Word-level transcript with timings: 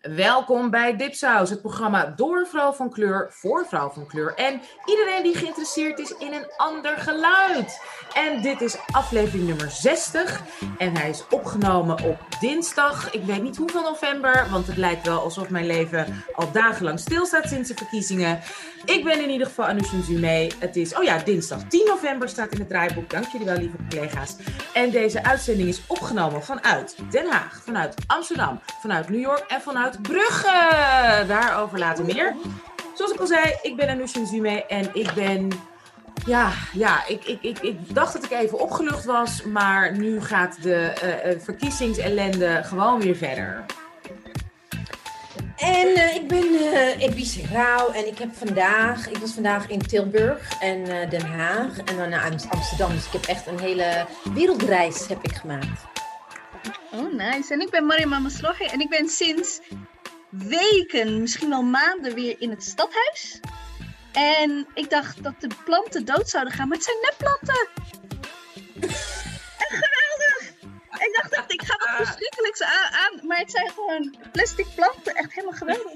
Welkom 0.00 0.70
bij 0.70 0.96
Dipsaus, 0.96 1.50
het 1.50 1.60
programma 1.60 2.12
door 2.16 2.46
vrouw 2.46 2.72
van 2.72 2.90
kleur 2.90 3.28
voor 3.30 3.66
vrouw 3.66 3.90
van 3.90 4.06
kleur. 4.06 4.34
En 4.34 4.60
iedereen 4.84 5.22
die 5.22 5.34
geïnteresseerd 5.34 5.98
is 5.98 6.10
in 6.18 6.32
een 6.32 6.46
ander 6.56 6.96
geluid. 6.98 7.80
En 8.14 8.42
dit 8.42 8.60
is 8.60 8.76
aflevering 8.90 9.46
nummer 9.46 9.70
60. 9.70 10.42
En 10.78 10.96
hij 10.96 11.08
is 11.08 11.24
opgenomen 11.30 12.02
op 12.02 12.18
dinsdag, 12.40 13.12
ik 13.12 13.24
weet 13.24 13.42
niet 13.42 13.56
hoeveel 13.56 13.82
november, 13.82 14.46
want 14.50 14.66
het 14.66 14.76
lijkt 14.76 15.06
wel 15.06 15.20
alsof 15.20 15.50
mijn 15.50 15.66
leven 15.66 16.24
al 16.34 16.52
dagenlang 16.52 16.98
stilstaat 16.98 17.48
sinds 17.48 17.68
de 17.68 17.74
verkiezingen. 17.74 18.40
Ik 18.84 19.04
ben 19.04 19.22
in 19.22 19.30
ieder 19.30 19.46
geval 19.46 19.64
Anoushka 19.64 20.02
Zume. 20.02 20.50
Het 20.58 20.76
is, 20.76 20.94
oh 20.96 21.02
ja, 21.02 21.18
dinsdag 21.18 21.62
10 21.68 21.86
november 21.86 22.28
staat 22.28 22.52
in 22.52 22.58
het 22.58 22.68
draaiboek. 22.68 23.10
Dank 23.10 23.26
jullie 23.26 23.46
wel, 23.46 23.56
lieve 23.56 23.76
collega's. 23.90 24.36
En 24.74 24.90
deze 24.90 25.24
uitzending 25.24 25.68
is 25.68 25.82
opgenomen 25.86 26.42
vanuit 26.42 26.96
Den 27.10 27.30
Haag, 27.30 27.62
vanuit 27.64 27.94
Amsterdam, 28.06 28.60
vanuit 28.80 29.08
New 29.08 29.20
York 29.20 29.44
en 29.48 29.60
vanuit 29.60 29.83
Brugge. 30.02 31.24
Daarover 31.26 31.78
later 31.78 32.04
meer. 32.04 32.34
Zoals 32.94 33.12
ik 33.12 33.20
al 33.20 33.26
zei, 33.26 33.56
ik 33.62 33.76
ben 33.76 33.88
Anoushka 33.88 34.24
Zume 34.24 34.66
en 34.66 34.90
ik 34.92 35.12
ben... 35.14 35.48
Ja, 36.26 36.50
ja 36.72 37.06
ik, 37.06 37.24
ik, 37.24 37.38
ik, 37.42 37.58
ik 37.58 37.94
dacht 37.94 38.12
dat 38.12 38.24
ik 38.24 38.30
even 38.30 38.60
opgelucht 38.60 39.04
was, 39.04 39.42
maar 39.42 39.96
nu 39.96 40.20
gaat 40.20 40.62
de 40.62 40.92
uh, 41.04 41.32
uh, 41.32 41.40
verkiezingsellende 41.40 42.60
gewoon 42.64 43.00
weer 43.00 43.16
verder. 43.16 43.64
En 45.56 45.86
uh, 45.86 46.14
ik 46.14 46.28
ben 46.28 46.44
uh, 46.44 47.02
Ebice 47.02 47.42
en 47.94 48.06
ik 48.06 48.18
heb 48.18 48.34
vandaag, 48.34 49.08
ik 49.08 49.16
was 49.16 49.32
vandaag 49.32 49.68
in 49.68 49.78
Tilburg 49.78 50.52
en 50.60 51.08
Den 51.08 51.26
Haag 51.26 51.78
en 51.78 51.96
dan 51.96 52.08
naar 52.08 52.30
Amsterdam. 52.48 52.92
Dus 52.92 53.06
ik 53.06 53.12
heb 53.12 53.24
echt 53.24 53.46
een 53.46 53.60
hele 53.60 54.06
wereldreis 54.34 55.08
heb 55.08 55.18
ik 55.22 55.34
gemaakt. 55.34 55.82
Oh, 56.94 57.12
nice. 57.12 57.52
En 57.52 57.60
ik 57.60 57.70
ben 57.70 57.86
Mariam 57.86 58.22
Maslohi 58.22 58.64
en 58.64 58.80
ik 58.80 58.88
ben 58.88 59.08
sinds 59.08 59.60
weken, 60.30 61.20
misschien 61.20 61.48
wel 61.48 61.62
maanden 61.62 62.14
weer 62.14 62.36
in 62.38 62.50
het 62.50 62.62
stadhuis. 62.62 63.40
En 64.12 64.66
ik 64.74 64.90
dacht 64.90 65.22
dat 65.22 65.34
de 65.40 65.48
planten 65.64 66.04
dood 66.04 66.28
zouden 66.28 66.52
gaan, 66.52 66.68
maar 66.68 66.76
het 66.76 66.86
zijn 66.86 66.96
nepplanten. 67.00 67.68
Echt 69.58 69.84
geweldig! 69.84 70.52
Ik 70.94 71.18
dacht 71.20 71.34
echt, 71.34 71.52
ik 71.52 71.62
ga 71.62 71.76
wat 71.78 72.06
verschrikkelijks 72.06 72.62
aan, 72.62 72.92
aan, 72.92 73.26
maar 73.26 73.38
het 73.38 73.50
zijn 73.50 73.70
gewoon 73.70 74.16
plastic 74.32 74.66
planten. 74.74 75.14
Echt 75.14 75.32
helemaal 75.32 75.58
geweldig. 75.58 75.92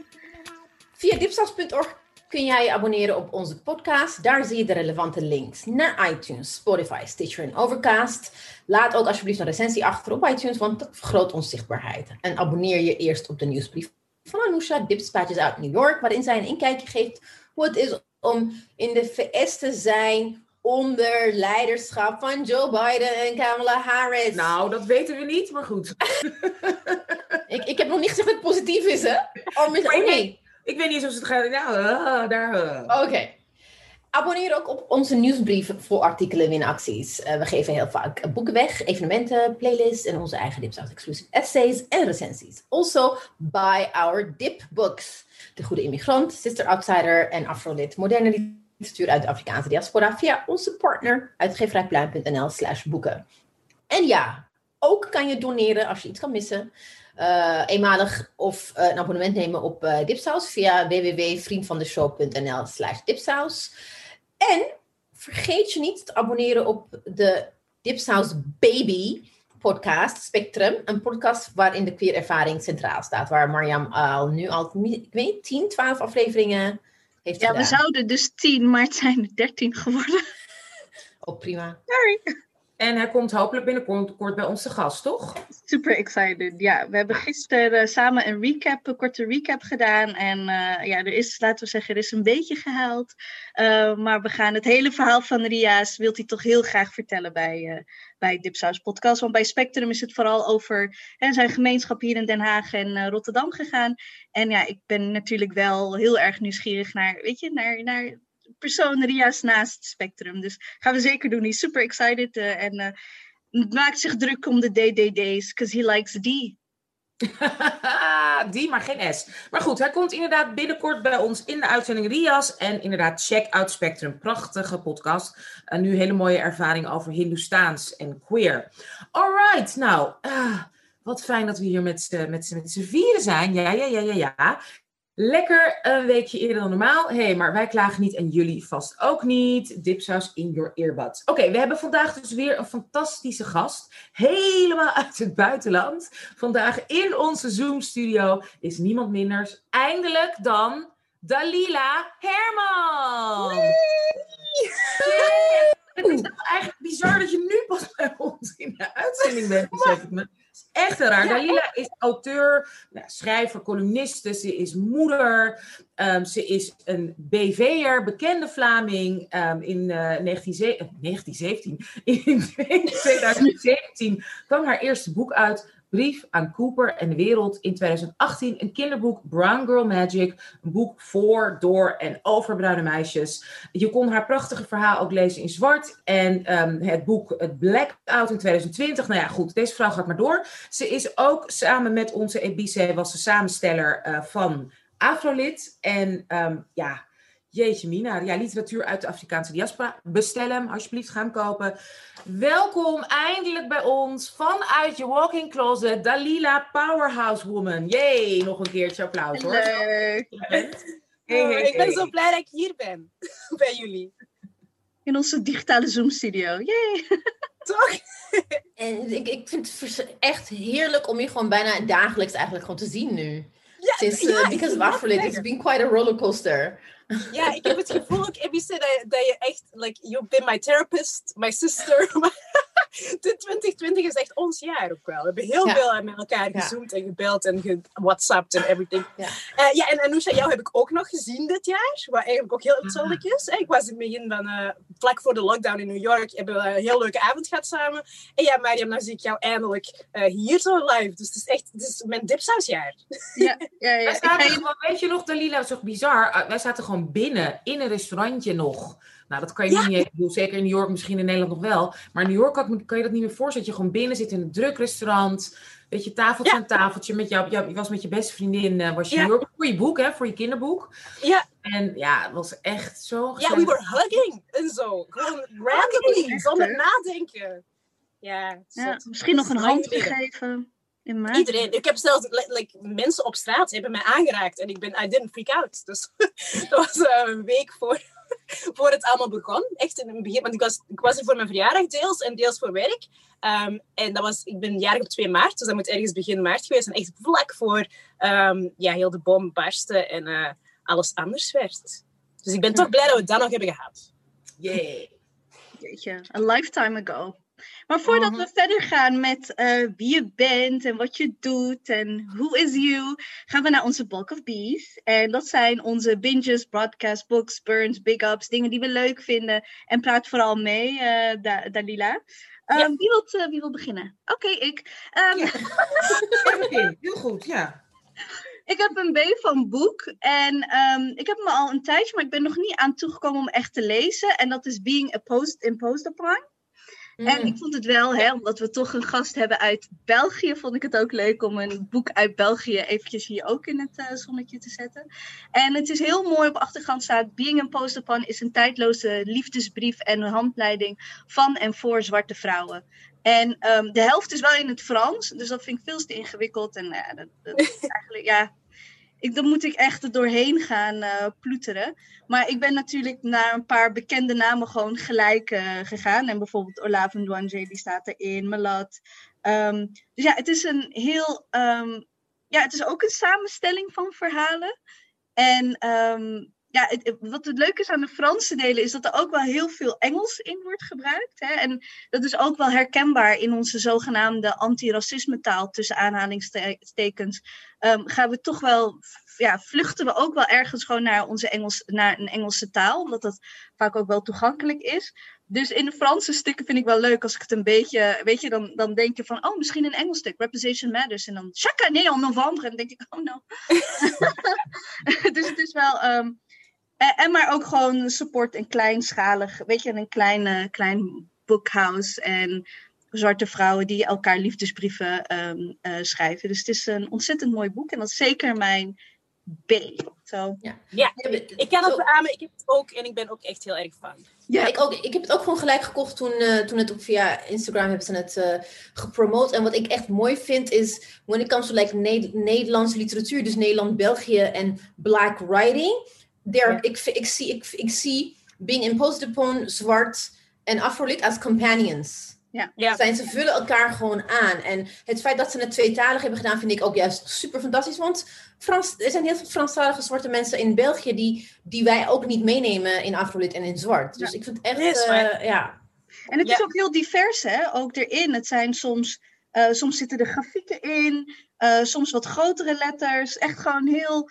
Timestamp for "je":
2.64-2.72, 4.56-4.64, 12.80-12.96, 55.28-55.38, 56.02-56.08, 65.72-65.80, 107.40-107.50, 157.30-157.38, 183.72-183.90, 204.96-205.06, 221.20-221.28, 229.26-229.36, 255.00-255.06, 259.70-259.78, 262.96-263.02, 263.66-263.72, 266.04-266.12, 267.68-267.74, 268.02-268.08, 269.10-269.16, 269.66-269.76, 270.26-270.32, 310.14-310.32, 311.16-311.32, 398.40-398.48, 399.16-399.24, 409.82-409.92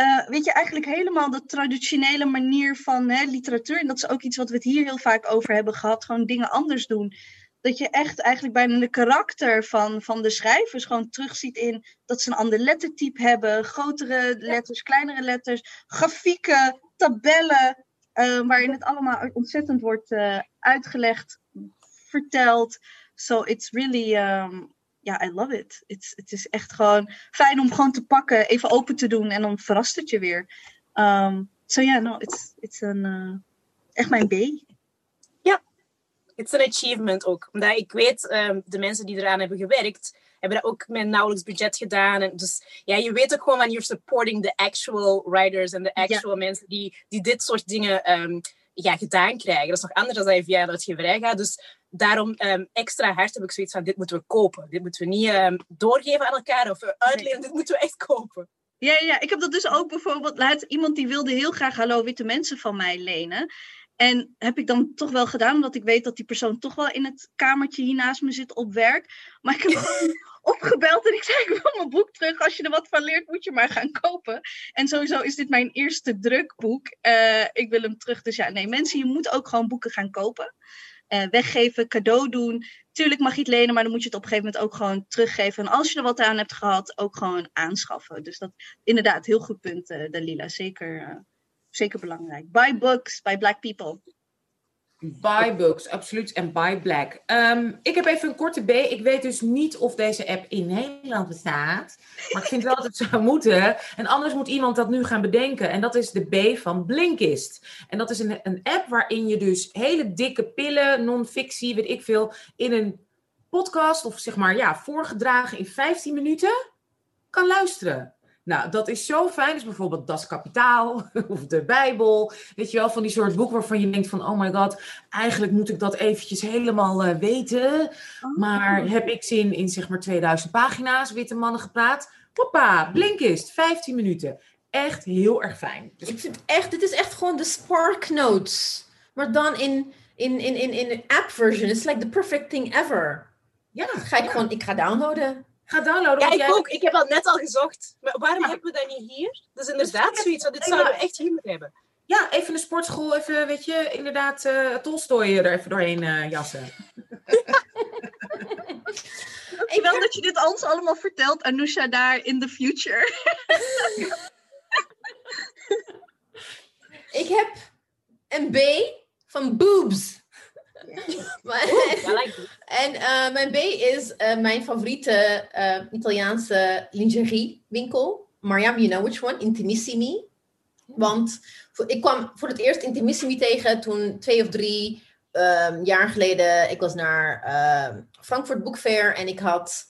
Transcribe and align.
uh, 0.00 0.26
weet 0.26 0.44
je, 0.44 0.52
eigenlijk 0.52 0.86
helemaal 0.86 1.30
de 1.30 1.44
traditionele 1.44 2.24
manier 2.24 2.76
van 2.76 3.10
hè, 3.10 3.24
literatuur. 3.24 3.80
En 3.80 3.86
dat 3.86 3.96
is 3.96 4.08
ook 4.08 4.22
iets 4.22 4.36
wat 4.36 4.48
we 4.48 4.54
het 4.54 4.64
hier 4.64 4.84
heel 4.84 4.98
vaak 4.98 5.32
over 5.32 5.54
hebben 5.54 5.74
gehad. 5.74 6.04
Gewoon 6.04 6.26
dingen 6.26 6.50
anders 6.50 6.86
doen. 6.86 7.14
Dat 7.60 7.78
je 7.78 7.88
echt 7.88 8.20
eigenlijk 8.20 8.54
bijna 8.54 8.78
de 8.78 8.88
karakter 8.88 9.64
van, 9.64 10.02
van 10.02 10.22
de 10.22 10.30
schrijvers 10.30 10.84
gewoon 10.84 11.10
terugziet 11.10 11.56
in 11.56 11.84
dat 12.04 12.20
ze 12.20 12.30
een 12.30 12.36
ander 12.36 12.58
lettertype 12.58 13.22
hebben. 13.22 13.64
Grotere 13.64 14.34
letters, 14.38 14.82
kleinere 14.82 15.22
letters, 15.22 15.84
grafieken, 15.86 16.80
tabellen. 16.96 17.84
Uh, 18.14 18.40
waarin 18.46 18.70
het 18.70 18.84
allemaal 18.84 19.30
ontzettend 19.32 19.80
wordt 19.80 20.10
uh, 20.10 20.40
uitgelegd, 20.58 21.38
verteld. 22.08 22.78
So 23.14 23.42
it's 23.42 23.70
really 23.70 24.16
um, 24.16 24.74
ja, 25.00 25.24
I 25.24 25.30
love 25.30 25.58
it. 25.58 25.84
Het, 25.86 26.12
het 26.16 26.32
is 26.32 26.46
echt 26.46 26.72
gewoon 26.72 27.10
fijn 27.30 27.60
om 27.60 27.72
gewoon 27.72 27.92
te 27.92 28.04
pakken, 28.04 28.48
even 28.48 28.70
open 28.70 28.96
te 28.96 29.06
doen 29.06 29.30
en 29.30 29.42
dan 29.42 29.58
verrast 29.58 29.96
het 29.96 30.10
je 30.10 30.18
weer. 30.18 30.46
Um, 30.94 31.50
so 31.66 31.80
yeah, 31.80 32.02
no, 32.02 32.16
it's, 32.16 32.52
it's 32.56 32.80
een, 32.80 33.04
uh, 33.04 33.34
echt 33.92 34.10
mijn 34.10 34.28
B. 34.28 34.32
Ja, 36.38 36.44
it's 36.44 36.54
an 36.54 36.60
achievement 36.60 37.26
ook. 37.26 37.48
Omdat 37.52 37.76
ik 37.76 37.92
weet, 37.92 38.32
um, 38.32 38.62
de 38.64 38.78
mensen 38.78 39.06
die 39.06 39.16
eraan 39.16 39.40
hebben 39.40 39.58
gewerkt, 39.58 40.18
hebben 40.40 40.60
dat 40.62 40.70
ook 40.70 40.88
met 40.88 41.06
nauwelijks 41.06 41.42
budget 41.42 41.76
gedaan. 41.76 42.22
En 42.22 42.36
dus 42.36 42.82
ja, 42.84 42.96
je 42.96 43.12
weet 43.12 43.32
ook 43.32 43.42
gewoon 43.42 43.58
van 43.58 43.70
you're 43.70 43.84
supporting 43.84 44.42
the 44.42 44.52
actual 44.56 45.22
writers 45.26 45.72
en 45.72 45.82
de 45.82 45.94
actual 45.94 46.36
mensen 46.36 46.68
die, 46.68 47.04
die 47.08 47.22
dit 47.22 47.42
soort 47.42 47.66
dingen 47.66 48.20
um, 48.20 48.40
ja, 48.74 48.96
gedaan 48.96 49.38
krijgen. 49.38 49.68
Dat 49.68 49.76
is 49.76 49.82
nog 49.82 49.92
anders 49.92 50.24
dan 50.24 50.34
je 50.34 50.44
via 50.44 50.60
het 50.60 50.70
uitgeverij 50.70 51.18
gaat. 51.18 51.36
Dus 51.36 51.78
daarom 51.88 52.34
um, 52.36 52.68
extra 52.72 53.12
hard 53.12 53.34
heb 53.34 53.42
ik 53.42 53.52
zoiets 53.52 53.72
van, 53.72 53.84
dit 53.84 53.96
moeten 53.96 54.16
we 54.16 54.24
kopen. 54.26 54.66
Dit 54.70 54.82
moeten 54.82 55.08
we 55.08 55.14
niet 55.14 55.28
um, 55.28 55.56
doorgeven 55.68 56.26
aan 56.26 56.34
elkaar 56.34 56.70
of 56.70 56.82
uitlenen, 56.82 57.40
dit 57.40 57.52
moeten 57.52 57.74
we 57.74 57.80
echt 57.80 57.96
kopen. 57.96 58.48
Ja, 58.78 58.98
ja, 59.00 59.20
ik 59.20 59.30
heb 59.30 59.40
dat 59.40 59.52
dus 59.52 59.68
ook 59.68 59.88
bijvoorbeeld. 59.88 60.38
Laat 60.38 60.62
iemand 60.62 60.96
die 60.96 61.08
wilde 61.08 61.32
heel 61.32 61.50
graag 61.50 61.76
Hallo 61.76 62.04
Witte 62.04 62.24
Mensen 62.24 62.58
van 62.58 62.76
mij 62.76 62.98
lenen. 62.98 63.52
En 63.98 64.34
heb 64.38 64.58
ik 64.58 64.66
dan 64.66 64.94
toch 64.94 65.10
wel 65.10 65.26
gedaan, 65.26 65.54
omdat 65.54 65.74
ik 65.74 65.82
weet 65.82 66.04
dat 66.04 66.16
die 66.16 66.24
persoon 66.24 66.58
toch 66.58 66.74
wel 66.74 66.90
in 66.90 67.04
het 67.04 67.30
kamertje 67.36 67.82
hier 67.82 67.94
naast 67.94 68.22
me 68.22 68.32
zit 68.32 68.54
op 68.54 68.72
werk. 68.72 69.36
Maar 69.40 69.54
ik 69.54 69.62
heb 69.62 69.72
gewoon 69.76 70.16
opgebeld 70.42 71.06
en 71.06 71.14
ik 71.14 71.22
zei: 71.22 71.38
Ik 71.38 71.48
wil 71.48 71.72
mijn 71.76 71.88
boek 71.88 72.10
terug. 72.10 72.38
Als 72.38 72.56
je 72.56 72.62
er 72.62 72.70
wat 72.70 72.88
van 72.88 73.02
leert, 73.02 73.26
moet 73.26 73.44
je 73.44 73.52
maar 73.52 73.68
gaan 73.68 73.90
kopen. 73.90 74.40
En 74.72 74.88
sowieso 74.88 75.20
is 75.20 75.34
dit 75.34 75.48
mijn 75.48 75.70
eerste 75.70 76.18
drukboek. 76.18 76.96
Uh, 77.08 77.44
ik 77.52 77.70
wil 77.70 77.80
hem 77.80 77.98
terug. 77.98 78.22
Dus 78.22 78.36
ja, 78.36 78.48
nee, 78.48 78.66
mensen, 78.68 78.98
je 78.98 79.04
moet 79.04 79.30
ook 79.30 79.48
gewoon 79.48 79.68
boeken 79.68 79.90
gaan 79.90 80.10
kopen. 80.10 80.54
Uh, 81.08 81.26
weggeven, 81.30 81.88
cadeau 81.88 82.28
doen. 82.28 82.64
Tuurlijk 82.92 83.20
mag 83.20 83.34
je 83.34 83.40
het 83.40 83.48
lenen, 83.48 83.74
maar 83.74 83.82
dan 83.82 83.92
moet 83.92 84.02
je 84.02 84.08
het 84.08 84.16
op 84.16 84.22
een 84.22 84.28
gegeven 84.28 84.50
moment 84.52 84.64
ook 84.64 84.74
gewoon 84.74 85.04
teruggeven. 85.08 85.66
En 85.66 85.72
als 85.72 85.92
je 85.92 85.98
er 85.98 86.04
wat 86.04 86.20
aan 86.20 86.36
hebt 86.36 86.54
gehad, 86.54 86.98
ook 86.98 87.16
gewoon 87.16 87.48
aanschaffen. 87.52 88.22
Dus 88.22 88.38
dat 88.38 88.52
inderdaad, 88.84 89.26
heel 89.26 89.40
goed 89.40 89.60
punt, 89.60 89.90
uh, 89.90 90.10
Dalila. 90.10 90.48
Zeker 90.48 91.24
zeker 91.70 92.00
belangrijk. 92.00 92.52
Buy 92.52 92.78
books 92.78 93.22
by 93.22 93.36
black 93.36 93.60
people. 93.60 94.00
Buy 95.00 95.56
books, 95.56 95.88
absoluut. 95.88 96.32
En 96.32 96.52
buy 96.52 96.80
black. 96.80 97.22
Um, 97.26 97.78
ik 97.82 97.94
heb 97.94 98.06
even 98.06 98.28
een 98.28 98.34
korte 98.34 98.64
B. 98.64 98.70
Ik 98.70 99.02
weet 99.02 99.22
dus 99.22 99.40
niet 99.40 99.76
of 99.76 99.94
deze 99.94 100.28
app 100.28 100.44
in 100.48 100.66
Nederland 100.66 101.28
bestaat. 101.28 101.98
Maar 102.32 102.42
ik 102.42 102.48
vind 102.48 102.62
wel 102.62 102.74
dat 102.74 102.84
het 102.84 102.96
zou 102.96 103.22
moeten. 103.22 103.76
En 103.96 104.06
anders 104.06 104.34
moet 104.34 104.48
iemand 104.48 104.76
dat 104.76 104.88
nu 104.88 105.04
gaan 105.04 105.20
bedenken. 105.20 105.70
En 105.70 105.80
dat 105.80 105.94
is 105.94 106.10
de 106.10 106.54
B 106.54 106.58
van 106.58 106.86
Blinkist. 106.86 107.66
En 107.88 107.98
dat 107.98 108.10
is 108.10 108.18
een, 108.18 108.40
een 108.42 108.60
app 108.62 108.88
waarin 108.88 109.28
je 109.28 109.36
dus 109.36 109.68
hele 109.72 110.12
dikke 110.12 110.44
pillen, 110.44 111.04
non-fictie, 111.04 111.74
weet 111.74 111.88
ik 111.90 112.02
veel, 112.02 112.32
in 112.56 112.72
een 112.72 113.06
podcast 113.48 114.04
of 114.04 114.18
zeg 114.18 114.36
maar 114.36 114.56
ja, 114.56 114.76
voorgedragen 114.76 115.58
in 115.58 115.66
15 115.66 116.14
minuten 116.14 116.70
kan 117.30 117.46
luisteren. 117.46 118.14
Nou, 118.48 118.70
dat 118.70 118.88
is 118.88 119.06
zo 119.06 119.28
fijn. 119.28 119.54
Dus 119.54 119.64
bijvoorbeeld 119.64 120.06
Das 120.06 120.26
Kapitaal 120.26 121.10
of 121.28 121.46
de 121.46 121.64
Bijbel. 121.64 122.32
Weet 122.56 122.70
je 122.70 122.78
wel, 122.78 122.90
van 122.90 123.02
die 123.02 123.10
soort 123.10 123.36
boek 123.36 123.50
waarvan 123.50 123.80
je 123.80 123.90
denkt 123.90 124.08
van... 124.08 124.26
oh 124.26 124.38
my 124.38 124.52
god, 124.52 124.80
eigenlijk 125.10 125.52
moet 125.52 125.68
ik 125.68 125.78
dat 125.78 125.94
eventjes 125.94 126.40
helemaal 126.40 127.06
uh, 127.06 127.14
weten. 127.14 127.90
Oh. 128.20 128.36
Maar 128.36 128.88
heb 128.88 129.08
ik 129.08 129.22
zin 129.22 129.52
in 129.52 129.68
zeg 129.68 129.88
maar 129.88 130.00
2000 130.00 130.52
pagina's 130.52 131.12
witte 131.12 131.34
mannen 131.34 131.60
gepraat? 131.60 132.10
Hoppa, 132.34 132.90
Blinkist, 132.92 133.50
15 133.50 133.94
minuten. 133.94 134.40
Echt 134.70 135.04
heel 135.04 135.42
erg 135.42 135.58
fijn. 135.58 135.92
Dus 135.96 136.08
ik 136.08 136.18
vind 136.18 136.38
echt, 136.46 136.70
dit 136.70 136.82
is 136.82 136.92
echt 136.92 137.14
gewoon 137.14 137.36
de 137.36 137.44
Spark 137.44 138.10
Notes. 138.10 138.86
Maar 139.14 139.32
dan 139.32 139.58
in, 139.58 139.92
in, 140.16 140.38
in, 140.38 140.54
in, 140.54 140.90
in 140.90 141.02
app 141.06 141.30
version. 141.30 141.68
It's 141.68 141.84
like 141.84 141.98
the 141.98 142.08
perfect 142.08 142.50
thing 142.50 142.74
ever. 142.74 143.26
Ja. 143.70 143.86
Ga 143.86 144.16
ik 144.16 144.24
ja. 144.24 144.30
gewoon, 144.30 144.50
ik 144.50 144.62
ga 144.62 144.74
downloaden. 144.74 145.46
Ga 145.68 145.80
downloaden. 145.80 146.18
Ja, 146.18 146.32
ik 146.32 146.38
jij... 146.38 146.52
ook. 146.52 146.68
Ik 146.68 146.82
heb 146.82 146.92
dat 146.92 147.08
net 147.08 147.26
al 147.26 147.36
gezocht. 147.36 147.96
Maar 148.00 148.14
waarom 148.18 148.42
ja. 148.42 148.48
hebben 148.48 148.72
we 148.72 148.78
dat 148.78 148.98
niet 148.98 149.10
hier? 149.10 149.42
Dat 149.54 149.64
is 149.66 149.72
inderdaad 149.72 150.14
dus 150.14 150.22
zoiets. 150.22 150.42
Want 150.42 150.54
dit 150.54 150.64
zouden 150.64 150.92
we 150.92 150.98
echt 150.98 151.16
hier 151.16 151.30
moeten 151.32 151.50
hebben. 151.50 151.72
Ja, 152.04 152.30
even 152.30 152.52
de 152.52 152.58
sportschool, 152.58 153.16
even, 153.16 153.46
weet 153.46 153.64
je, 153.64 153.90
inderdaad, 153.92 154.44
uh, 154.44 154.74
Tolstoy 154.74 155.36
er 155.36 155.52
even 155.52 155.70
doorheen 155.70 156.02
uh, 156.02 156.30
jassen. 156.30 156.64
ik 159.74 159.78
wil 159.82 160.00
dat 160.00 160.14
je 160.14 160.20
dit 160.20 160.46
ons 160.46 160.62
allemaal 160.62 160.96
vertelt, 160.96 161.42
Anousha, 161.42 161.88
daar 161.88 162.24
in 162.24 162.40
the 162.40 162.48
future. 162.48 163.12
ik 167.22 167.28
heb 167.28 167.48
een 168.28 168.50
B 168.50 168.58
van 169.26 169.56
boobs. 169.56 170.20
en 172.82 172.94
uh, 172.94 173.32
mijn 173.32 173.50
B 173.50 173.54
is 173.54 174.14
uh, 174.18 174.36
mijn 174.36 174.64
favoriete 174.64 175.48
uh, 175.58 175.80
Italiaanse 175.92 176.88
lingerie 176.90 177.64
winkel. 177.68 178.28
Mariam, 178.40 178.78
you 178.78 178.88
know 178.88 179.02
which 179.02 179.22
one? 179.22 179.38
Intimissimi. 179.38 180.24
Want 180.84 181.40
voor, 181.72 181.88
ik 181.88 182.00
kwam 182.00 182.32
voor 182.34 182.48
het 182.48 182.58
eerst 182.58 182.82
Intimissimi 182.82 183.36
tegen 183.36 183.80
toen 183.80 184.18
twee 184.18 184.42
of 184.42 184.48
drie 184.48 185.02
um, 185.32 185.84
jaar 185.84 186.08
geleden. 186.08 186.70
Ik 186.70 186.80
was 186.80 186.94
naar 186.94 187.44
uh, 187.46 187.96
Frankfurt 188.20 188.62
Book 188.62 188.78
Fair 188.78 189.14
en 189.14 189.28
ik 189.28 189.38
had 189.38 189.86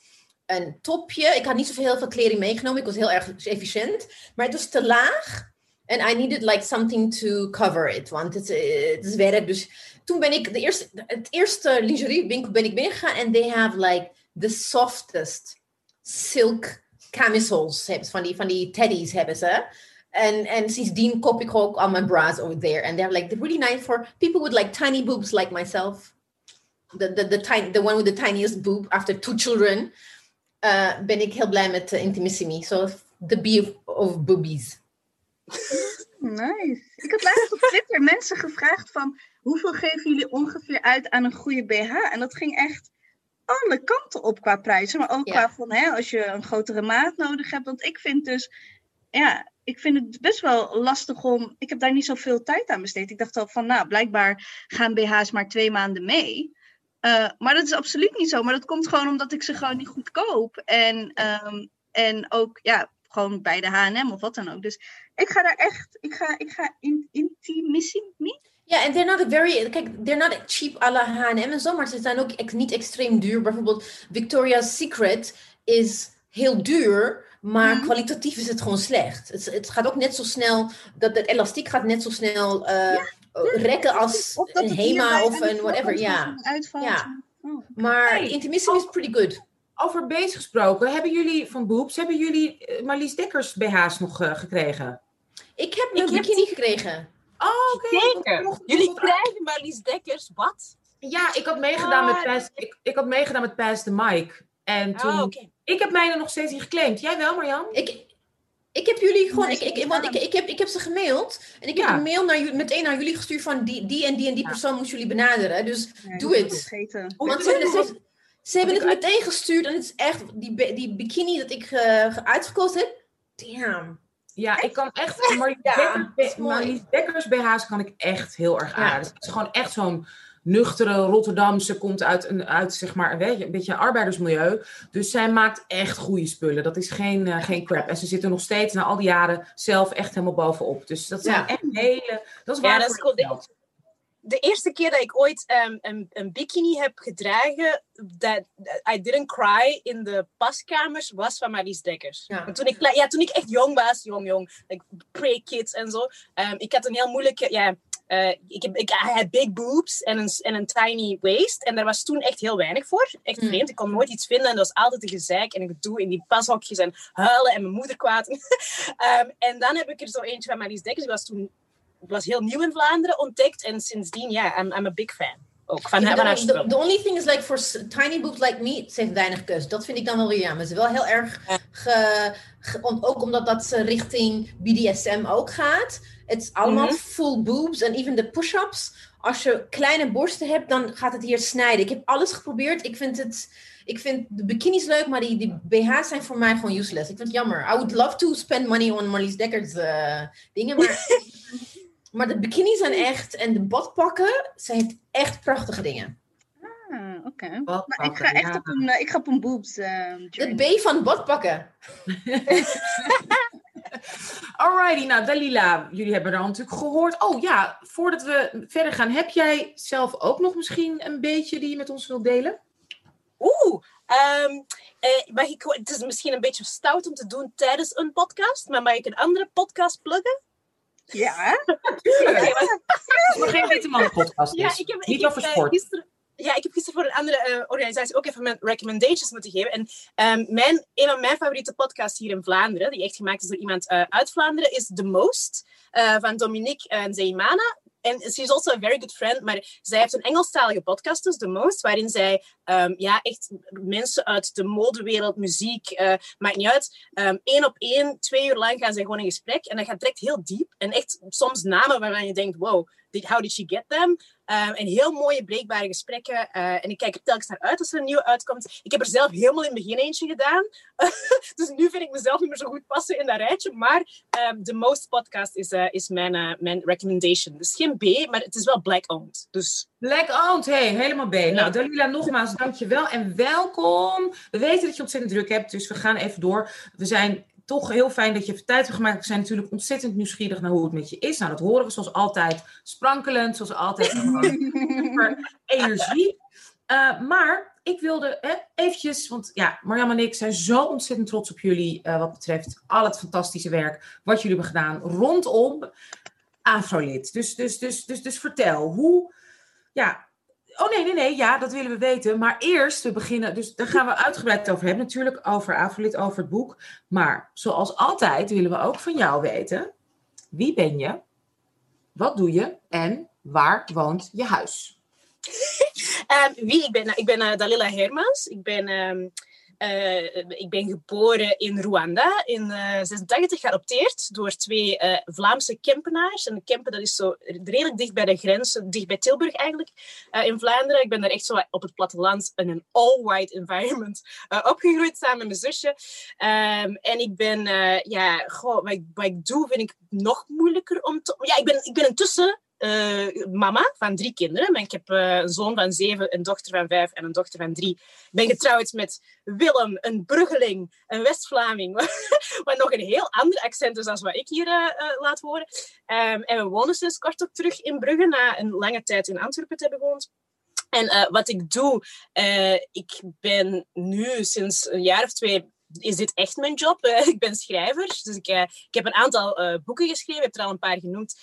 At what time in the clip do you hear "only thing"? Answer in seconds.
176.76-177.17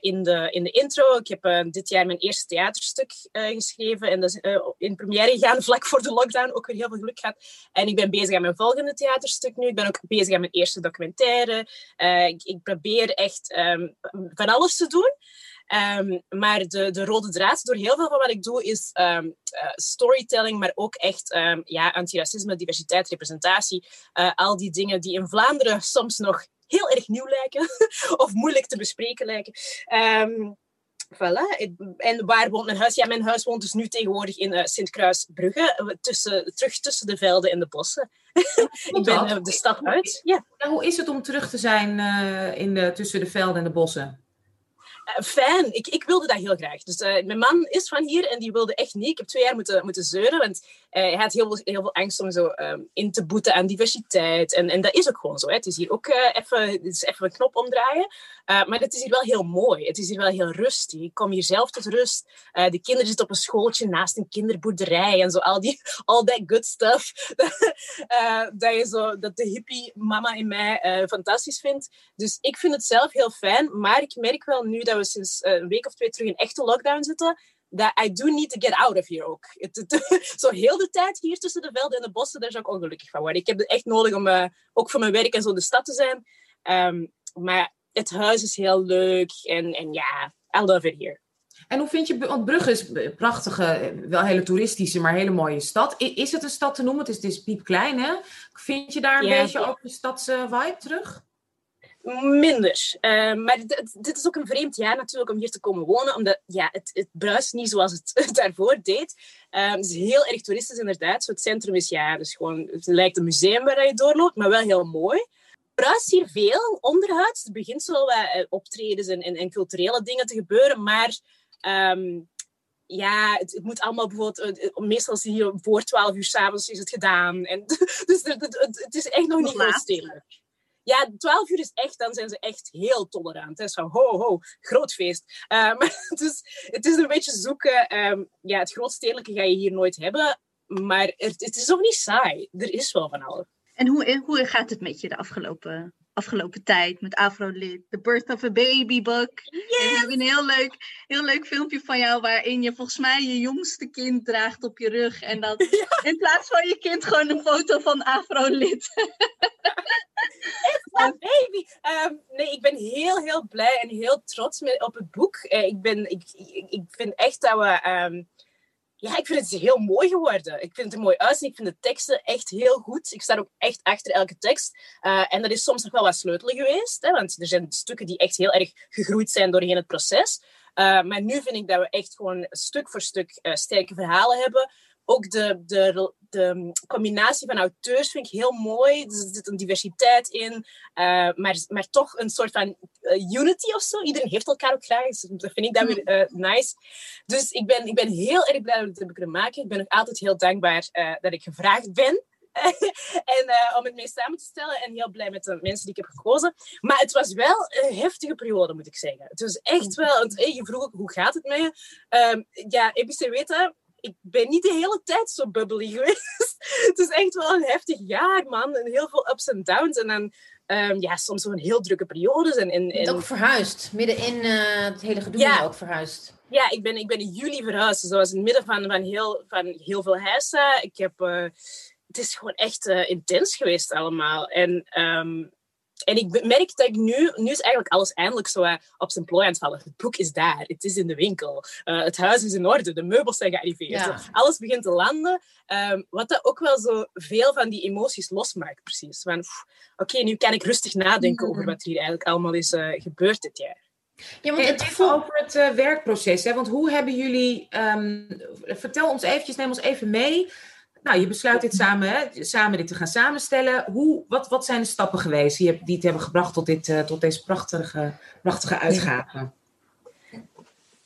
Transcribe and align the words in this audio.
in, 0.00 0.22
de, 0.22 0.48
in 0.50 0.64
de 0.64 0.70
intro. 0.70 1.16
Ik 1.16 1.28
heb 1.28 1.72
dit 1.72 1.88
jaar 1.88 2.06
mijn 2.06 2.18
eerste 2.18 2.46
theaterstuk 2.46 3.12
geschreven 3.32 4.10
en 4.10 4.20
dat 4.20 4.38
in 4.78 4.94
première 4.94 5.30
gegaan 5.30 5.62
vlak 5.68 5.86
voor 5.86 6.02
de 6.02 6.12
lockdown. 6.12 6.52
Ook 6.52 6.66
weer 6.66 6.76
heel 6.76 6.88
veel 6.88 6.98
geluk 6.98 7.18
gehad. 7.18 7.36
En 7.72 7.86
ik 7.86 7.96
ben 7.96 8.10
bezig 8.10 8.34
aan 8.34 8.42
mijn 8.42 8.56
volgende 8.56 8.94
theaterstuk 8.94 9.56
nu. 9.56 9.66
Ik 9.66 9.74
ben 9.74 9.86
ook 9.86 10.00
bezig 10.02 10.34
aan 10.34 10.40
mijn 10.40 10.52
eerste 10.52 10.80
documentaire. 10.80 11.68
Ik, 12.26 12.42
ik, 12.42 12.62
probeer 12.62 13.10
echt 13.10 13.56
um, 13.56 13.96
van 14.34 14.48
alles 14.48 14.76
te 14.76 14.86
doen. 14.86 15.12
Um, 15.98 16.22
maar 16.28 16.58
de, 16.58 16.90
de 16.90 17.04
rode 17.04 17.30
draad 17.30 17.64
door 17.64 17.74
heel 17.74 17.94
veel 17.96 18.08
van 18.08 18.18
wat 18.18 18.30
ik 18.30 18.42
doe 18.42 18.64
is 18.64 18.90
um, 19.00 19.24
uh, 19.26 19.70
storytelling, 19.74 20.58
maar 20.58 20.72
ook 20.74 20.94
echt 20.94 21.34
um, 21.34 21.62
ja, 21.64 21.88
antiracisme, 21.88 22.56
diversiteit, 22.56 23.08
representatie. 23.08 23.88
Uh, 24.20 24.32
al 24.34 24.56
die 24.56 24.70
dingen 24.70 25.00
die 25.00 25.14
in 25.14 25.28
Vlaanderen 25.28 25.80
soms 25.80 26.18
nog 26.18 26.46
heel 26.66 26.90
erg 26.90 27.08
nieuw 27.08 27.26
lijken 27.26 27.68
of 28.24 28.32
moeilijk 28.32 28.66
te 28.66 28.76
bespreken 28.76 29.26
lijken. 29.26 29.52
Voilà. 31.14 31.56
En 31.96 32.26
waar 32.26 32.50
woont 32.50 32.66
mijn 32.66 32.78
huis? 32.78 32.94
Ja, 32.94 33.06
mijn 33.06 33.22
huis 33.22 33.44
woont 33.44 33.60
dus 33.60 33.72
nu 33.72 33.88
tegenwoordig 33.88 34.38
in 34.38 34.52
uh, 34.52 34.64
Sint-Kruisbrugge, 34.64 35.96
tussen, 36.00 36.52
terug 36.54 36.80
tussen 36.80 37.06
de 37.06 37.16
velden 37.16 37.50
en 37.50 37.58
de 37.58 37.66
bossen. 37.68 38.10
ik 38.98 39.02
ben 39.04 39.24
uh, 39.24 39.42
de 39.42 39.52
stad 39.52 39.84
uit. 39.84 40.20
Ja. 40.22 40.44
En 40.56 40.70
hoe 40.70 40.86
is 40.86 40.96
het 40.96 41.08
om 41.08 41.22
terug 41.22 41.50
te 41.50 41.58
zijn 41.58 41.98
uh, 41.98 42.58
in 42.58 42.74
de, 42.74 42.92
tussen 42.92 43.20
de 43.20 43.26
velden 43.26 43.56
en 43.56 43.64
de 43.64 43.70
bossen? 43.70 44.23
Uh, 45.04 45.24
fijn. 45.24 45.74
Ik, 45.74 45.88
ik 45.88 46.04
wilde 46.04 46.26
dat 46.26 46.36
heel 46.36 46.56
graag. 46.56 46.82
Dus 46.82 47.00
uh, 47.00 47.24
mijn 47.24 47.38
man 47.38 47.66
is 47.68 47.88
van 47.88 48.08
hier 48.08 48.26
en 48.28 48.38
die 48.38 48.52
wilde 48.52 48.74
echt 48.74 48.94
niet. 48.94 49.08
Ik 49.08 49.18
heb 49.18 49.26
twee 49.26 49.42
jaar 49.42 49.54
moeten, 49.54 49.84
moeten 49.84 50.02
zeuren, 50.02 50.38
want 50.38 50.62
uh, 50.64 51.02
hij 51.02 51.16
had 51.16 51.32
heel 51.32 51.46
veel, 51.46 51.60
heel 51.64 51.80
veel 51.80 51.94
angst 51.94 52.20
om 52.20 52.30
zo 52.30 52.52
um, 52.56 52.88
in 52.92 53.12
te 53.12 53.24
boeten 53.26 53.54
aan 53.54 53.66
diversiteit. 53.66 54.54
En, 54.54 54.68
en 54.68 54.80
dat 54.80 54.94
is 54.94 55.08
ook 55.08 55.18
gewoon 55.18 55.38
zo. 55.38 55.46
Hè. 55.46 55.54
Het 55.54 55.66
is 55.66 55.76
hier 55.76 55.90
ook 55.90 56.06
even, 56.32 56.68
het 56.68 56.84
is 56.84 57.02
even 57.02 57.26
een 57.26 57.32
knop 57.32 57.56
omdraaien. 57.56 58.06
Maar 58.44 58.78
het 58.78 58.94
is 58.94 59.02
hier 59.02 59.10
wel 59.10 59.20
heel 59.20 59.42
mooi. 59.42 59.86
Het 59.86 59.98
is 59.98 60.08
hier 60.08 60.18
wel 60.18 60.30
heel 60.30 60.50
rustig. 60.50 61.00
Ik 61.00 61.14
kom 61.14 61.30
hier 61.30 61.42
zelf 61.42 61.70
tot 61.70 61.86
rust. 61.86 62.48
de 62.52 62.80
kinderen 62.80 63.06
zitten 63.06 63.24
op 63.24 63.30
een 63.30 63.36
schooltje 63.36 63.88
naast 63.88 64.16
een 64.16 64.28
kinderboerderij 64.28 65.22
en 65.22 65.30
zo. 65.30 65.38
Al 65.38 65.60
die, 65.60 65.80
all 66.04 66.24
that 66.24 66.42
good 66.46 66.66
stuff. 66.66 67.12
dat, 68.54 68.74
je 68.74 68.86
zo, 68.88 69.18
dat 69.18 69.36
de 69.36 69.48
hippie 69.48 69.92
mama 69.94 70.34
in 70.34 70.46
mij 70.46 71.06
fantastisch 71.08 71.60
vindt. 71.60 71.88
Dus 72.16 72.38
ik 72.40 72.56
vind 72.56 72.74
het 72.74 72.84
zelf 72.84 73.12
heel 73.12 73.30
fijn. 73.30 73.78
Maar 73.78 74.02
ik 74.02 74.16
merk 74.16 74.44
wel 74.44 74.62
nu 74.62 74.80
dat 74.80 74.96
we 74.96 75.04
sinds 75.04 75.40
eh, 75.40 75.52
een 75.52 75.68
week 75.68 75.86
of 75.86 75.94
twee 75.94 76.10
terug 76.10 76.28
in 76.28 76.36
echte 76.36 76.64
lockdown 76.64 77.02
zitten, 77.02 77.40
dat 77.68 77.92
I 78.04 78.12
do 78.12 78.24
need 78.24 78.50
to 78.50 78.68
get 78.68 78.78
out 78.78 78.98
of 78.98 79.08
here 79.08 79.24
ook. 79.24 79.44
zo 80.42 80.50
heel 80.50 80.76
de 80.76 80.88
tijd 80.90 81.20
hier 81.20 81.38
tussen 81.38 81.62
de 81.62 81.70
velden 81.72 81.98
en 81.98 82.04
de 82.04 82.12
bossen, 82.12 82.40
daar 82.40 82.50
zou 82.50 82.62
ik 82.62 82.70
ongelukkig 82.70 83.10
van 83.10 83.20
worden. 83.20 83.40
Ik 83.40 83.46
heb 83.46 83.58
het 83.58 83.68
echt 83.68 83.84
nodig 83.84 84.14
om 84.14 84.50
ook 84.72 84.90
voor 84.90 85.00
mijn 85.00 85.12
werk 85.12 85.34
en 85.34 85.42
zo 85.42 85.52
de 85.52 85.60
stad 85.60 85.84
te 85.84 85.92
zijn. 85.92 86.24
Um, 86.88 87.12
maar 87.34 87.74
het 87.94 88.10
huis 88.10 88.42
is 88.42 88.56
heel 88.56 88.84
leuk 88.84 89.32
en, 89.42 89.72
en 89.72 89.92
ja, 89.92 90.34
I 90.58 90.60
love 90.60 90.92
it 90.92 90.98
here. 90.98 91.22
En 91.68 91.78
hoe 91.78 91.88
vind 91.88 92.06
je, 92.06 92.18
want 92.18 92.44
Brugge 92.44 92.70
is 92.70 92.88
een 92.88 93.14
prachtige, 93.14 93.94
wel 94.08 94.22
hele 94.22 94.42
toeristische, 94.42 95.00
maar 95.00 95.14
hele 95.14 95.30
mooie 95.30 95.60
stad. 95.60 95.94
Is 95.98 96.32
het 96.32 96.42
een 96.42 96.48
stad 96.48 96.74
te 96.74 96.82
noemen? 96.82 97.04
Het 97.04 97.08
is, 97.08 97.22
het 97.22 97.32
is 97.32 97.42
piepklein, 97.42 97.98
hè? 97.98 98.14
Vind 98.52 98.92
je 98.92 99.00
daar 99.00 99.22
een 99.22 99.28
beetje 99.28 99.66
ook 99.66 99.82
de 99.82 99.88
stadse 99.88 100.46
vibe 100.50 100.76
terug? 100.78 101.24
Minder. 102.22 102.96
Uh, 103.00 103.34
maar 103.34 103.58
dit, 103.92 104.16
is 104.16 104.26
ook 104.26 104.36
een 104.36 104.46
vreemd 104.46 104.76
jaar 104.76 104.96
natuurlijk 104.96 105.30
om 105.30 105.38
hier 105.38 105.50
te 105.50 105.60
komen 105.60 105.84
wonen, 105.84 106.16
omdat 106.16 106.40
ja, 106.46 106.68
het, 106.72 106.90
het 106.92 107.08
bruist 107.12 107.52
niet 107.52 107.68
zoals 107.68 107.92
het, 107.92 108.10
het 108.14 108.34
daarvoor 108.40 108.78
deed. 108.82 109.14
Uh, 109.50 109.70
het 109.70 109.84
is 109.84 109.94
heel 109.94 110.26
erg 110.26 110.40
toeristisch 110.40 110.78
inderdaad. 110.78 111.24
Zo 111.24 111.30
het 111.30 111.40
centrum 111.40 111.74
is 111.74 111.88
ja, 111.88 112.16
dus 112.16 112.34
gewoon, 112.34 112.68
het 112.70 112.86
lijkt 112.86 113.16
een 113.16 113.24
museum 113.24 113.64
waar 113.64 113.86
je 113.86 113.94
doorloopt, 113.94 114.36
maar 114.36 114.48
wel 114.48 114.60
heel 114.60 114.84
mooi 114.84 115.26
bruist 115.74 116.10
hier 116.10 116.28
veel 116.28 116.78
onderhuid. 116.80 117.40
Het 117.42 117.52
begint 117.52 117.82
zo 117.82 117.92
wat 117.92 118.28
uh, 118.36 118.44
optredens 118.48 119.08
en, 119.08 119.20
en, 119.20 119.34
en, 119.34 119.50
culturele 119.50 120.02
dingen 120.02 120.26
te 120.26 120.34
gebeuren, 120.34 120.82
maar 120.82 121.18
um, 121.68 122.28
ja, 122.86 123.36
het, 123.36 123.52
het, 123.52 123.62
moet 123.62 123.80
allemaal 123.80 124.06
bijvoorbeeld, 124.06 124.58
uh, 124.58 124.86
meestal 124.86 125.14
is 125.14 125.24
het 125.24 125.32
hier 125.32 125.52
voor 125.56 125.82
12 125.82 126.14
uur 126.14 126.24
s'avonds 126.24 126.68
is 126.68 126.78
het 126.78 126.88
gedaan. 126.88 127.44
En, 127.44 127.64
dus 128.06 128.22
het, 128.22 128.40
het, 128.40 128.82
het, 128.84 128.94
is 128.94 129.08
echt 129.08 129.26
nog 129.26 129.40
niet 129.40 129.86
heel. 129.86 130.22
Ja, 130.82 131.10
12 131.18 131.50
uur 131.50 131.58
is 131.58 131.70
echt, 131.74 131.98
dan 131.98 132.14
zijn 132.14 132.28
ze 132.28 132.38
echt 132.38 132.68
heel 132.72 133.08
tolerant. 133.08 133.58
Hè. 133.58 133.68
Zo, 133.68 133.88
ho, 133.88 134.18
ho, 134.18 134.38
groot 134.60 134.92
feest. 134.92 135.46
Uh, 135.52 135.58
maar 135.78 136.04
het 136.66 136.84
is 136.86 136.96
een 136.96 137.06
beetje 137.06 137.32
zoeken. 137.32 137.96
Um, 137.98 138.28
ja, 138.40 138.58
het 138.58 138.72
grootstedelijke 138.72 139.32
ga 139.32 139.42
je 139.42 139.56
hier 139.56 139.72
nooit 139.72 139.96
hebben. 139.96 140.40
Maar 140.66 141.12
het, 141.16 141.40
het 141.40 141.56
is 141.56 141.72
ook 141.72 141.80
niet 141.80 141.94
saai. 141.94 142.48
Er 142.52 142.72
is 142.72 142.92
wel 142.92 143.08
van 143.08 143.22
alles. 143.22 143.46
En 143.74 143.88
hoe, 143.88 144.22
hoe 144.24 144.46
gaat 144.46 144.70
het 144.70 144.80
met 144.80 145.00
je 145.00 145.08
de 145.08 145.16
afgelopen, 145.16 145.94
afgelopen 146.12 146.62
tijd 146.64 147.00
met 147.00 147.14
Afro-lid? 147.14 147.82
The 147.90 148.00
Birth 148.00 148.30
of 148.32 148.42
a 148.42 148.50
Baby 148.50 149.02
book. 149.02 149.40
Yes! 149.44 149.78
En 149.80 149.88
we 149.90 149.96
hebben 149.98 150.20
een 150.20 150.26
heel 150.26 150.44
leuk, 150.44 150.76
heel 151.06 151.24
leuk 151.24 151.46
filmpje 151.46 151.80
van 151.80 151.98
jou 151.98 152.20
waarin 152.20 152.62
je 152.62 152.74
volgens 152.74 152.98
mij 152.98 153.22
je 153.22 153.38
jongste 153.38 153.90
kind 153.90 154.24
draagt 154.24 154.64
op 154.64 154.78
je 154.78 154.88
rug. 154.88 155.22
En 155.22 155.40
dat 155.40 155.60
in 156.02 156.16
plaats 156.16 156.48
van 156.48 156.68
je 156.68 156.78
kind 156.78 157.04
gewoon 157.04 157.30
een 157.30 157.42
foto 157.42 157.78
van 157.78 158.02
Afro-lid. 158.02 158.88
baby. 160.94 161.64
Um, 162.06 162.20
nee, 162.30 162.52
ik 162.52 162.60
ben 162.60 162.76
heel, 162.76 163.18
heel 163.18 163.46
blij 163.48 163.78
en 163.82 163.88
heel 163.88 164.22
trots 164.24 164.60
met, 164.60 164.82
op 164.82 164.94
het 164.94 165.10
boek. 165.10 165.38
Uh, 165.48 165.62
ik, 165.62 165.80
ben, 165.80 166.10
ik, 166.10 166.22
ik, 166.68 166.84
vind 166.88 167.14
echt 167.14 167.40
dat 167.40 167.58
we... 167.58 167.90
Um, 167.90 168.28
ja, 169.04 169.16
ik 169.16 169.26
vind 169.26 169.50
het 169.50 169.60
heel 169.60 169.78
mooi 169.78 170.08
geworden. 170.08 170.62
Ik 170.62 170.74
vind 170.74 170.86
het 170.86 170.94
er 170.94 171.00
mooi 171.00 171.16
uitzien. 171.16 171.48
Ik 171.48 171.56
vind 171.56 171.68
de 171.68 171.76
teksten 171.80 172.22
echt 172.22 172.50
heel 172.50 172.78
goed. 172.78 173.12
Ik 173.12 173.22
sta 173.22 173.36
ook 173.36 173.50
echt 173.58 173.80
achter 173.82 174.12
elke 174.12 174.38
tekst. 174.38 174.78
Uh, 175.02 175.34
en 175.34 175.42
dat 175.42 175.50
is 175.50 175.62
soms 175.62 175.82
nog 175.82 175.92
wel 175.92 176.02
wat 176.02 176.16
sleutelen 176.16 176.56
geweest. 176.56 177.02
Hè, 177.02 177.10
want 177.10 177.40
er 177.40 177.46
zijn 177.46 177.66
stukken 177.68 178.06
die 178.06 178.18
echt 178.18 178.36
heel 178.36 178.52
erg 178.52 178.72
gegroeid 178.88 179.30
zijn 179.30 179.50
doorheen 179.50 179.76
het 179.76 179.86
proces. 179.86 180.42
Uh, 180.74 181.02
maar 181.02 181.22
nu 181.22 181.32
vind 181.32 181.56
ik 181.56 181.68
dat 181.68 181.78
we 181.78 181.88
echt 181.88 182.14
gewoon 182.14 182.46
stuk 182.50 182.90
voor 182.90 183.00
stuk 183.00 183.38
uh, 183.42 183.54
sterke 183.54 183.94
verhalen 183.94 184.38
hebben 184.38 184.70
ook 185.04 185.30
de, 185.30 185.62
de, 185.66 186.12
de 186.34 186.72
combinatie 186.86 187.46
van 187.46 187.58
auteurs 187.58 188.10
vind 188.10 188.26
ik 188.26 188.32
heel 188.32 188.52
mooi. 188.52 189.02
Er 189.02 189.10
zit 189.10 189.48
een 189.48 189.56
diversiteit 189.56 190.28
in, 190.28 190.52
uh, 190.52 191.30
maar, 191.34 191.56
maar 191.68 191.90
toch 191.90 192.18
een 192.18 192.30
soort 192.30 192.50
van 192.50 192.76
uh, 193.02 193.32
unity 193.40 193.72
of 193.72 193.82
zo. 193.82 194.02
Iedereen 194.02 194.28
heeft 194.28 194.46
elkaar 194.46 194.72
ook 194.72 194.84
graag, 194.84 195.06
dus 195.06 195.20
dat 195.20 195.52
vind 195.52 195.66
ik 195.66 195.74
dan 195.74 195.86
weer 195.86 196.20
uh, 196.20 196.26
nice. 196.28 196.74
Dus 197.26 197.50
ik 197.50 197.66
ben, 197.66 197.86
ik 197.86 197.94
ben 197.94 198.08
heel 198.08 198.46
erg 198.46 198.60
blij 198.60 198.74
dat 198.74 198.82
we 198.82 198.88
het 198.88 198.98
hebben 198.98 199.14
kunnen 199.14 199.34
maken. 199.34 199.62
Ik 199.62 199.68
ben 199.68 199.80
ook 199.80 199.92
altijd 199.92 200.18
heel 200.18 200.36
dankbaar 200.36 200.88
dat 201.20 201.32
ik 201.32 201.42
gevraagd 201.42 201.92
ben. 201.92 202.22
en 203.34 203.76
om 203.78 203.84
het 203.84 203.94
mee 203.94 204.08
samen 204.08 204.38
te 204.38 204.44
stellen 204.44 204.76
en 204.82 204.92
heel 204.92 205.10
blij 205.10 205.30
met 205.30 205.44
de 205.44 205.58
mensen 205.60 205.86
die 205.86 205.94
ik 205.94 205.96
heb 205.96 206.14
gekozen. 206.14 206.54
Maar 206.80 206.98
het 206.98 207.12
was 207.12 207.32
wel 207.32 207.56
een 207.68 207.96
heftige 207.96 208.34
periode, 208.34 208.74
moet 208.74 208.86
ik 208.86 208.96
zeggen. 208.96 209.26
Het 209.28 209.40
was 209.40 209.56
echt 209.56 209.94
wel, 209.94 210.18
want, 210.18 210.34
je 210.34 210.64
vroeg 210.64 210.82
ook 210.82 210.92
hoe 210.92 211.12
gaat 211.12 211.34
het 211.34 211.44
met 211.44 211.58
je? 211.58 211.72
Uh, 212.10 212.64
ja, 212.68 212.92
EBC 212.92 213.28
weten, 213.28 213.74
ik 214.04 214.16
ben 214.20 214.48
niet 214.48 214.62
de 214.62 214.72
hele 214.72 215.00
tijd 215.04 215.30
zo 215.30 215.50
bubbly 215.50 215.90
geweest. 215.90 216.56
het 216.88 216.98
is 216.98 217.08
echt 217.08 217.34
wel 217.34 217.54
een 217.54 217.64
heftig 217.64 217.98
jaar, 218.00 218.44
man. 218.48 218.74
En 218.74 218.90
heel 218.90 219.08
veel 219.08 219.28
ups 219.30 219.46
en 219.46 219.62
downs. 219.62 219.98
En 219.98 220.06
dan 220.06 220.32
um, 220.66 221.00
ja, 221.00 221.16
soms 221.16 221.42
zo'n 221.42 221.58
heel 221.58 221.80
drukke 221.80 222.04
periodes. 222.04 222.56
En, 222.56 222.70
en, 222.70 222.90
en... 222.90 223.10
Ook 223.10 223.22
verhuisd. 223.22 223.92
Midden 223.92 224.16
in 224.16 224.34
uh, 224.34 224.84
het 224.84 225.00
hele 225.00 225.20
gedoe 225.20 225.40
ja. 225.40 225.64
ook 225.64 225.74
verhuisd. 225.74 226.34
Ja, 226.48 226.70
ik 226.70 226.82
ben, 226.82 226.96
ik 226.96 227.06
ben 227.06 227.18
in 227.18 227.30
juli 227.30 227.62
verhuisd. 227.62 228.00
Zoals 228.00 228.30
in 228.30 228.36
het 228.36 228.44
midden 228.44 228.64
van, 228.64 228.82
van, 228.90 229.02
heel, 229.02 229.44
van 229.48 229.66
heel 229.66 230.02
veel 230.02 230.18
huizen. 230.18 230.82
Ik 230.82 230.96
heb... 230.96 231.20
Uh, 231.20 231.46
het 232.06 232.18
is 232.18 232.34
gewoon 232.34 232.54
echt 232.54 232.86
uh, 232.86 233.10
intens 233.10 233.56
geweest 233.56 233.92
allemaal. 233.92 234.46
En 234.46 235.00
um, 235.00 235.53
en 236.04 236.16
ik 236.16 236.44
merk 236.44 236.76
dat 236.76 236.88
ik 236.88 236.96
nu, 236.96 237.32
nu 237.34 237.50
is 237.50 237.60
eigenlijk 237.60 237.88
alles 237.88 238.12
eindelijk 238.12 238.48
zo 238.48 238.62
uh, 238.62 238.74
op 238.98 239.10
zijn 239.10 239.24
plooi 239.24 239.44
aan 239.44 239.50
het 239.50 239.60
vallen. 239.60 239.80
Het 239.84 239.96
boek 239.96 240.16
is 240.16 240.32
daar, 240.32 240.64
het 240.66 240.84
is 240.84 240.96
in 240.96 241.06
de 241.06 241.14
winkel, 241.14 241.64
uh, 241.84 242.02
het 242.02 242.16
huis 242.16 242.44
is 242.44 242.52
in 242.52 242.66
orde, 242.66 242.92
de 242.92 243.02
meubels 243.02 243.36
zijn 243.36 243.50
gearriveerd. 243.50 243.90
Ja. 243.90 244.20
Alles 244.32 244.58
begint 244.58 244.82
te 244.82 244.90
landen, 244.90 245.42
um, 245.92 246.06
wat 246.10 246.28
dat 246.28 246.44
ook 246.44 246.58
wel 246.58 246.78
zo 246.78 247.04
veel 247.12 247.52
van 247.52 247.68
die 247.68 247.82
emoties 247.82 248.30
losmaakt, 248.30 248.82
precies. 248.82 249.22
Van, 249.22 249.44
oké, 249.96 250.22
nu 250.22 250.36
kan 250.36 250.52
ik 250.52 250.62
rustig 250.62 250.94
nadenken 250.94 251.48
over 251.48 251.64
wat 251.64 251.82
hier 251.82 251.96
eigenlijk 251.96 252.26
allemaal 252.26 252.52
is 252.52 252.72
uh, 252.72 253.00
gebeurd 253.00 253.40
dit 253.40 253.58
jaar. 253.58 253.82
Ja, 254.42 254.54
want 254.54 254.68
het 254.68 254.82
gevoel... 254.82 255.12
over 255.12 255.34
het 255.34 255.54
uh, 255.54 255.68
werkproces, 255.68 256.44
hè? 256.44 256.54
want 256.54 256.68
hoe 256.68 256.90
hebben 256.90 257.16
jullie, 257.16 257.68
um, 257.70 258.26
vertel 258.64 259.10
ons 259.10 259.22
eventjes, 259.22 259.56
neem 259.56 259.68
ons 259.68 259.80
even 259.80 260.10
mee 260.10 260.52
nou, 261.04 261.20
je 261.20 261.26
besluit 261.26 261.60
dit 261.60 261.74
samen, 261.74 262.30
samen 262.32 262.78
dit 262.78 262.86
te 262.86 262.94
gaan 262.94 263.06
samenstellen. 263.06 263.84
Hoe, 263.92 264.24
wat, 264.28 264.48
wat 264.48 264.64
zijn 264.64 264.80
de 264.80 264.86
stappen 264.86 265.18
geweest 265.18 265.58
die, 265.58 265.80
het 265.84 266.02
hebben 266.02 266.22
gebracht 266.22 266.54
tot, 266.54 266.66
dit, 266.66 266.88
uh, 266.88 267.00
tot 267.00 267.20
deze 267.20 267.44
prachtige, 267.44 268.14
prachtige 268.42 268.78
uitgave? 268.78 269.50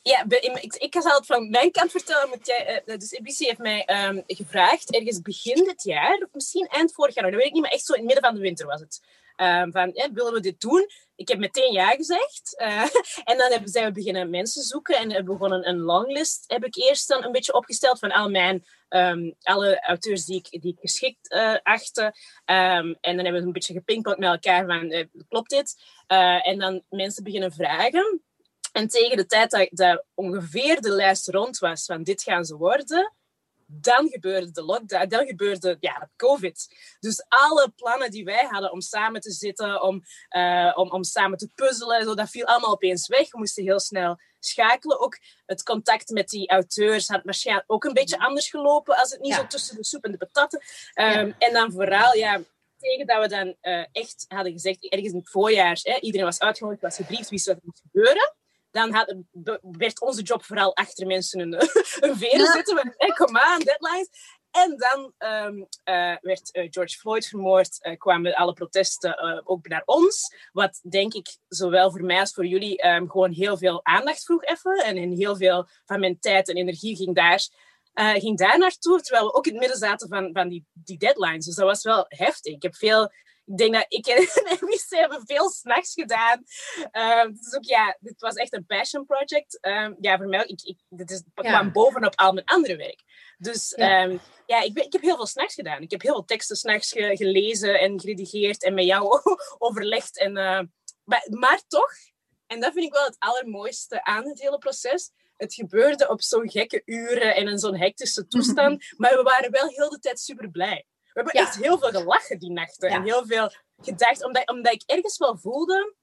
Ja, 0.01 0.25
ik, 0.29 0.75
ik 0.75 0.95
zal 0.99 1.15
het 1.15 1.25
van 1.25 1.49
mijn 1.49 1.71
kant 1.71 1.91
vertellen. 1.91 2.39
Jij, 2.41 2.83
uh, 2.85 2.97
dus 2.97 3.17
ABC 3.19 3.37
heeft 3.37 3.57
mij 3.57 4.07
um, 4.07 4.23
gevraagd, 4.27 4.95
ergens 4.95 5.21
begin 5.21 5.63
dit 5.63 5.83
jaar, 5.83 6.17
of 6.17 6.29
misschien 6.31 6.67
eind 6.67 6.93
vorig 6.93 7.15
jaar, 7.15 7.31
dat 7.31 7.33
weet 7.33 7.47
ik 7.47 7.53
niet, 7.53 7.61
maar 7.61 7.71
echt 7.71 7.85
zo 7.85 7.93
in 7.93 7.99
het 7.99 8.07
midden 8.07 8.25
van 8.25 8.35
de 8.35 8.41
winter 8.41 8.65
was 8.65 8.79
het. 8.79 9.01
Um, 9.37 9.71
van, 9.71 9.91
willen 10.13 10.33
we 10.33 10.39
dit 10.39 10.61
doen? 10.61 10.89
Ik 11.15 11.27
heb 11.27 11.39
meteen 11.39 11.73
ja 11.73 11.89
gezegd. 11.89 12.55
En 13.29 13.37
dan 13.37 13.51
hebben, 13.51 13.69
zijn 13.69 13.85
we 13.85 13.91
beginnen 13.91 14.29
mensen 14.29 14.63
zoeken 14.63 14.97
en 14.97 15.11
hebben 15.11 15.33
begonnen 15.33 15.67
een 15.67 15.79
longlist. 15.79 16.43
Heb 16.47 16.65
ik 16.65 16.75
eerst 16.75 17.07
dan 17.07 17.23
een 17.23 17.31
beetje 17.31 17.53
opgesteld 17.53 17.99
van 17.99 18.11
al 18.11 18.29
mijn, 18.29 18.65
um, 18.89 19.35
alle 19.41 19.81
auteurs 19.81 20.25
die 20.25 20.37
ik, 20.37 20.61
die 20.61 20.73
ik 20.73 20.79
geschikt 20.79 21.33
uh, 21.33 21.55
achtte. 21.63 22.03
Um, 22.45 22.97
en 23.01 23.15
dan 23.15 23.25
hebben 23.25 23.33
we 23.33 23.47
een 23.47 23.51
beetje 23.51 23.73
gepingpongd 23.73 24.19
met 24.19 24.29
elkaar 24.29 24.65
van, 24.65 24.91
uh, 24.91 25.05
klopt 25.27 25.49
dit? 25.49 25.97
en 26.41 26.59
dan 26.59 26.83
mensen 26.89 27.23
beginnen 27.23 27.51
vragen. 27.51 28.21
En 28.71 28.87
tegen 28.87 29.17
de 29.17 29.25
tijd 29.25 29.51
dat, 29.51 29.67
dat 29.71 30.05
ongeveer 30.13 30.81
de 30.81 30.91
lijst 30.91 31.29
rond 31.29 31.57
was 31.57 31.85
van 31.85 32.03
dit 32.03 32.23
gaan 32.23 32.45
ze 32.45 32.55
worden, 32.55 33.13
dan 33.71 34.09
gebeurde 34.09 34.51
de 34.51 34.63
lockdown, 34.63 35.07
dan 35.07 35.25
gebeurde 35.25 35.77
ja, 35.79 36.09
COVID. 36.15 36.75
Dus 36.99 37.25
alle 37.27 37.71
plannen 37.75 38.11
die 38.11 38.23
wij 38.23 38.45
hadden 38.49 38.71
om 38.71 38.81
samen 38.81 39.21
te 39.21 39.31
zitten, 39.31 39.81
om, 39.81 40.03
uh, 40.29 40.73
om, 40.75 40.91
om 40.91 41.03
samen 41.03 41.37
te 41.37 41.49
puzzelen, 41.55 42.03
zo, 42.03 42.15
dat 42.15 42.29
viel 42.29 42.45
allemaal 42.45 42.71
opeens 42.71 43.07
weg. 43.07 43.31
We 43.31 43.37
moesten 43.37 43.63
heel 43.63 43.79
snel 43.79 44.19
schakelen. 44.39 44.99
Ook 44.99 45.17
het 45.45 45.63
contact 45.63 46.09
met 46.09 46.29
die 46.29 46.49
auteurs 46.49 47.07
had 47.07 47.21
waarschijnlijk 47.23 47.71
ook 47.71 47.83
een 47.83 47.93
beetje 47.93 48.19
anders 48.19 48.49
gelopen 48.49 48.97
als 48.97 49.11
het 49.11 49.21
niet 49.21 49.33
zo 49.33 49.47
tussen 49.47 49.75
de 49.75 49.85
soep 49.85 50.03
en 50.03 50.11
de 50.11 50.17
patatten. 50.17 50.61
Um, 50.95 51.35
En 51.37 51.53
dan 51.53 51.71
vooral, 51.71 52.15
ja, 52.15 52.41
tegen 52.77 53.07
dat 53.07 53.21
we 53.21 53.27
dan 53.27 53.55
uh, 53.61 53.85
echt 53.91 54.25
hadden 54.27 54.51
gezegd, 54.51 54.89
ergens 54.89 55.11
in 55.11 55.19
het 55.19 55.29
voorjaar, 55.29 55.79
hè, 55.81 55.99
iedereen 55.99 56.25
was 56.25 56.39
uitgenodigd, 56.39 56.81
was 56.81 56.95
gebriefd, 56.95 57.29
wist 57.29 57.45
wat 57.45 57.55
er 57.55 57.61
moest 57.65 57.81
gebeuren 57.91 58.37
dan 58.71 59.05
werd 59.61 60.01
onze 60.01 60.21
job 60.21 60.43
vooral 60.43 60.75
achter 60.75 61.07
mensen 61.07 61.39
een, 61.39 61.53
een 62.09 62.17
veren 62.17 62.45
ja. 62.45 62.51
zitten. 62.51 62.75
Met, 62.75 62.95
deadlines. 63.65 64.09
En 64.51 64.77
dan 64.77 65.13
um, 65.31 65.57
uh, 65.59 66.15
werd 66.21 66.55
uh, 66.55 66.67
George 66.69 66.97
Floyd 66.97 67.25
vermoord, 67.25 67.77
uh, 67.81 67.97
kwamen 67.97 68.35
alle 68.35 68.53
protesten 68.53 69.45
ook 69.47 69.67
naar 69.67 69.81
ons. 69.85 70.35
Wat 70.51 70.79
denk 70.89 71.13
ik, 71.13 71.37
zowel 71.47 71.91
voor 71.91 72.03
mij 72.03 72.19
als 72.19 72.33
voor 72.33 72.45
jullie, 72.45 72.87
um, 72.87 73.09
gewoon 73.09 73.31
heel 73.31 73.57
veel 73.57 73.85
aandacht 73.85 74.23
vroeg 74.23 74.43
even. 74.43 74.83
En 74.83 74.97
in 74.97 75.11
heel 75.11 75.35
veel 75.35 75.67
van 75.85 75.99
mijn 75.99 76.19
tijd 76.19 76.49
en 76.49 76.55
energie 76.55 76.95
ging 76.95 77.15
daar, 77.15 77.47
ging 77.99 78.37
daar 78.37 78.57
naartoe. 78.57 79.01
Terwijl 79.01 79.25
we 79.25 79.33
ook 79.33 79.45
in 79.45 79.51
het 79.51 79.61
midden 79.61 79.79
zaten 79.79 80.07
van, 80.07 80.29
van 80.33 80.49
die, 80.49 80.65
die 80.73 80.97
deadlines. 80.97 81.45
Dus 81.45 81.55
dat 81.55 81.65
was 81.65 81.83
wel 81.83 82.05
heftig. 82.07 82.53
Ik 82.53 82.63
heb 82.63 82.75
veel 82.75 83.11
ik 83.49 83.57
denk 83.57 83.73
dat 83.73 83.85
ik 83.87 84.07
en 84.07 84.15
Emice 84.61 84.97
hebben 84.97 85.21
veel 85.25 85.49
s'nachts 85.49 85.93
gedaan. 85.93 86.43
Um, 86.91 87.33
dus 87.41 87.55
ook, 87.55 87.63
ja, 87.63 87.97
dit 87.99 88.21
was 88.21 88.35
echt 88.35 88.53
een 88.53 88.65
passion 88.65 89.05
project. 89.05 89.57
Um, 89.61 89.97
ja, 89.99 90.17
voor 90.17 90.27
mij, 90.27 90.43
ik, 90.45 90.61
ik, 90.61 90.77
dit 90.89 91.11
is, 91.11 91.23
ja. 91.35 91.49
kwam 91.49 91.71
bovenop 91.71 92.15
al 92.15 92.33
mijn 92.33 92.45
andere 92.45 92.75
werk. 92.75 93.03
Dus 93.37 93.73
ja, 93.75 94.03
um, 94.03 94.19
ja 94.45 94.61
ik, 94.61 94.79
ik 94.79 94.93
heb 94.93 95.01
heel 95.01 95.15
veel 95.15 95.27
s'nachts 95.27 95.53
gedaan. 95.53 95.81
Ik 95.81 95.91
heb 95.91 96.01
heel 96.01 96.13
veel 96.13 96.25
teksten 96.25 96.55
s'nachts 96.55 96.91
ge, 96.91 97.15
gelezen 97.17 97.79
en 97.79 97.99
geredigeerd 97.99 98.63
en 98.63 98.73
met 98.73 98.85
jou 98.85 99.21
overlegd. 99.57 100.17
En, 100.17 100.37
uh, 100.37 100.61
maar, 101.03 101.27
maar 101.29 101.61
toch, 101.67 101.91
En 102.47 102.59
dat 102.59 102.73
vind 102.73 102.85
ik 102.85 102.93
wel 102.93 103.05
het 103.05 103.15
allermooiste 103.19 104.03
aan 104.03 104.27
het 104.27 104.41
hele 104.41 104.57
proces. 104.57 105.11
Het 105.39 105.53
gebeurde 105.53 106.07
op 106.09 106.21
zo'n 106.21 106.49
gekke 106.49 106.81
uren 106.85 107.35
en 107.35 107.47
in 107.47 107.57
zo'n 107.59 107.77
hectische 107.77 108.27
toestand. 108.27 108.83
Maar 108.97 109.15
we 109.15 109.23
waren 109.23 109.51
wel 109.51 109.67
heel 109.67 109.89
de 109.89 109.99
tijd 109.99 110.19
super 110.19 110.49
blij. 110.49 110.85
We 111.03 111.09
hebben 111.13 111.33
Ja. 111.37 111.41
echt 111.41 111.55
heel 111.55 111.77
veel 111.79 111.89
gelachen 111.89 112.39
die 112.39 112.51
nachten. 112.51 112.89
Ja. 112.89 112.95
En 112.95 113.03
heel 113.03 113.25
veel 113.25 113.51
gedacht, 113.81 114.25
omdat, 114.25 114.49
omdat 114.49 114.73
ik 114.73 114.83
ergens 114.85 115.17
wel 115.17 115.37
voelde... 115.37 115.95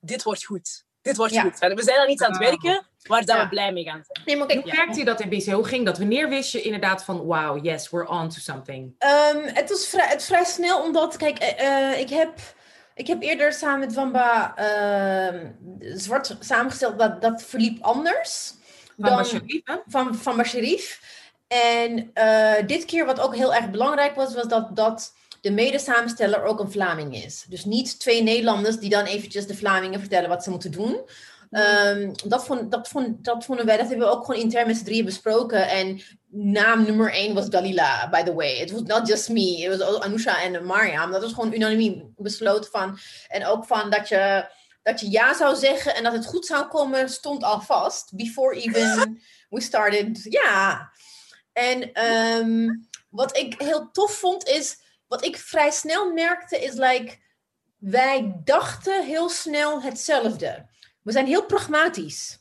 Dit 0.00 0.22
wordt 0.22 0.44
goed. 0.44 0.84
Dit 1.02 1.16
wordt 1.16 1.32
Ja. 1.32 1.42
goed. 1.42 1.58
We 1.58 1.82
zijn 1.82 1.98
aan 1.98 2.10
iets 2.10 2.22
aan 2.22 2.30
het 2.30 2.40
werken 2.40 2.86
waar 3.02 3.24
dat 3.24 3.36
Ja. 3.36 3.42
we 3.42 3.48
blij 3.48 3.72
mee 3.72 3.84
gaan 3.84 4.04
zijn. 4.06 4.26
Nee, 4.26 4.36
maar 4.36 4.46
kijk, 4.46 4.62
Hoe 4.62 4.72
merkte 4.74 4.98
je 4.98 5.04
dat 5.04 5.20
in 5.20 5.28
BC? 5.28 5.44
Hoe 5.46 5.64
ging 5.64 5.84
dat? 5.84 5.98
Wanneer 5.98 6.28
wist 6.28 6.52
je 6.52 6.62
inderdaad 6.62 7.04
van, 7.04 7.18
wow, 7.18 7.64
yes, 7.64 7.90
we're 7.90 8.08
on 8.08 8.28
to 8.28 8.38
something? 8.38 8.94
Ehm, 8.98 9.38
het 9.42 9.68
was 9.70 9.86
vrij, 9.88 10.08
het 10.08 10.24
vrij 10.24 10.44
snel, 10.44 10.82
omdat, 10.82 11.16
kijk, 11.16 11.38
eh, 11.38 11.90
eh, 11.92 12.00
ik, 12.00 12.08
heb, 12.10 12.38
ik 12.94 13.06
heb 13.06 13.22
eerder 13.22 13.52
samen 13.52 13.80
met 13.80 13.94
Wamba 13.94 14.56
ehm, 14.56 15.46
zwart 15.80 16.36
samengesteld, 16.40 16.98
dat, 16.98 17.22
dat 17.22 17.42
verliep 17.42 17.82
anders. 17.82 18.54
Van 18.98 19.08
dan- 19.08 19.16
Bashir, 19.16 19.60
hè? 19.64 19.76
van, 19.86 20.14
van 20.14 20.36
Basharif. 20.36 21.00
En 21.46 22.10
eh, 22.14 22.66
dit 22.66 22.84
keer, 22.84 23.06
wat 23.06 23.20
ook 23.20 23.34
heel 23.34 23.54
erg 23.54 23.70
belangrijk 23.70 24.14
was, 24.14 24.34
was 24.34 24.46
dat, 24.48 24.76
dat 24.76 25.14
de 25.40 25.50
mede-samensteller 25.50 26.42
ook 26.42 26.60
een 26.60 26.70
Vlaming 26.70 27.24
is. 27.24 27.44
Dus 27.48 27.64
niet 27.64 28.00
twee 28.00 28.22
Nederlanders 28.22 28.78
die 28.78 28.90
dan 28.90 29.04
eventjes 29.04 29.46
de 29.46 29.56
Vlamingen 29.56 30.00
vertellen 30.00 30.28
wat 30.28 30.42
ze 30.42 30.50
moeten 30.50 30.70
doen. 30.70 31.00
Ehm, 31.54 32.12
dat, 32.24 32.46
dat, 32.68 32.90
dat 33.22 33.44
vonden 33.44 33.66
wij, 33.66 33.76
dat 33.76 33.88
hebben 33.88 34.06
we 34.06 34.12
ook 34.12 34.24
gewoon 34.24 34.40
intern 34.40 34.66
met 34.66 34.76
z'n 34.76 34.84
drieën 34.84 35.04
besproken. 35.04 35.68
En 35.68 36.00
naam 36.30 36.84
nummer 36.84 37.12
één 37.12 37.34
was 37.34 37.50
Dalila, 37.50 38.08
by 38.10 38.22
the 38.22 38.34
way. 38.34 38.58
It 38.58 38.70
was 38.70 38.82
not 38.82 39.08
just 39.08 39.28
me, 39.28 39.58
it 39.58 39.78
was 39.78 40.00
Anusha 40.00 40.42
en 40.42 40.66
Mariam. 40.66 41.10
Dat 41.10 41.22
was 41.22 41.32
gewoon 41.32 41.52
unaniem 41.52 42.12
besloten 42.16 42.70
van. 42.70 42.98
En 43.28 43.46
ook 43.46 43.64
van 43.64 43.90
dat 43.90 44.08
je, 44.08 44.46
dat 44.82 45.00
je 45.00 45.10
ja 45.10 45.34
zou 45.34 45.56
zeggen 45.56 45.94
en 45.94 46.02
dat 46.02 46.12
het 46.12 46.26
goed 46.26 46.46
zou 46.46 46.66
komen, 46.66 47.08
stond 47.08 47.42
al 47.42 47.60
vast. 47.60 48.16
Before 48.16 48.54
even 48.60 49.20
we 49.48 49.60
started. 49.60 50.20
Ja. 50.22 50.90
En 51.52 51.92
ehm, 51.92 52.68
wat 53.08 53.36
ik 53.36 53.54
heel 53.58 53.90
tof 53.90 54.12
vond 54.12 54.48
is, 54.48 54.76
wat 55.06 55.24
ik 55.24 55.36
vrij 55.36 55.70
snel 55.70 56.12
merkte 56.12 56.58
is 56.58 56.72
like, 56.72 57.18
wij 57.78 58.40
dachten 58.44 59.04
heel 59.04 59.28
snel 59.28 59.82
hetzelfde. 59.82 60.72
We 61.04 61.12
zijn 61.12 61.26
heel 61.26 61.44
pragmatisch. 61.44 62.38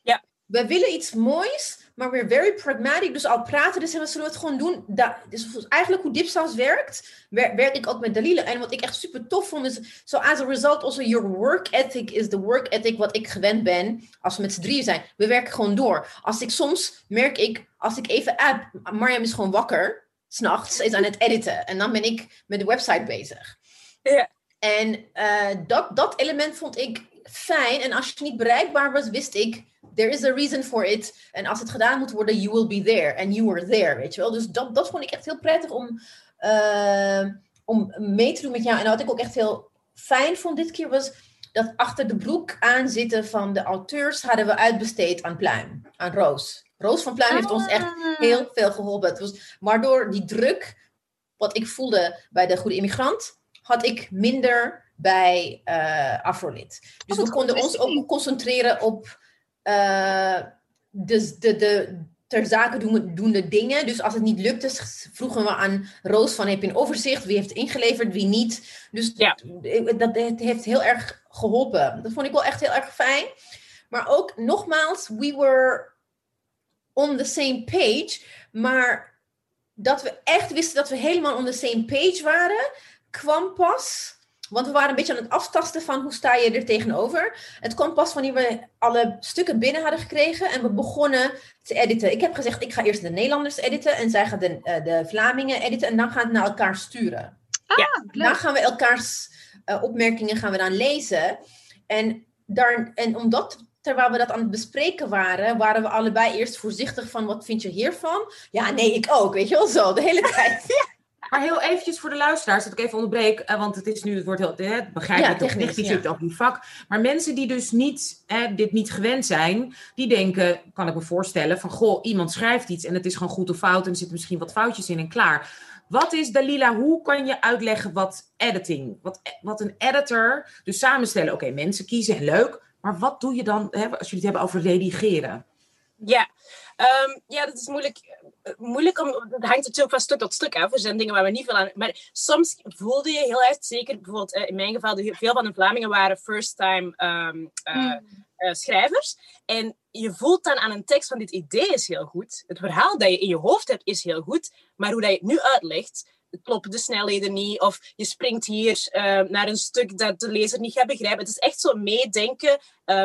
Ja. 0.00 0.22
We 0.44 0.66
willen 0.66 0.92
iets 0.92 1.12
moois, 1.12 1.78
maar 1.94 2.10
we're 2.10 2.28
very 2.28 2.54
pragmatic. 2.54 3.12
Dus 3.12 3.24
al 3.24 3.42
praten, 3.42 3.80
dus 3.80 3.92
we, 3.92 4.06
zullen 4.06 4.26
het 4.26 4.36
gewoon 4.36 4.58
doen? 4.58 4.84
Da 4.86 5.22
dus 5.28 5.66
eigenlijk 5.68 6.02
hoe 6.02 6.12
Dipsaus 6.12 6.54
werkt, 6.54 7.26
wer- 7.30 7.54
werk 7.56 7.76
ik 7.76 7.86
ook 7.86 8.00
met 8.00 8.14
Dalila. 8.14 8.42
En 8.42 8.58
wat 8.58 8.72
ik 8.72 8.80
echt 8.80 8.96
super 8.96 9.26
tof 9.26 9.48
vond 9.48 9.66
is, 9.66 10.02
so 10.04 10.18
as 10.18 10.40
a 10.40 10.44
result 10.44 10.82
also 10.82 11.02
your 11.02 11.28
work 11.28 11.68
ethic 11.70 12.10
is 12.10 12.28
the 12.28 12.40
work 12.40 12.72
ethic 12.72 12.98
wat 12.98 13.16
ik 13.16 13.28
gewend 13.28 13.62
ben 13.62 14.08
als 14.20 14.36
we 14.36 14.42
met 14.42 14.52
z'n 14.52 14.60
drieën 14.60 14.84
zijn. 14.84 15.02
We 15.16 15.26
werken 15.26 15.52
gewoon 15.52 15.74
door. 15.74 16.06
Als 16.22 16.40
ik 16.40 16.50
soms 16.50 17.04
merk 17.08 17.38
ik, 17.38 17.64
als 17.76 17.96
ik 17.96 18.08
even 18.08 18.36
app, 18.36 18.70
Mariam 18.92 19.22
is 19.22 19.32
gewoon 19.32 19.50
wakker, 19.50 20.08
s'nachts, 20.28 20.80
is 20.80 20.92
aan 20.92 21.04
het 21.04 21.20
editen. 21.20 21.66
En 21.66 21.78
dan 21.78 21.92
ben 21.92 22.02
ik 22.02 22.42
met 22.46 22.58
de 22.58 22.66
website 22.66 23.02
bezig. 23.06 23.58
Ja. 24.02 24.30
En 24.58 25.04
eh, 25.12 25.48
dat, 25.66 25.96
dat 25.96 26.20
element 26.20 26.56
vond 26.56 26.78
ik 26.78 27.02
fijn. 27.22 27.80
En 27.80 27.92
als 27.92 28.12
je 28.16 28.24
niet 28.24 28.36
bereikbaar 28.36 28.92
was, 28.92 29.10
wist 29.10 29.34
ik, 29.34 29.64
there 29.94 30.10
is 30.10 30.24
a 30.24 30.32
reason 30.32 30.62
for 30.62 30.84
it. 30.84 31.28
En 31.32 31.46
als 31.46 31.60
het 31.60 31.70
gedaan 31.70 31.98
moet 31.98 32.10
worden, 32.10 32.36
you 32.36 32.52
will 32.54 32.66
be 32.66 32.90
there. 32.90 33.16
And 33.18 33.34
you 33.34 33.46
were 33.46 33.68
there, 33.68 33.96
weet 33.96 34.14
je 34.14 34.20
wel. 34.20 34.30
Dus 34.30 34.46
dat, 34.46 34.74
dat 34.74 34.88
vond 34.88 35.02
ik 35.02 35.10
echt 35.10 35.24
heel 35.24 35.38
prettig 35.38 35.70
om, 35.70 36.00
eh, 36.36 37.26
om 37.64 37.94
mee 37.96 38.32
te 38.32 38.42
doen 38.42 38.52
met 38.52 38.64
jou. 38.64 38.78
En 38.78 38.86
wat 38.86 39.00
ik 39.00 39.10
ook 39.10 39.20
echt 39.20 39.34
heel 39.34 39.70
fijn 39.94 40.36
vond 40.36 40.56
dit 40.56 40.70
keer 40.70 40.88
was 40.88 41.12
dat 41.52 41.72
achter 41.76 42.06
de 42.06 42.16
broek 42.16 42.56
aanzitten 42.60 43.26
van 43.26 43.52
de 43.52 43.62
auteurs 43.62 44.22
hadden 44.22 44.46
we 44.46 44.56
uitbesteed 44.56 45.22
aan 45.22 45.36
Pluim, 45.36 45.82
aan 45.96 46.12
Roos. 46.12 46.64
Roos 46.78 47.02
van 47.02 47.14
Pluim 47.14 47.34
heeft 47.34 47.50
ons 47.50 47.66
echt 47.66 47.86
heel 48.18 48.50
veel 48.52 48.72
geholpen. 48.72 49.08
Het 49.08 49.18
was, 49.18 49.56
waardoor 49.60 50.10
die 50.10 50.24
druk, 50.24 50.90
wat 51.36 51.56
ik 51.56 51.66
voelde 51.66 52.20
bij 52.30 52.46
de 52.46 52.56
Goede 52.56 52.76
Immigrant, 52.76 53.40
had 53.62 53.84
ik 53.84 54.10
minder 54.10 54.84
bij 55.02 55.60
eh 55.64 56.22
Afrolit. 56.24 56.80
Dus 57.06 57.16
we 57.16 57.30
konden 57.30 57.62
ons 57.62 57.78
ook 57.78 58.08
concentreren 58.08 58.80
op 58.80 59.18
eh, 59.62 60.40
de, 60.90 61.36
de, 61.38 61.56
de 61.56 62.00
ter 62.26 62.46
zake 62.46 62.78
doen- 62.78 63.14
doende 63.14 63.48
dingen. 63.48 63.86
Dus 63.86 64.02
als 64.02 64.14
het 64.14 64.22
niet 64.22 64.38
lukte, 64.38 64.70
vroegen 65.12 65.42
we 65.42 65.54
aan 65.54 65.88
Roos 66.02 66.34
van 66.34 66.46
heb 66.46 66.62
je 66.62 66.68
een 66.68 66.76
overzicht? 66.76 67.24
Wie 67.24 67.36
heeft 67.36 67.50
ingeleverd, 67.52 68.12
wie 68.12 68.26
niet? 68.26 68.88
Dus 68.90 69.12
Ja. 69.14 69.38
dat 69.96 70.14
het 70.14 70.40
heeft 70.40 70.64
heel 70.64 70.82
erg 70.82 71.22
geholpen. 71.28 72.02
Dat 72.02 72.12
vond 72.12 72.26
ik 72.26 72.32
wel 72.32 72.44
echt 72.44 72.60
heel 72.60 72.72
erg 72.72 72.94
fijn. 72.94 73.24
Maar 73.88 74.08
ook 74.08 74.36
nogmaals, 74.36 75.08
we 75.08 75.34
were 75.36 75.90
on 76.92 77.16
the 77.16 77.24
same 77.24 77.64
page. 77.64 78.20
Maar 78.52 79.18
dat 79.74 80.02
we 80.02 80.18
echt 80.24 80.52
wisten 80.52 80.74
dat 80.76 80.88
we 80.88 80.96
helemaal 80.96 81.36
on 81.36 81.44
the 81.44 81.52
same 81.52 81.84
page 81.84 82.20
waren, 82.22 82.70
kwam 83.10 83.54
pas. 83.54 84.14
Want 84.52 84.66
we 84.66 84.72
waren 84.72 84.88
een 84.88 84.94
beetje 84.94 85.16
aan 85.16 85.22
het 85.22 85.32
aftasten 85.32 85.82
van 85.82 86.02
hoe 86.02 86.12
sta 86.12 86.34
je 86.34 86.50
er 86.50 86.64
tegenover. 86.64 87.36
Het 87.60 87.74
kwam 87.74 87.94
pas 87.94 88.14
wanneer 88.14 88.34
we 88.34 88.58
alle 88.78 89.16
stukken 89.20 89.58
binnen 89.58 89.82
hadden 89.82 90.00
gekregen 90.00 90.50
en 90.50 90.62
we 90.62 90.70
begonnen 90.70 91.30
te 91.62 91.74
editen. 91.74 92.12
Ik 92.12 92.20
heb 92.20 92.34
gezegd, 92.34 92.62
ik 92.62 92.72
ga 92.72 92.82
eerst 92.82 93.02
de 93.02 93.10
Nederlanders 93.10 93.56
editen 93.56 93.96
en 93.96 94.10
zij 94.10 94.26
gaat 94.26 94.40
de, 94.40 94.58
eh, 94.62 94.84
de 94.84 95.04
Vlamingen 95.08 95.60
editen 95.60 95.88
en 95.88 95.96
dan 95.96 96.10
gaan 96.10 96.26
we 96.26 96.32
naar 96.32 96.44
elkaar 96.44 96.76
sturen. 96.76 97.38
Dan 98.12 98.34
gaan 98.34 98.52
we 98.52 98.58
elkaars 98.58 99.30
eh, 99.64 99.82
opmerkingen 99.82 100.36
gaan 100.36 100.52
we 100.52 100.58
dan 100.58 100.76
lezen. 100.76 101.38
En, 101.86 102.24
daar, 102.46 102.92
en 102.94 103.16
omdat, 103.16 103.58
terwijl 103.80 104.10
we 104.10 104.18
dat 104.18 104.30
aan 104.30 104.38
het 104.38 104.50
bespreken 104.50 105.08
waren, 105.08 105.58
waren 105.58 105.82
we 105.82 105.88
allebei 105.88 106.38
eerst 106.38 106.56
voorzichtig 106.56 107.10
van 107.10 107.26
wat 107.26 107.44
vind 107.44 107.62
je 107.62 107.68
hiervan? 107.68 108.32
Ja, 108.50 108.70
nee, 108.70 108.94
ik 108.94 109.06
ook, 109.10 109.34
weet 109.34 109.48
je 109.48 109.54
wel 109.54 109.66
zo, 109.66 109.92
de 109.92 110.02
hele 110.02 110.30
tijd. 110.34 110.64
Maar 111.32 111.40
heel 111.40 111.60
eventjes 111.60 112.00
voor 112.00 112.10
de 112.10 112.16
luisteraars, 112.16 112.64
dat 112.64 112.72
ik 112.72 112.78
even 112.78 112.94
onderbreek, 112.94 113.40
eh, 113.40 113.58
want 113.58 113.74
het 113.74 113.86
is 113.86 114.02
nu, 114.02 114.14
het 114.14 114.24
wordt 114.24 114.40
heel, 114.40 114.54
hè, 114.56 114.74
het 114.74 114.92
begrijp 114.92 115.20
Ja, 115.20 115.34
technisch, 115.34 115.66
technisch, 115.66 115.76
je 115.76 115.82
ja. 115.82 115.88
zit 115.88 116.06
ook 116.06 116.20
in 116.20 116.26
die 116.26 116.36
vak. 116.36 116.64
Maar 116.88 117.00
mensen 117.00 117.34
die 117.34 117.46
dus 117.46 117.70
niet, 117.70 118.22
hè, 118.26 118.54
dit 118.54 118.72
niet 118.72 118.92
gewend 118.92 119.26
zijn, 119.26 119.74
die 119.94 120.08
denken, 120.08 120.60
kan 120.74 120.88
ik 120.88 120.94
me 120.94 121.00
voorstellen, 121.00 121.60
van 121.60 121.70
goh, 121.70 121.98
iemand 122.02 122.32
schrijft 122.32 122.68
iets 122.68 122.84
en 122.84 122.94
het 122.94 123.06
is 123.06 123.14
gewoon 123.14 123.32
goed 123.32 123.50
of 123.50 123.56
fout 123.56 123.84
en 123.84 123.90
er 123.90 123.96
zitten 123.96 124.12
misschien 124.12 124.38
wat 124.38 124.52
foutjes 124.52 124.90
in 124.90 124.98
en 124.98 125.08
klaar. 125.08 125.54
Wat 125.88 126.12
is, 126.12 126.30
Dalila, 126.30 126.74
hoe 126.74 127.02
kan 127.02 127.26
je 127.26 127.40
uitleggen 127.40 127.92
wat 127.92 128.32
editing, 128.36 128.98
wat, 129.02 129.20
wat 129.40 129.60
een 129.60 129.74
editor, 129.78 130.46
dus 130.64 130.78
samenstellen, 130.78 131.32
oké, 131.32 131.50
mensen 131.50 131.86
kiezen 131.86 132.16
en 132.16 132.24
leuk, 132.24 132.62
maar 132.80 132.98
wat 132.98 133.20
doe 133.20 133.34
je 133.34 133.44
dan, 133.44 133.68
hè, 133.70 133.98
als 133.98 134.10
jullie 134.10 134.24
het 134.26 134.34
hebben 134.34 134.42
over 134.42 134.60
redigeren? 134.60 135.46
Ja, 135.96 136.28
Ehm, 136.76 137.18
ja, 137.26 137.46
dat 137.46 137.54
is 137.54 137.66
moeilijk. 137.66 137.98
Eh, 138.42 138.52
moeilijk 138.56 139.00
om, 139.00 139.08
het 139.08 139.44
hangt 139.44 139.66
natuurlijk 139.66 139.90
van 139.90 140.00
stuk 140.00 140.18
tot 140.18 140.34
stuk 140.34 140.56
af. 140.56 140.72
Er 140.72 140.78
zijn 140.78 140.96
dingen 140.96 141.14
waar 141.14 141.24
we 141.24 141.30
niet 141.30 141.44
veel 141.44 141.56
aan... 141.56 141.70
Maar 141.74 142.10
soms 142.12 142.56
voelde 142.62 143.10
je 143.10 143.18
heel 143.18 143.42
erg, 143.42 143.56
zeker 143.60 143.94
bijvoorbeeld 143.94 144.34
eh, 144.34 144.48
in 144.48 144.54
mijn 144.54 144.74
geval, 144.74 144.94
de, 144.94 145.14
veel 145.14 145.32
van 145.32 145.44
de 145.44 145.54
Vlamingen 145.54 145.88
waren 145.88 146.16
first-time 146.18 146.92
ehm, 146.96 147.46
eh, 147.62 147.96
eh, 148.42 148.52
schrijvers. 148.52 149.16
En 149.44 149.76
je 149.90 150.12
voelt 150.12 150.44
dan 150.44 150.56
aan 150.56 150.70
een 150.70 150.84
tekst 150.84 151.08
van 151.08 151.18
dit 151.18 151.30
idee 151.30 151.66
is 151.66 151.88
heel 151.88 152.04
goed. 152.04 152.44
Het 152.46 152.58
verhaal 152.58 152.98
dat 152.98 153.08
je 153.08 153.18
in 153.18 153.28
je 153.28 153.36
hoofd 153.36 153.68
hebt 153.68 153.86
is 153.86 154.04
heel 154.04 154.20
goed. 154.20 154.52
Maar 154.76 154.92
hoe 154.92 155.00
dat 155.00 155.10
je 155.10 155.16
het 155.16 155.26
nu 155.26 155.40
uitlegt, 155.40 156.10
kloppen 156.42 156.70
de 156.70 156.78
snelheden 156.78 157.32
niet. 157.32 157.60
Of 157.60 157.92
je 157.96 158.04
springt 158.04 158.46
hier 158.46 158.86
eh, 158.90 159.20
naar 159.20 159.48
een 159.48 159.56
stuk 159.56 159.98
dat 159.98 160.20
de 160.20 160.30
lezer 160.30 160.60
niet 160.60 160.72
gaat 160.72 160.86
begrijpen. 160.86 161.18
Het 161.18 161.28
is 161.28 161.38
echt 161.38 161.60
zo 161.60 161.74
meedenken 161.74 162.58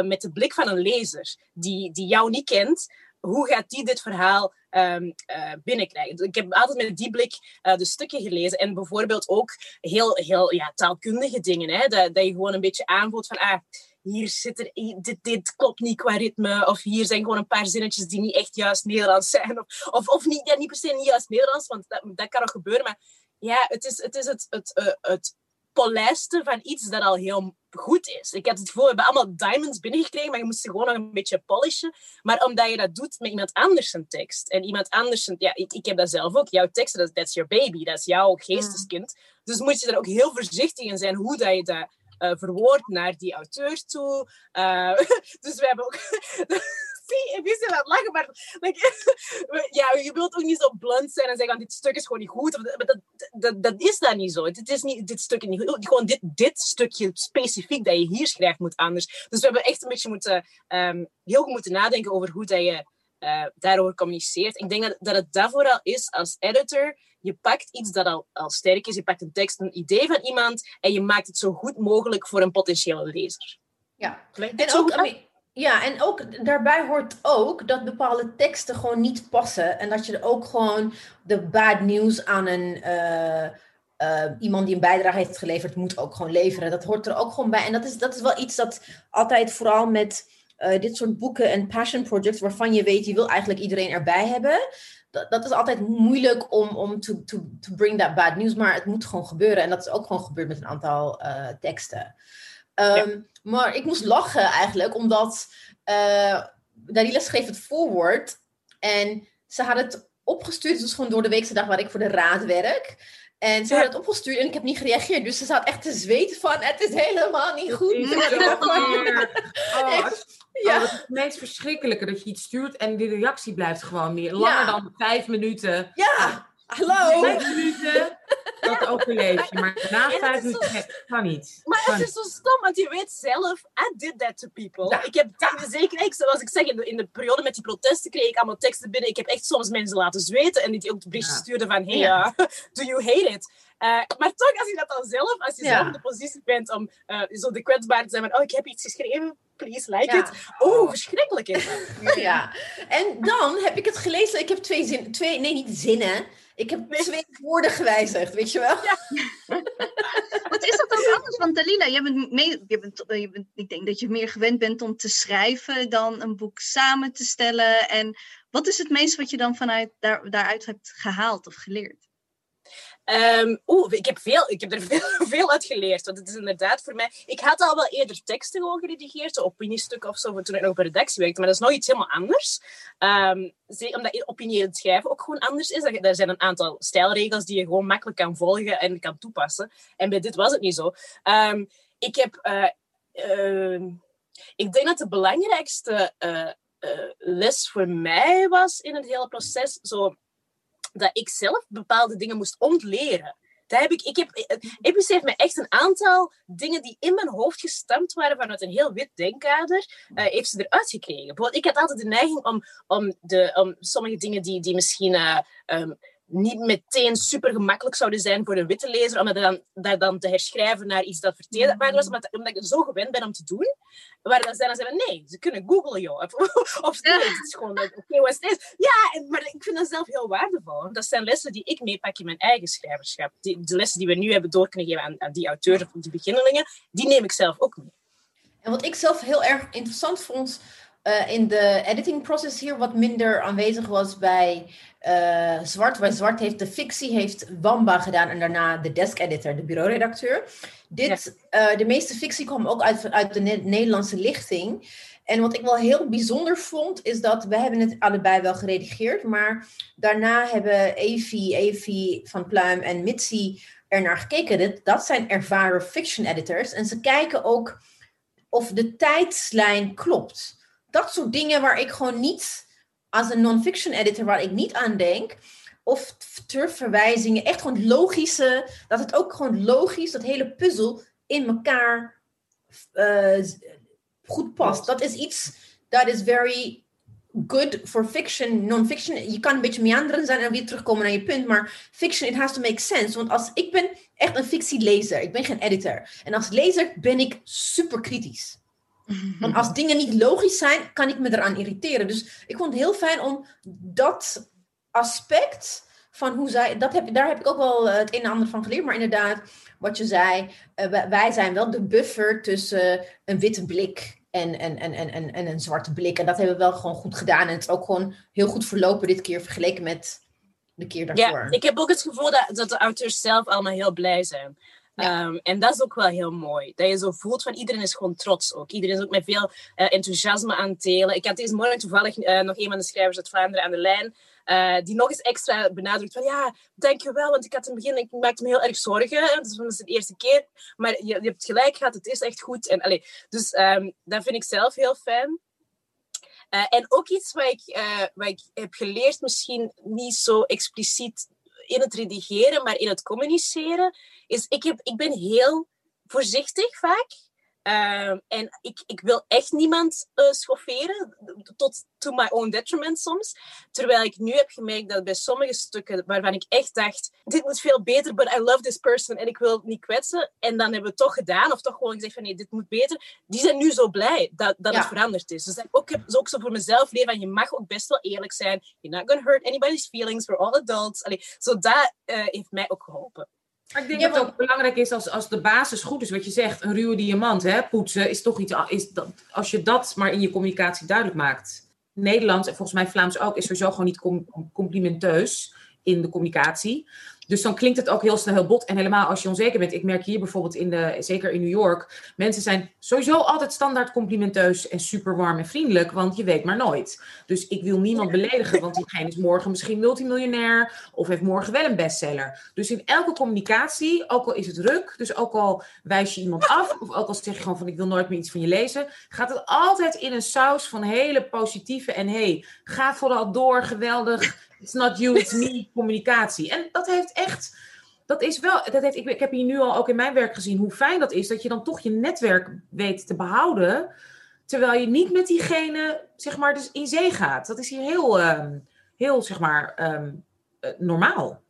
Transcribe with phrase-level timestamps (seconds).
[0.04, 2.88] met de blik van een lezer die, die jou niet kent.
[3.28, 6.26] Hoe gaat die dit verhaal ehm, eh, binnenkrijgen?
[6.26, 8.58] Ik heb altijd met die blik eh, de stukken gelezen.
[8.58, 11.70] En bijvoorbeeld ook heel, heel ja, taalkundige dingen.
[11.70, 11.88] Hè?
[11.88, 13.38] Dat, dat je gewoon een beetje aanvoelt van...
[13.38, 13.60] Ah,
[14.02, 16.66] hier zit er, dit, dit klopt niet qua ritme.
[16.66, 19.60] Of hier zijn gewoon een paar zinnetjes die niet echt juist Nederlands zijn.
[19.60, 21.86] Of, of, of niet, ja, niet per se niet juist Nederlands, want
[22.16, 22.84] dat, kan nog gebeuren.
[22.84, 23.00] Maar
[23.40, 25.36] ja, het is het, is het, het, eh, het
[25.78, 28.32] polijsten van iets dat al heel goed is.
[28.32, 30.96] Ik had het gevoel, we hebben allemaal diamonds binnengekregen, maar je moest ze gewoon nog
[30.96, 31.94] een beetje polishen.
[32.22, 34.50] Maar omdat je dat doet met iemand anders een tekst.
[34.50, 36.48] En iemand anders, een, ja, ik, ik heb dat zelf ook.
[36.50, 37.84] Jouw teksten, dat that's your baby.
[37.84, 39.16] Dat is jouw geesteskind.
[39.44, 41.88] Dus moet je er ook heel voorzichtig in zijn hoe dat je dat
[42.20, 44.30] uh, verwoordt naar die auteur toe.
[44.54, 44.98] Uh,
[45.46, 45.98] dus we hebben ook...
[47.08, 48.80] zie, ik aan het lachen, maar like,
[49.80, 52.22] ja, je wilt ook niet zo blunt zijn en zeggen, van dit stuk is gewoon
[52.22, 52.58] niet goed.
[52.58, 53.00] Maar dat,
[53.32, 54.46] dat, dat is dat niet zo.
[54.46, 55.88] Het is niet dit stukje niet goed.
[55.88, 59.28] Gewoon dit, dit stukje specifiek dat je hier schrijft moet anders.
[59.30, 62.60] Dus we hebben echt een beetje moeten, um, heel goed moeten nadenken over hoe dat
[62.60, 62.86] je
[63.20, 64.60] uh, daarover communiceert.
[64.60, 66.98] Ik denk dat, dat het daarvoor al is als editor.
[67.20, 70.20] Je pakt iets dat al, al sterk is, je pakt een tekst, een idee van
[70.22, 73.58] iemand en je maakt het zo goed mogelijk voor een potentiële lezer.
[73.96, 74.89] Ja, en ook,
[75.58, 79.80] ja, en ook daarbij hoort ook dat bepaalde teksten gewoon niet passen.
[79.80, 80.93] En dat je er ook gewoon
[81.24, 86.15] de bad news aan een, uh, uh, iemand die een bijdrage heeft geleverd, moet ook
[86.15, 86.72] gewoon leveren.
[86.72, 87.65] Dat hoort er ook gewoon bij.
[87.65, 91.52] En dat is, dat is wel iets dat altijd vooral met uh, dit soort boeken
[91.52, 94.60] en passion projects, waarvan je weet, je wil eigenlijk iedereen erbij hebben.
[95.12, 98.74] Dat, dat is altijd moeilijk om, om to, to, to bring that bad news, maar
[98.74, 99.63] het moet gewoon gebeuren.
[99.63, 101.22] En dat is ook gewoon gebeurd met een aantal
[101.60, 102.15] teksten.
[102.80, 105.48] Um, Maar ik moest lachen eigenlijk, omdat
[105.90, 108.38] uh, Dalila schreef het voorwoord.
[108.80, 112.08] En ze had het opgestuurd, dus gewoon door de weekse dag waar ik voor de
[112.08, 112.96] raad werk.
[113.38, 115.24] En ze had het opgestuurd en ik heb niet gereageerd.
[115.24, 117.96] Dus ze zat echt te zweten van, het is helemaal niet goed.
[119.78, 120.10] Oh,
[120.64, 120.82] ja.
[120.82, 124.34] het meest verschrikkelijke dat je iets stuurt en die reactie blijft gewoon meer.
[124.34, 125.92] Langer dan vijf minuten.
[125.94, 127.22] Ja, hallo.
[127.22, 128.18] Vijf minuten
[128.68, 129.60] dat overleef je.
[129.60, 131.62] Maar na vijf minuten kan niet.
[131.64, 135.00] Maar het is zo stom, want je weet zelf, I did that to people.
[135.06, 135.30] Ik heb
[135.70, 138.36] zeker, ik, zoals ik zeg, in de, in de periode met die protesten kreeg ik
[138.36, 139.10] allemaal teksten binnen.
[139.10, 142.02] Ik heb echt soms mensen laten zweten en die ook de berichtjes stuurden van, hey,
[142.02, 142.28] uh,
[142.74, 143.52] do you hate it?
[143.80, 146.72] Uh, maar toch, als je dat dan zelf, als je zelf in de positie bent
[146.72, 150.18] om uh, zo de kwetsbaar te zijn van, oh, ik heb iets geschreven, please like
[150.18, 150.32] it.
[150.58, 151.66] Oh, verschrikkelijk is
[152.04, 152.16] dat.
[152.16, 152.54] Ja,
[152.88, 156.26] en dan heb ik het gelezen, ik heb twee zinnen, twee, nee, niet zinnen.
[156.56, 158.76] Ik heb twee woorden gewijzigd, weet je wel?
[158.84, 158.98] Ja.
[160.50, 161.38] Wat is dat dan anders?
[161.38, 164.60] Want Dalila, je bent mee, je bent, je bent, ik denk dat je meer gewend
[164.60, 167.90] bent om te schrijven dan een boek samen te stellen.
[167.90, 168.18] En
[168.50, 172.07] wat is het meest wat je dan vanuit daar, daaruit hebt gehaald of geleerd?
[173.40, 176.06] Um, Oeh, ik heb, veel, ik heb er veel, veel uit geleerd.
[176.06, 177.12] Want het is inderdaad voor mij...
[177.26, 180.84] Ik had al wel eerder teksten gewoon geredigeerd, opiniestukken of zo, toen ik nog de
[180.84, 181.40] redactie werkte.
[181.40, 182.62] Maar dat is nog iets helemaal anders.
[183.00, 183.54] Um,
[183.92, 185.84] omdat opinie het schrijven ook gewoon anders is.
[185.84, 189.72] Er zijn een aantal stijlregels die je gewoon makkelijk kan volgen en kan toepassen.
[189.96, 190.94] En bij dit was het niet zo.
[191.24, 192.40] Um, ik heb...
[192.44, 193.82] Uh,
[194.56, 196.50] ik denk dat de belangrijkste uh,
[196.80, 199.80] uh, les voor mij was in het hele proces...
[199.82, 200.16] Zo,
[201.00, 203.36] dat ik zelf bepaalde dingen moest ontleren.
[203.68, 204.30] Dat heb ik, ik heb,
[204.82, 208.70] EPC heeft me echt een aantal dingen die in mijn hoofd gestemd waren vanuit een
[208.70, 211.26] heel wit denkkader, uh, heeft ze eruit gekregen.
[211.26, 215.14] Bijvoorbeeld, ik had altijd de neiging om, om, de, om sommige dingen die, die misschien
[215.14, 219.62] uh, um, niet meteen super gemakkelijk zouden zijn voor een witte lezer, om dat dan,
[219.74, 223.12] dat dan te herschrijven naar iets dat verteld was, omdat, omdat ik er zo gewend
[223.12, 223.76] ben om te doen.
[224.22, 226.22] Waar dan zijn dan zeggen, nee, ze kunnen googlen, joh.
[226.22, 226.34] Of,
[226.90, 230.28] of nee, het is gewoon, oké, wat is Ja, maar ik vind dat zelf heel
[230.28, 230.94] waardevol.
[230.94, 233.32] Dat zijn lessen die ik meepak in mijn eigen schrijverschap.
[233.42, 235.90] Die, de lessen die we nu hebben door kunnen geven aan, aan die auteurs of
[235.94, 237.92] die beginnelingen, die neem ik zelf ook mee.
[238.62, 240.62] En wat ik zelf heel erg interessant vond,
[241.08, 244.65] uh, in de editing process hier wat minder aanwezig was bij
[245.08, 246.00] uh, Zwart.
[246.00, 250.43] Bij Zwart heeft de fictie heeft Wamba gedaan en daarna de desk editor, de bureauredacteur.
[250.89, 251.72] Dit, ja.
[251.72, 254.96] uh, de meeste fictie kwam ook uit, uit de Nederlandse lichting.
[255.24, 259.24] En wat ik wel heel bijzonder vond, is dat we hebben het allebei wel geredigeerd,
[259.24, 264.60] maar daarna hebben Evie, Evie van Pluim en Mitzi er naar gekeken.
[264.60, 267.80] Dat, dat zijn ervaren fiction editors en ze kijken ook
[268.50, 270.57] of de tijdslijn klopt
[270.98, 272.68] dat soort dingen waar ik gewoon niet,
[273.10, 275.38] als een non-fiction editor, waar ik niet aan denk.
[275.84, 276.16] Of
[276.48, 282.22] terugverwijzingen, echt gewoon logische, dat het ook gewoon logisch, dat hele puzzel in elkaar
[282.94, 283.46] uh,
[284.26, 284.86] goed past.
[284.86, 285.52] Dat is iets
[285.90, 286.84] dat is very
[287.48, 289.32] good for fiction, non-fiction.
[289.32, 292.36] Je kan een beetje meanderen zijn en weer terugkomen naar je punt, maar fiction, it
[292.36, 293.18] has to make sense.
[293.18, 296.10] Want als ik ben echt een fictielezer, ik ben geen editor.
[296.24, 298.58] En als lezer ben ik super kritisch.
[299.39, 302.08] Want als dingen niet logisch zijn, kan ik me eraan irriteren.
[302.08, 303.46] Dus ik vond het heel fijn om
[303.80, 304.52] dat
[304.91, 308.32] aspect van hoe zij, dat heb, daar heb ik ook wel eh, het een en
[308.32, 308.86] ander van geleerd.
[308.86, 309.41] Maar inderdaad,
[309.80, 314.78] wat je zei, uh, wij zijn wel de buffer tussen een witte blik en, en,
[314.78, 316.20] en, en, en een zwarte blik.
[316.20, 317.48] En dat hebben we wel gewoon goed gedaan.
[317.48, 320.20] En het is ook gewoon heel goed verlopen dit keer vergeleken met
[320.74, 321.44] de keer daarvoor.
[321.44, 324.58] Ja, ik heb ook het gevoel dat, dat de auteurs zelf allemaal heel blij zijn.
[325.00, 326.71] Um, en dat is ook wel heel mooi.
[326.75, 328.71] Dat je zo voelt van iedereen is gewoon trots ook.
[328.71, 331.15] Iedereen is ook met veel uh, enthousiasme aan het delen.
[331.15, 333.77] Ik had deze morgen toevallig uh, nog een van de schrijvers uit Vlaanderen aan de
[333.77, 334.15] lijn.
[334.45, 337.98] Uh, die nog eens extra benadrukt van ja, dankjewel, want ik had in het begin,
[337.98, 339.21] ik maakte me heel erg zorgen.
[339.35, 340.45] Dat is de eerste keer.
[340.75, 342.67] Maar je, je hebt gelijk gehad, het is echt goed.
[342.67, 345.39] En, dus um, dat vind ik zelf heel fijn.
[346.50, 347.79] Eh, en ook iets wat ik,
[348.13, 351.27] wat ik heb geleerd, misschien niet zo expliciet
[351.68, 353.98] in het redigeren, maar in het communiceren,
[354.28, 355.68] is ik, heb, ik ben heel
[356.06, 357.08] voorzichtig vaak.
[357.68, 361.18] Ehm, en ik, ik wil echt niemand uh, schofferen,
[361.56, 363.36] tot to my own detriment soms.
[363.72, 367.60] Terwijl ik nu heb gemerkt dat bij sommige stukken waarvan ik echt dacht, dit moet
[367.60, 370.32] veel beter, but I love this person en ik wil het niet kwetsen.
[370.40, 372.68] En dan hebben we het toch gedaan, of toch gewoon gezegd van nee, dit moet
[372.68, 373.22] beter.
[373.26, 375.44] Die zijn nu zo blij dat, dat het veranderd is.
[375.44, 378.00] Dus ik ook, heb ook zo voor mezelf leren van je mag ook best wel
[378.02, 378.62] eerlijk zijn.
[378.80, 381.04] You're not gonna hurt anybody's feelings, we're all adults.
[381.04, 383.28] Allee, zo dat uh, heeft mij ook geholpen.
[383.74, 386.26] Maar ik denk dat het ook belangrijk is als, als de basis goed is, wat
[386.26, 389.94] je zegt, een ruwe diamant, hè, poetsen, is toch iets, is dat, als je dat
[389.96, 391.70] maar in je communicatie duidelijk maakt.
[391.94, 394.00] Nederlands en volgens mij Vlaams ook, is sowieso gewoon niet
[394.54, 395.54] complimenteus
[395.84, 396.90] in de communicatie.
[397.28, 398.65] Dus dan klinkt het ook heel snel heel bot.
[398.65, 399.73] En helemaal als je onzeker bent.
[399.73, 402.12] Ik merk hier bijvoorbeeld, in de, zeker in New York.
[402.15, 405.92] Mensen zijn sowieso altijd standaard complimenteus en super warm en vriendelijk.
[405.92, 407.04] Want je weet maar nooit.
[407.25, 408.62] Dus ik wil niemand beledigen.
[408.62, 410.90] Want diegene is morgen misschien multimiljonair.
[410.94, 412.52] Of heeft morgen wel een bestseller.
[412.54, 414.94] Dus in elke communicatie, ook al is het ruk.
[414.98, 416.75] Dus ook al wijs je iemand af.
[416.80, 418.88] Of ook al zeg je gewoon van ik wil nooit meer iets van je lezen.
[419.10, 421.92] Gaat het altijd in een saus van hele positieve.
[421.92, 423.63] En hey, ga vooral door.
[423.63, 426.52] Geweldig It's not you, it's me communicatie.
[426.52, 427.58] En dat heeft echt,
[428.06, 430.34] dat is wel, dat heeft, ik, ik heb hier nu al ook in mijn werk
[430.34, 433.94] gezien hoe fijn dat is, dat je dan toch je netwerk weet te behouden,
[434.46, 437.48] terwijl je niet met diegene, zeg maar, dus in zee gaat.
[437.48, 440.26] Dat is hier heel, um, heel zeg maar, um,
[440.62, 441.42] uh, normaal.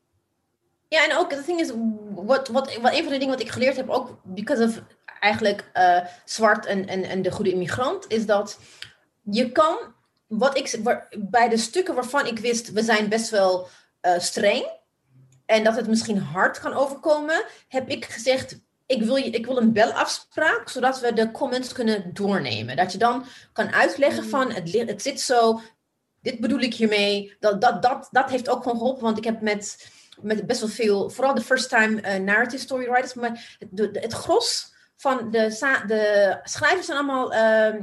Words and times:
Ja, 0.88 1.04
en 1.04 1.18
ook, 1.18 1.34
the 1.34 1.44
thing 1.44 1.60
is, 1.60 1.72
wat, 2.16 2.48
wat, 2.48 2.78
wat 2.82 2.94
een 2.94 3.04
van 3.04 3.12
de 3.12 3.18
dingen 3.18 3.30
wat 3.36 3.40
ik 3.40 3.52
geleerd 3.52 3.76
heb, 3.76 3.90
ook 3.90 4.20
because 4.24 4.64
of 4.64 4.82
eigenlijk 5.20 5.70
uh, 5.74 6.06
zwart 6.26 6.66
en, 6.66 6.88
en, 6.88 7.04
en 7.04 7.22
de 7.22 7.32
goede 7.32 7.52
immigrant, 7.52 8.06
is 8.08 8.26
dat 8.26 8.60
je 9.24 9.52
kan 9.52 9.78
wat 10.28 10.58
ik, 10.58 10.80
bij 11.18 11.50
de 11.50 11.58
stukken 11.58 11.96
waarvan 11.96 12.26
ik 12.26 12.40
wist, 12.40 12.72
we 12.72 12.84
zijn 12.84 13.10
best 13.10 13.30
wel 13.30 13.68
uh, 14.02 14.20
streng. 14.20 14.76
En 15.46 15.64
dat 15.64 15.76
het 15.76 15.88
misschien 15.88 16.18
hard 16.18 16.60
kan 16.60 16.74
overkomen, 16.74 17.46
heb 17.68 17.90
ik 17.90 18.06
gezegd, 18.06 18.60
ik 18.86 19.04
wil, 19.04 19.16
ik 19.16 19.46
wil 19.46 19.58
een 19.58 19.74
belafspraak, 19.74 20.70
zodat 20.70 21.00
we 21.00 21.14
de 21.14 21.32
comments 21.32 21.74
kunnen 21.74 22.14
doornemen. 22.14 22.76
Dat 22.76 22.92
je 22.92 22.98
dan 22.98 23.26
kan 23.54 23.72
uitleggen 23.74 24.24
mm. 24.24 24.30
van, 24.30 24.52
het, 24.52 24.74
het 24.74 25.02
zit 25.02 25.22
zo, 25.22 25.62
dit 26.22 26.40
bedoel 26.40 26.60
ik 26.60 26.74
hiermee. 26.74 27.36
Dat, 27.40 27.62
dat, 27.62 27.82
dat, 27.82 28.08
dat 28.12 28.30
heeft 28.30 28.50
ook 28.50 28.64
gewoon 28.64 28.78
geholpen, 28.78 29.04
want 29.04 29.18
ik 29.18 29.24
heb 29.24 29.42
met, 29.42 29.90
met 30.22 30.48
best 30.48 30.60
wel 30.60 30.70
veel, 30.70 31.10
vooral 31.10 31.34
de 31.34 31.42
first 31.42 31.70
time 31.70 32.02
uh, 32.02 32.24
narrative 32.24 32.64
story 32.64 32.90
writers, 32.90 33.14
maar 33.14 33.58
het, 33.60 33.90
het 34.02 34.14
gros 34.14 34.74
van 34.96 35.32
de, 35.32 35.84
de 35.88 36.40
schrijvers 36.44 36.86
zijn 36.86 36.98
allemaal 36.98 37.34
uh, 37.34 37.82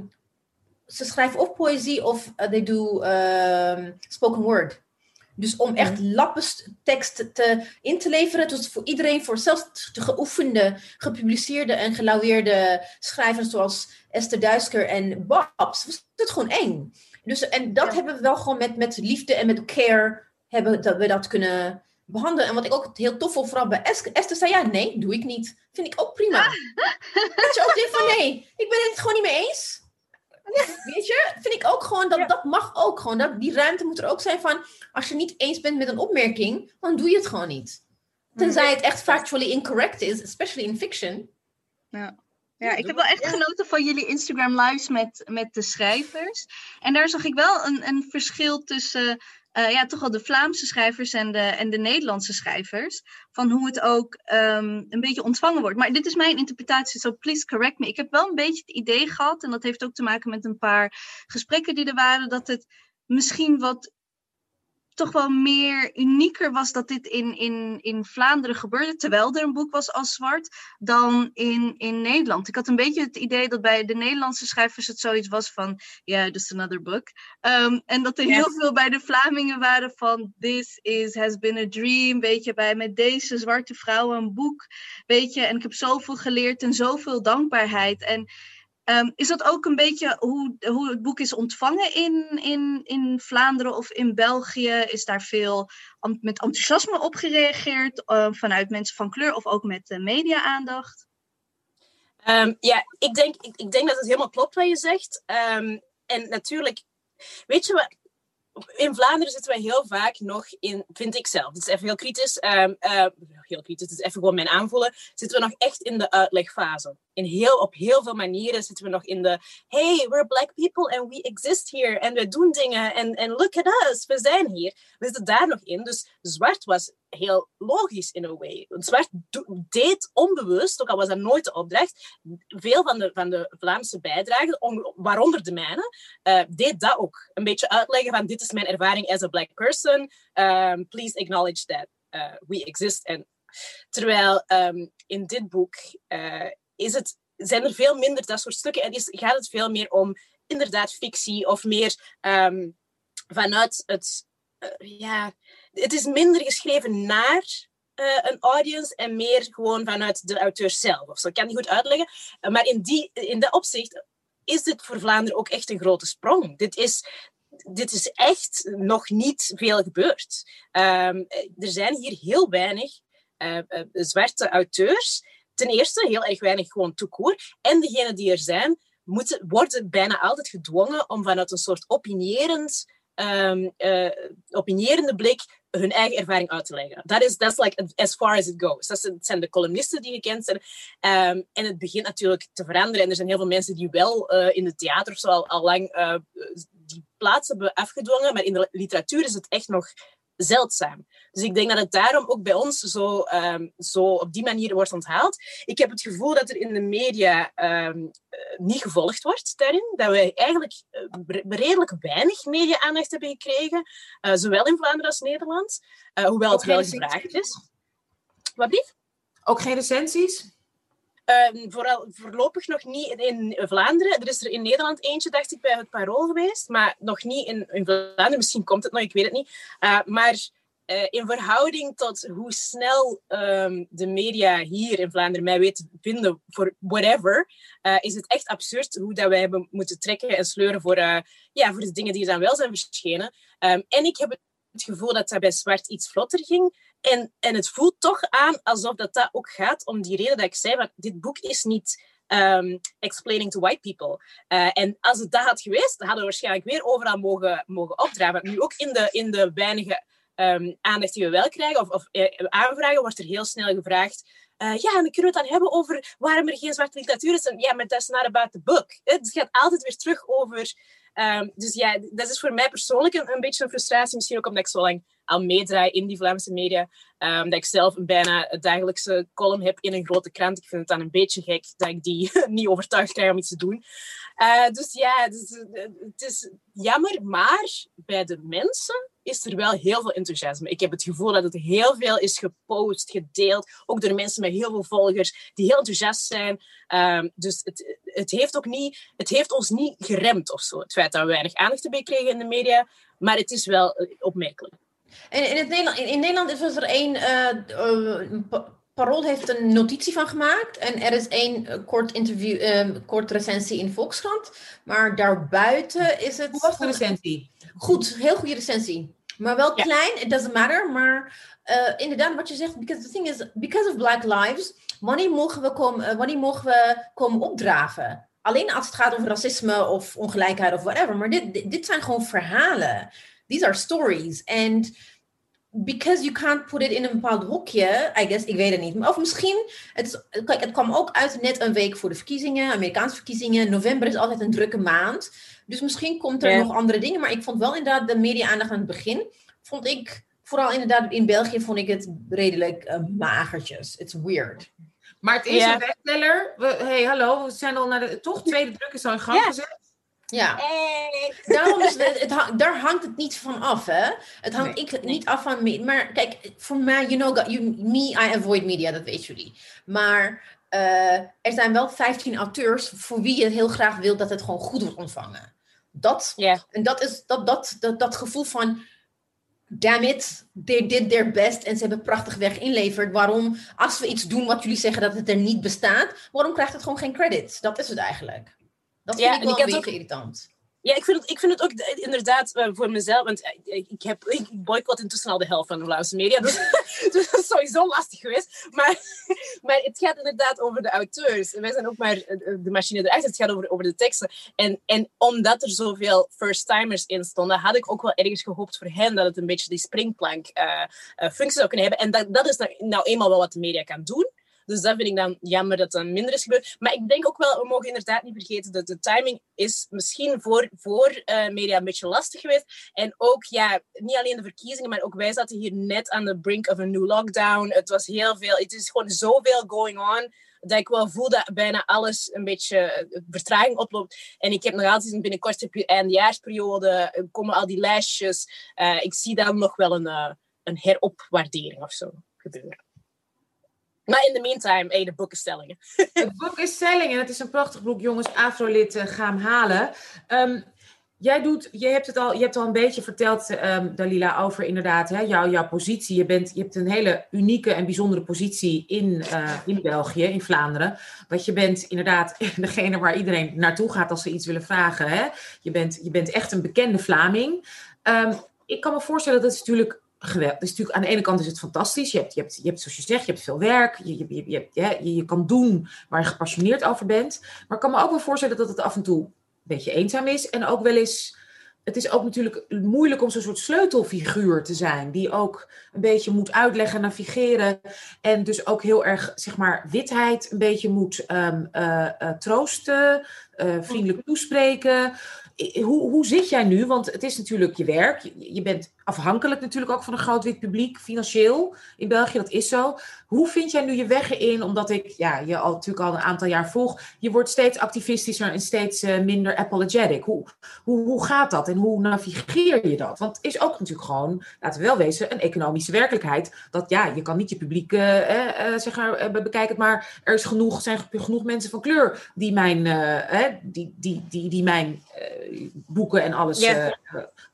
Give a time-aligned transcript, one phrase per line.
[0.86, 4.82] ze schrijven of poëzie of uh, they do uh, spoken word.
[5.36, 10.00] Dus om echt lappes tekst te, in te leveren, dus voor iedereen, voor zelfs de
[10.00, 16.92] geoefende, gepubliceerde en gelauweerde schrijvers zoals Esther Duisker en Babs, was het gewoon eng.
[17.24, 20.96] Dus, en dat hebben we wel gewoon met, met liefde en met care, hebben dat
[20.96, 22.48] we dat kunnen behandelen.
[22.48, 25.24] En wat ik ook heel tof vond, vooral bij Esther, zei ja, nee, doe ik
[25.24, 25.56] niet.
[25.72, 26.42] Vind ik ook prima.
[27.14, 29.83] dat je ook denkt van nee, ik ben het gewoon niet mee eens.
[30.94, 33.18] Weet je, vind ik ook gewoon dat dat mag ook gewoon.
[33.18, 35.98] Dat, die ruimte moet er ook zijn van, als je niet eens bent met een
[35.98, 37.82] opmerking, dan doe je het gewoon niet.
[38.34, 41.30] Tenzij het echt factually incorrect is, especially in fiction.
[41.88, 42.22] Ja.
[42.56, 46.46] Ja, ik heb wel echt genoten van jullie Instagram lives met, met de schrijvers.
[46.80, 49.20] En daar zag ik wel een, een verschil tussen
[49.58, 53.02] uh, ja, toch wel de Vlaamse schrijvers en de, en de Nederlandse schrijvers.
[53.32, 55.78] Van hoe het ook um, een beetje ontvangen wordt.
[55.78, 57.86] Maar dit is mijn interpretatie, so please correct me.
[57.86, 60.44] Ik heb wel een beetje het idee gehad, en dat heeft ook te maken met
[60.44, 60.92] een paar
[61.26, 62.66] gesprekken die er waren, dat het
[63.06, 63.92] misschien wat
[64.94, 69.52] toch wel meer unieker was dat dit in, in, in Vlaanderen gebeurde, terwijl er een
[69.52, 72.48] boek was als zwart, dan in, in Nederland.
[72.48, 75.80] Ik had een beetje het idee dat bij de Nederlandse schrijvers het zoiets was van,
[76.04, 77.08] ja, yeah, just another book.
[77.40, 81.58] Um, en dat er heel veel bij de Vlamingen waren van, this is, has been
[81.58, 84.66] a dream, weet je, bij met deze zwarte vrouw een boek,
[85.06, 88.04] weet je, en ik heb zoveel geleerd en zoveel dankbaarheid.
[88.04, 88.28] En
[88.84, 93.20] Um, is dat ook een beetje hoe, hoe het boek is ontvangen in, in, in
[93.20, 94.70] Vlaanderen of in België?
[94.70, 95.70] Is daar veel
[96.00, 101.06] met enthousiasme op gereageerd uh, vanuit mensen van kleur of ook met uh, media-aandacht?
[102.28, 105.22] Um, ja, ik denk, ik, ik, denk dat het helemaal klopt wat je zegt.
[105.26, 106.82] Um, en natuurlijk,
[107.46, 107.96] weet je wat,
[108.76, 111.94] in Vlaanderen zitten wij heel vaak nog in, vind ik zelf, het is even heel
[111.94, 112.76] kritisch, um,
[113.62, 116.96] kritisch, het is even gewoon mijn aanvoelen, zitten we nog echt in de uitlegfase.
[117.12, 119.38] In heel, op heel veel manieren zitten we nog in de,
[119.68, 123.56] hey, we're black people and we exist here en we doen dingen en, en look
[123.56, 124.74] at us, we zijn hier.
[124.98, 128.66] We zitten daar nog in, dus zwart was heel logisch in a way.
[128.68, 129.08] Zwart
[129.68, 134.00] deed onbewust, ook al was dat nooit de opdracht, veel van de, van de Vlaamse
[134.00, 134.58] bijdragen,
[134.96, 135.90] waaronder de mijne,
[136.22, 137.30] uh, deed dat ook.
[137.34, 140.10] Een beetje uitleggen van dit is mijn ervaring as a black person.
[140.34, 143.04] Um, please acknowledge that uh, we exist.
[143.06, 143.26] En,
[143.90, 145.74] terwijl um, in dit boek
[146.08, 149.70] uh, is het, zijn er veel minder dat soort stukken en is, gaat het veel
[149.70, 150.14] meer om
[150.46, 152.78] inderdaad fictie of meer um,
[153.26, 154.26] vanuit het
[154.78, 155.32] ja,
[155.72, 161.08] het is minder geschreven naar uh, een audience en meer gewoon vanuit de auteur zelf.
[161.08, 161.28] Of zo.
[161.28, 162.08] Ik kan niet goed uitleggen.
[162.50, 164.04] Maar in, die, in dat opzicht
[164.44, 166.58] is dit voor Vlaanderen ook echt een grote sprong.
[166.58, 167.04] Dit is,
[167.72, 170.50] dit is echt nog niet veel gebeurd.
[170.70, 171.24] Ehm,
[171.58, 173.00] er zijn hier heel weinig
[173.92, 175.22] zwarte auteurs.
[175.54, 177.36] Ten eerste heel erg weinig gewoon toekoor.
[177.60, 182.84] En degenen die er zijn, moeten, worden bijna altijd gedwongen om vanuit een soort opinierend,
[183.14, 184.10] um, uh,
[184.50, 187.02] opinierende blik hun eigen ervaring uit te leggen.
[187.04, 188.86] Dat is that's like as far as it goes.
[188.86, 190.56] Dat zijn de columnisten die gekend zijn.
[191.36, 193.02] Um, en het begint natuurlijk te veranderen.
[193.02, 195.92] En er zijn heel veel mensen die wel in het theater zo al, al lang
[196.70, 198.34] die plaats hebben afgedwongen.
[198.34, 199.88] Maar in de literatuur is het echt nog
[200.36, 201.06] zeldzaam.
[201.30, 204.74] Dus ik denk dat het daarom ook bij ons zo, um, zo op die manier
[204.74, 205.36] wordt onthaald.
[205.64, 207.52] Ik heb het gevoel dat er in de media
[207.86, 208.10] um,
[208.56, 209.92] niet gevolgd wordt daarin.
[209.96, 213.82] Dat we eigenlijk uh, redelijk weinig media-aandacht hebben gekregen.
[214.20, 215.80] Uh, zowel in Vlaanderen als Nederland.
[216.14, 217.60] Uh, hoewel het wel gevraagd is.
[218.54, 218.96] Wat blieft?
[219.44, 220.56] Ook geen recensies?
[221.30, 224.20] Uh, vooral, voorlopig nog niet in Vlaanderen.
[224.20, 226.68] Er is er in Nederland eentje, dacht ik, bij het Parool geweest.
[226.68, 228.36] Maar nog niet in, in Vlaanderen.
[228.36, 229.50] Misschien komt het nog, ik weet het niet.
[229.80, 230.48] Uh, maar
[230.86, 236.42] uh, in verhouding tot hoe snel um, de media hier in Vlaanderen mij weten vinden
[236.48, 237.50] voor whatever,
[237.82, 240.96] uh, is het echt absurd hoe dat wij hebben moeten trekken en sleuren voor,
[241.52, 243.34] ja, voor de dingen die dan wel zijn verschenen.
[243.58, 246.92] Um, en ik heb het gevoel dat dat bij Zwart iets vlotter ging.
[247.10, 250.46] En, en het voelt toch aan alsof dat, dat ook gaat om die reden dat
[250.46, 254.24] ik zei, dit boek is niet um, explaining to white people.
[254.48, 258.40] Uh, en als het dat had geweest, hadden we waarschijnlijk weer overal mogen, mogen opdraven.
[258.42, 260.02] Nu ook in de, in de weinige
[260.34, 264.24] um, aandacht die we wel krijgen, of, of uh, aanvragen, wordt er heel snel gevraagd
[264.58, 267.34] uh, ja, en dan kunnen we het dan hebben over waarom er geen zwarte literatuur
[267.34, 267.46] is.
[267.46, 268.86] En ja, maar is not about the book.
[269.04, 270.72] Het gaat altijd weer terug over...
[271.14, 274.16] Um, dus ja, dat is voor mij persoonlijk een, beetje een frustratie.
[274.16, 276.88] Misschien ook omdat ik zo lang al meedraai in die Vlaamse media.
[277.18, 280.58] Um, dat ik zelf een bijna dagelijkse column heb in een grote krant.
[280.58, 283.48] Ik vind het dan een beetje gek dat ik die niet overtuigd krijg om iets
[283.48, 283.84] te doen.
[284.42, 285.50] Uh, dus ja, dus,
[285.98, 287.22] het is jammer.
[287.22, 290.68] Maar bij de mensen is er wel heel veel enthousiasme.
[290.68, 293.70] Ik heb het gevoel dat het heel veel is gepost, gedeeld.
[293.86, 296.60] Ook door mensen met heel veel volgers die heel enthousiast zijn.
[296.94, 300.78] Um, dus het, het, heeft ook niet, het heeft ons niet geremd of zo.
[300.78, 302.88] Het feit dat we weinig aandacht hebben gekregen in de media.
[303.18, 304.74] Maar het is wel opmerkelijk.
[305.28, 307.14] En in, het Nederland, in, Nederland is er één.
[307.14, 308.20] Uh,
[308.50, 308.60] uh,
[308.94, 310.78] Parool heeft een notitie van gemaakt.
[310.78, 314.50] En er is één kort, interview, uh, kort recensie in Volkskrant.
[314.84, 316.50] Maar daarbuiten is het.
[316.50, 317.50] Hoe was de recensie?
[317.76, 319.13] Goed, heel goede recensie.
[319.38, 320.90] Maar wel klein, it doesn't matter.
[320.90, 325.30] Maar uh, inderdaad, wat je zegt, because the thing is, because of Black Lives, wanneer
[325.30, 328.28] mogen we komen, uh, wanneer mogen we komen opdraven?
[328.42, 331.16] Alleen als het gaat over racisme of ongelijkheid of whatever.
[331.16, 333.10] Maar dit, dit, dit zijn gewoon verhalen.
[333.46, 334.42] These are stories.
[334.44, 334.96] And
[335.70, 338.96] because you can't put it in een bepaald hokje, I guess, ik weet het niet.
[338.96, 343.14] Of misschien, het, kijk, het kwam ook uit net een week voor de verkiezingen, Amerikaanse
[343.14, 343.70] verkiezingen.
[343.70, 345.30] November is altijd een drukke maand.
[345.66, 347.20] Dus misschien komt er nog andere dingen.
[347.20, 349.26] Maar ik vond wel inderdaad de media-aandacht aan het begin.
[349.62, 353.96] Vond ik, vooral inderdaad in België, vond ik het redelijk uh, magertjes.
[353.96, 354.72] It's weird.
[355.20, 356.54] Maar het is een bestseller.
[356.56, 359.40] We, hey, hallo, we zijn al naar de toch tweede druk is al in gang
[359.40, 359.78] gezet.
[360.26, 361.34] Ja, hey.
[361.44, 364.10] Daarom is het, het, daar hangt het niet van af, hè?
[364.40, 365.00] Het hangt nee, ik, nee.
[365.00, 365.84] niet af van me.
[365.84, 369.60] Maar kijk, voor mij, you know, you, me, I avoid media, dat weet jullie.
[369.84, 374.42] Maar uh, er zijn wel 15 auteurs voor wie je heel graag wil dat het
[374.42, 375.53] gewoon goed wordt ontvangen.
[375.96, 376.60] Dat, yeah.
[376.70, 378.82] en dat is dat, dat, dat, dat gevoel van,
[379.68, 383.12] damn it, they did their best en ze hebben prachtig weg inleverd.
[383.12, 386.72] Waarom, als we iets doen wat jullie zeggen dat het er niet bestaat, waarom krijgt
[386.72, 387.60] het gewoon geen credits?
[387.60, 388.56] Dat is het eigenlijk.
[389.02, 390.48] Dat vind ja, ik wel een beetje ook, irritant.
[390.84, 394.02] Ja, ik vind het, ik vind het ook inderdaad uh, voor mezelf, want ik, ik,
[394.02, 396.54] heb, ik boycott intussen al de helft van de Vlaamse media, dus,
[397.12, 398.66] dus dat is sowieso lastig geweest.
[398.70, 398.98] Maar,
[399.66, 401.52] maar het gaat inderdaad over de auteurs.
[401.52, 404.30] Wij zijn ook maar de machine erachter, het gaat over, over de teksten.
[404.54, 408.90] En, en omdat er zoveel first-timers in stonden, had ik ook wel ergens gehoopt voor
[408.90, 412.06] hen dat het een beetje die springplank uh, uh, functie zou kunnen hebben.
[412.06, 414.30] En dat, dat is nou, nou eenmaal wel wat de media kan doen.
[414.64, 416.76] Dus dat vind ik dan jammer dat dat minder is gebeurd.
[416.78, 420.40] Maar ik denk ook wel, we mogen inderdaad niet vergeten dat de timing is misschien
[420.40, 422.90] voor, voor uh, media een beetje lastig geweest.
[422.92, 426.38] En ook, ja, niet alleen de verkiezingen, maar ook wij zaten hier net aan de
[426.38, 427.72] brink of een new lockdown.
[427.72, 431.50] Het was heel veel, het is gewoon zoveel going on dat ik wel voel dat
[431.54, 434.36] bijna alles een beetje vertraging oploopt.
[434.38, 438.46] En ik heb nog altijd binnenkort heb je eindejaarsperiode, komen al die lijstjes.
[439.00, 442.84] Ik zie dan nog wel een, een heropwaardering of zo gebeuren.
[444.04, 445.78] Maar in de meantime, hey, de boekenstellingen.
[446.12, 448.34] De boekenstellingen, het is een prachtig boek, jongens.
[448.34, 449.90] Afrolid, uh, ga hem halen.
[450.28, 450.64] Um,
[451.24, 454.64] Jij doet, je hebt het al, je hebt al een beetje verteld, ehm, Dalila, over
[454.64, 456.16] inderdaad hè, jouw, jouw positie.
[456.16, 460.40] Je, bent, je hebt een hele unieke en bijzondere positie in, uh, in België, in
[460.40, 460.98] Vlaanderen.
[461.28, 465.08] Want je bent inderdaad degene waar iedereen naartoe gaat als ze iets willen vragen.
[465.08, 465.26] Hè?
[465.60, 467.68] Je, bent, je bent echt een bekende Vlaming.
[468.02, 468.34] Um,
[468.66, 470.68] ik kan me voorstellen dat het natuurlijk geweldig is.
[470.68, 472.12] Natuurlijk, aan de ene kant is het fantastisch.
[472.12, 474.00] Je hebt, je hebt, je hebt zoals je zegt, je hebt veel werk.
[474.04, 477.40] Je, je, je, je, je kan doen waar je gepassioneerd over bent.
[477.40, 479.30] Maar ik kan me ook wel voorstellen dat het af en toe
[479.64, 480.50] beetje eenzaam is.
[480.50, 481.36] En ook wel eens,
[481.84, 485.10] het is ook natuurlijk moeilijk om zo'n soort sleutelfiguur te zijn.
[485.10, 487.80] Die ook een beetje moet uitleggen, navigeren.
[488.20, 493.26] En dus ook heel erg, zeg maar, witheid een beetje moet um, uh, uh, troosten.
[493.56, 495.12] Uh, vriendelijk toespreken.
[495.74, 496.86] Hoe, hoe zit jij nu?
[496.86, 498.22] Want het is natuurlijk je werk.
[498.22, 502.50] Je, je bent afhankelijk natuurlijk ook van een groot wit publiek, financieel in België, dat
[502.50, 502.98] is zo.
[503.26, 504.62] Hoe vind jij nu je weg in?
[504.62, 507.00] Omdat ik ja, je al, natuurlijk al een aantal jaar volg.
[507.18, 510.24] Je wordt steeds activistischer en steeds uh, minder apologetic.
[510.24, 510.46] Hoe,
[510.84, 513.18] hoe, hoe gaat dat en hoe navigeer je dat?
[513.18, 516.54] Want het is ook natuurlijk gewoon, laten we wel wezen, een economische werkelijkheid.
[516.70, 520.44] Dat ja, je kan niet je publiek uh, uh, zeg maar, bekijken, maar er is
[520.44, 522.82] genoeg, zijn genoeg mensen van kleur die mijn,
[523.62, 525.02] die, die, die, die mijn
[525.86, 526.92] boeken en alles yeah.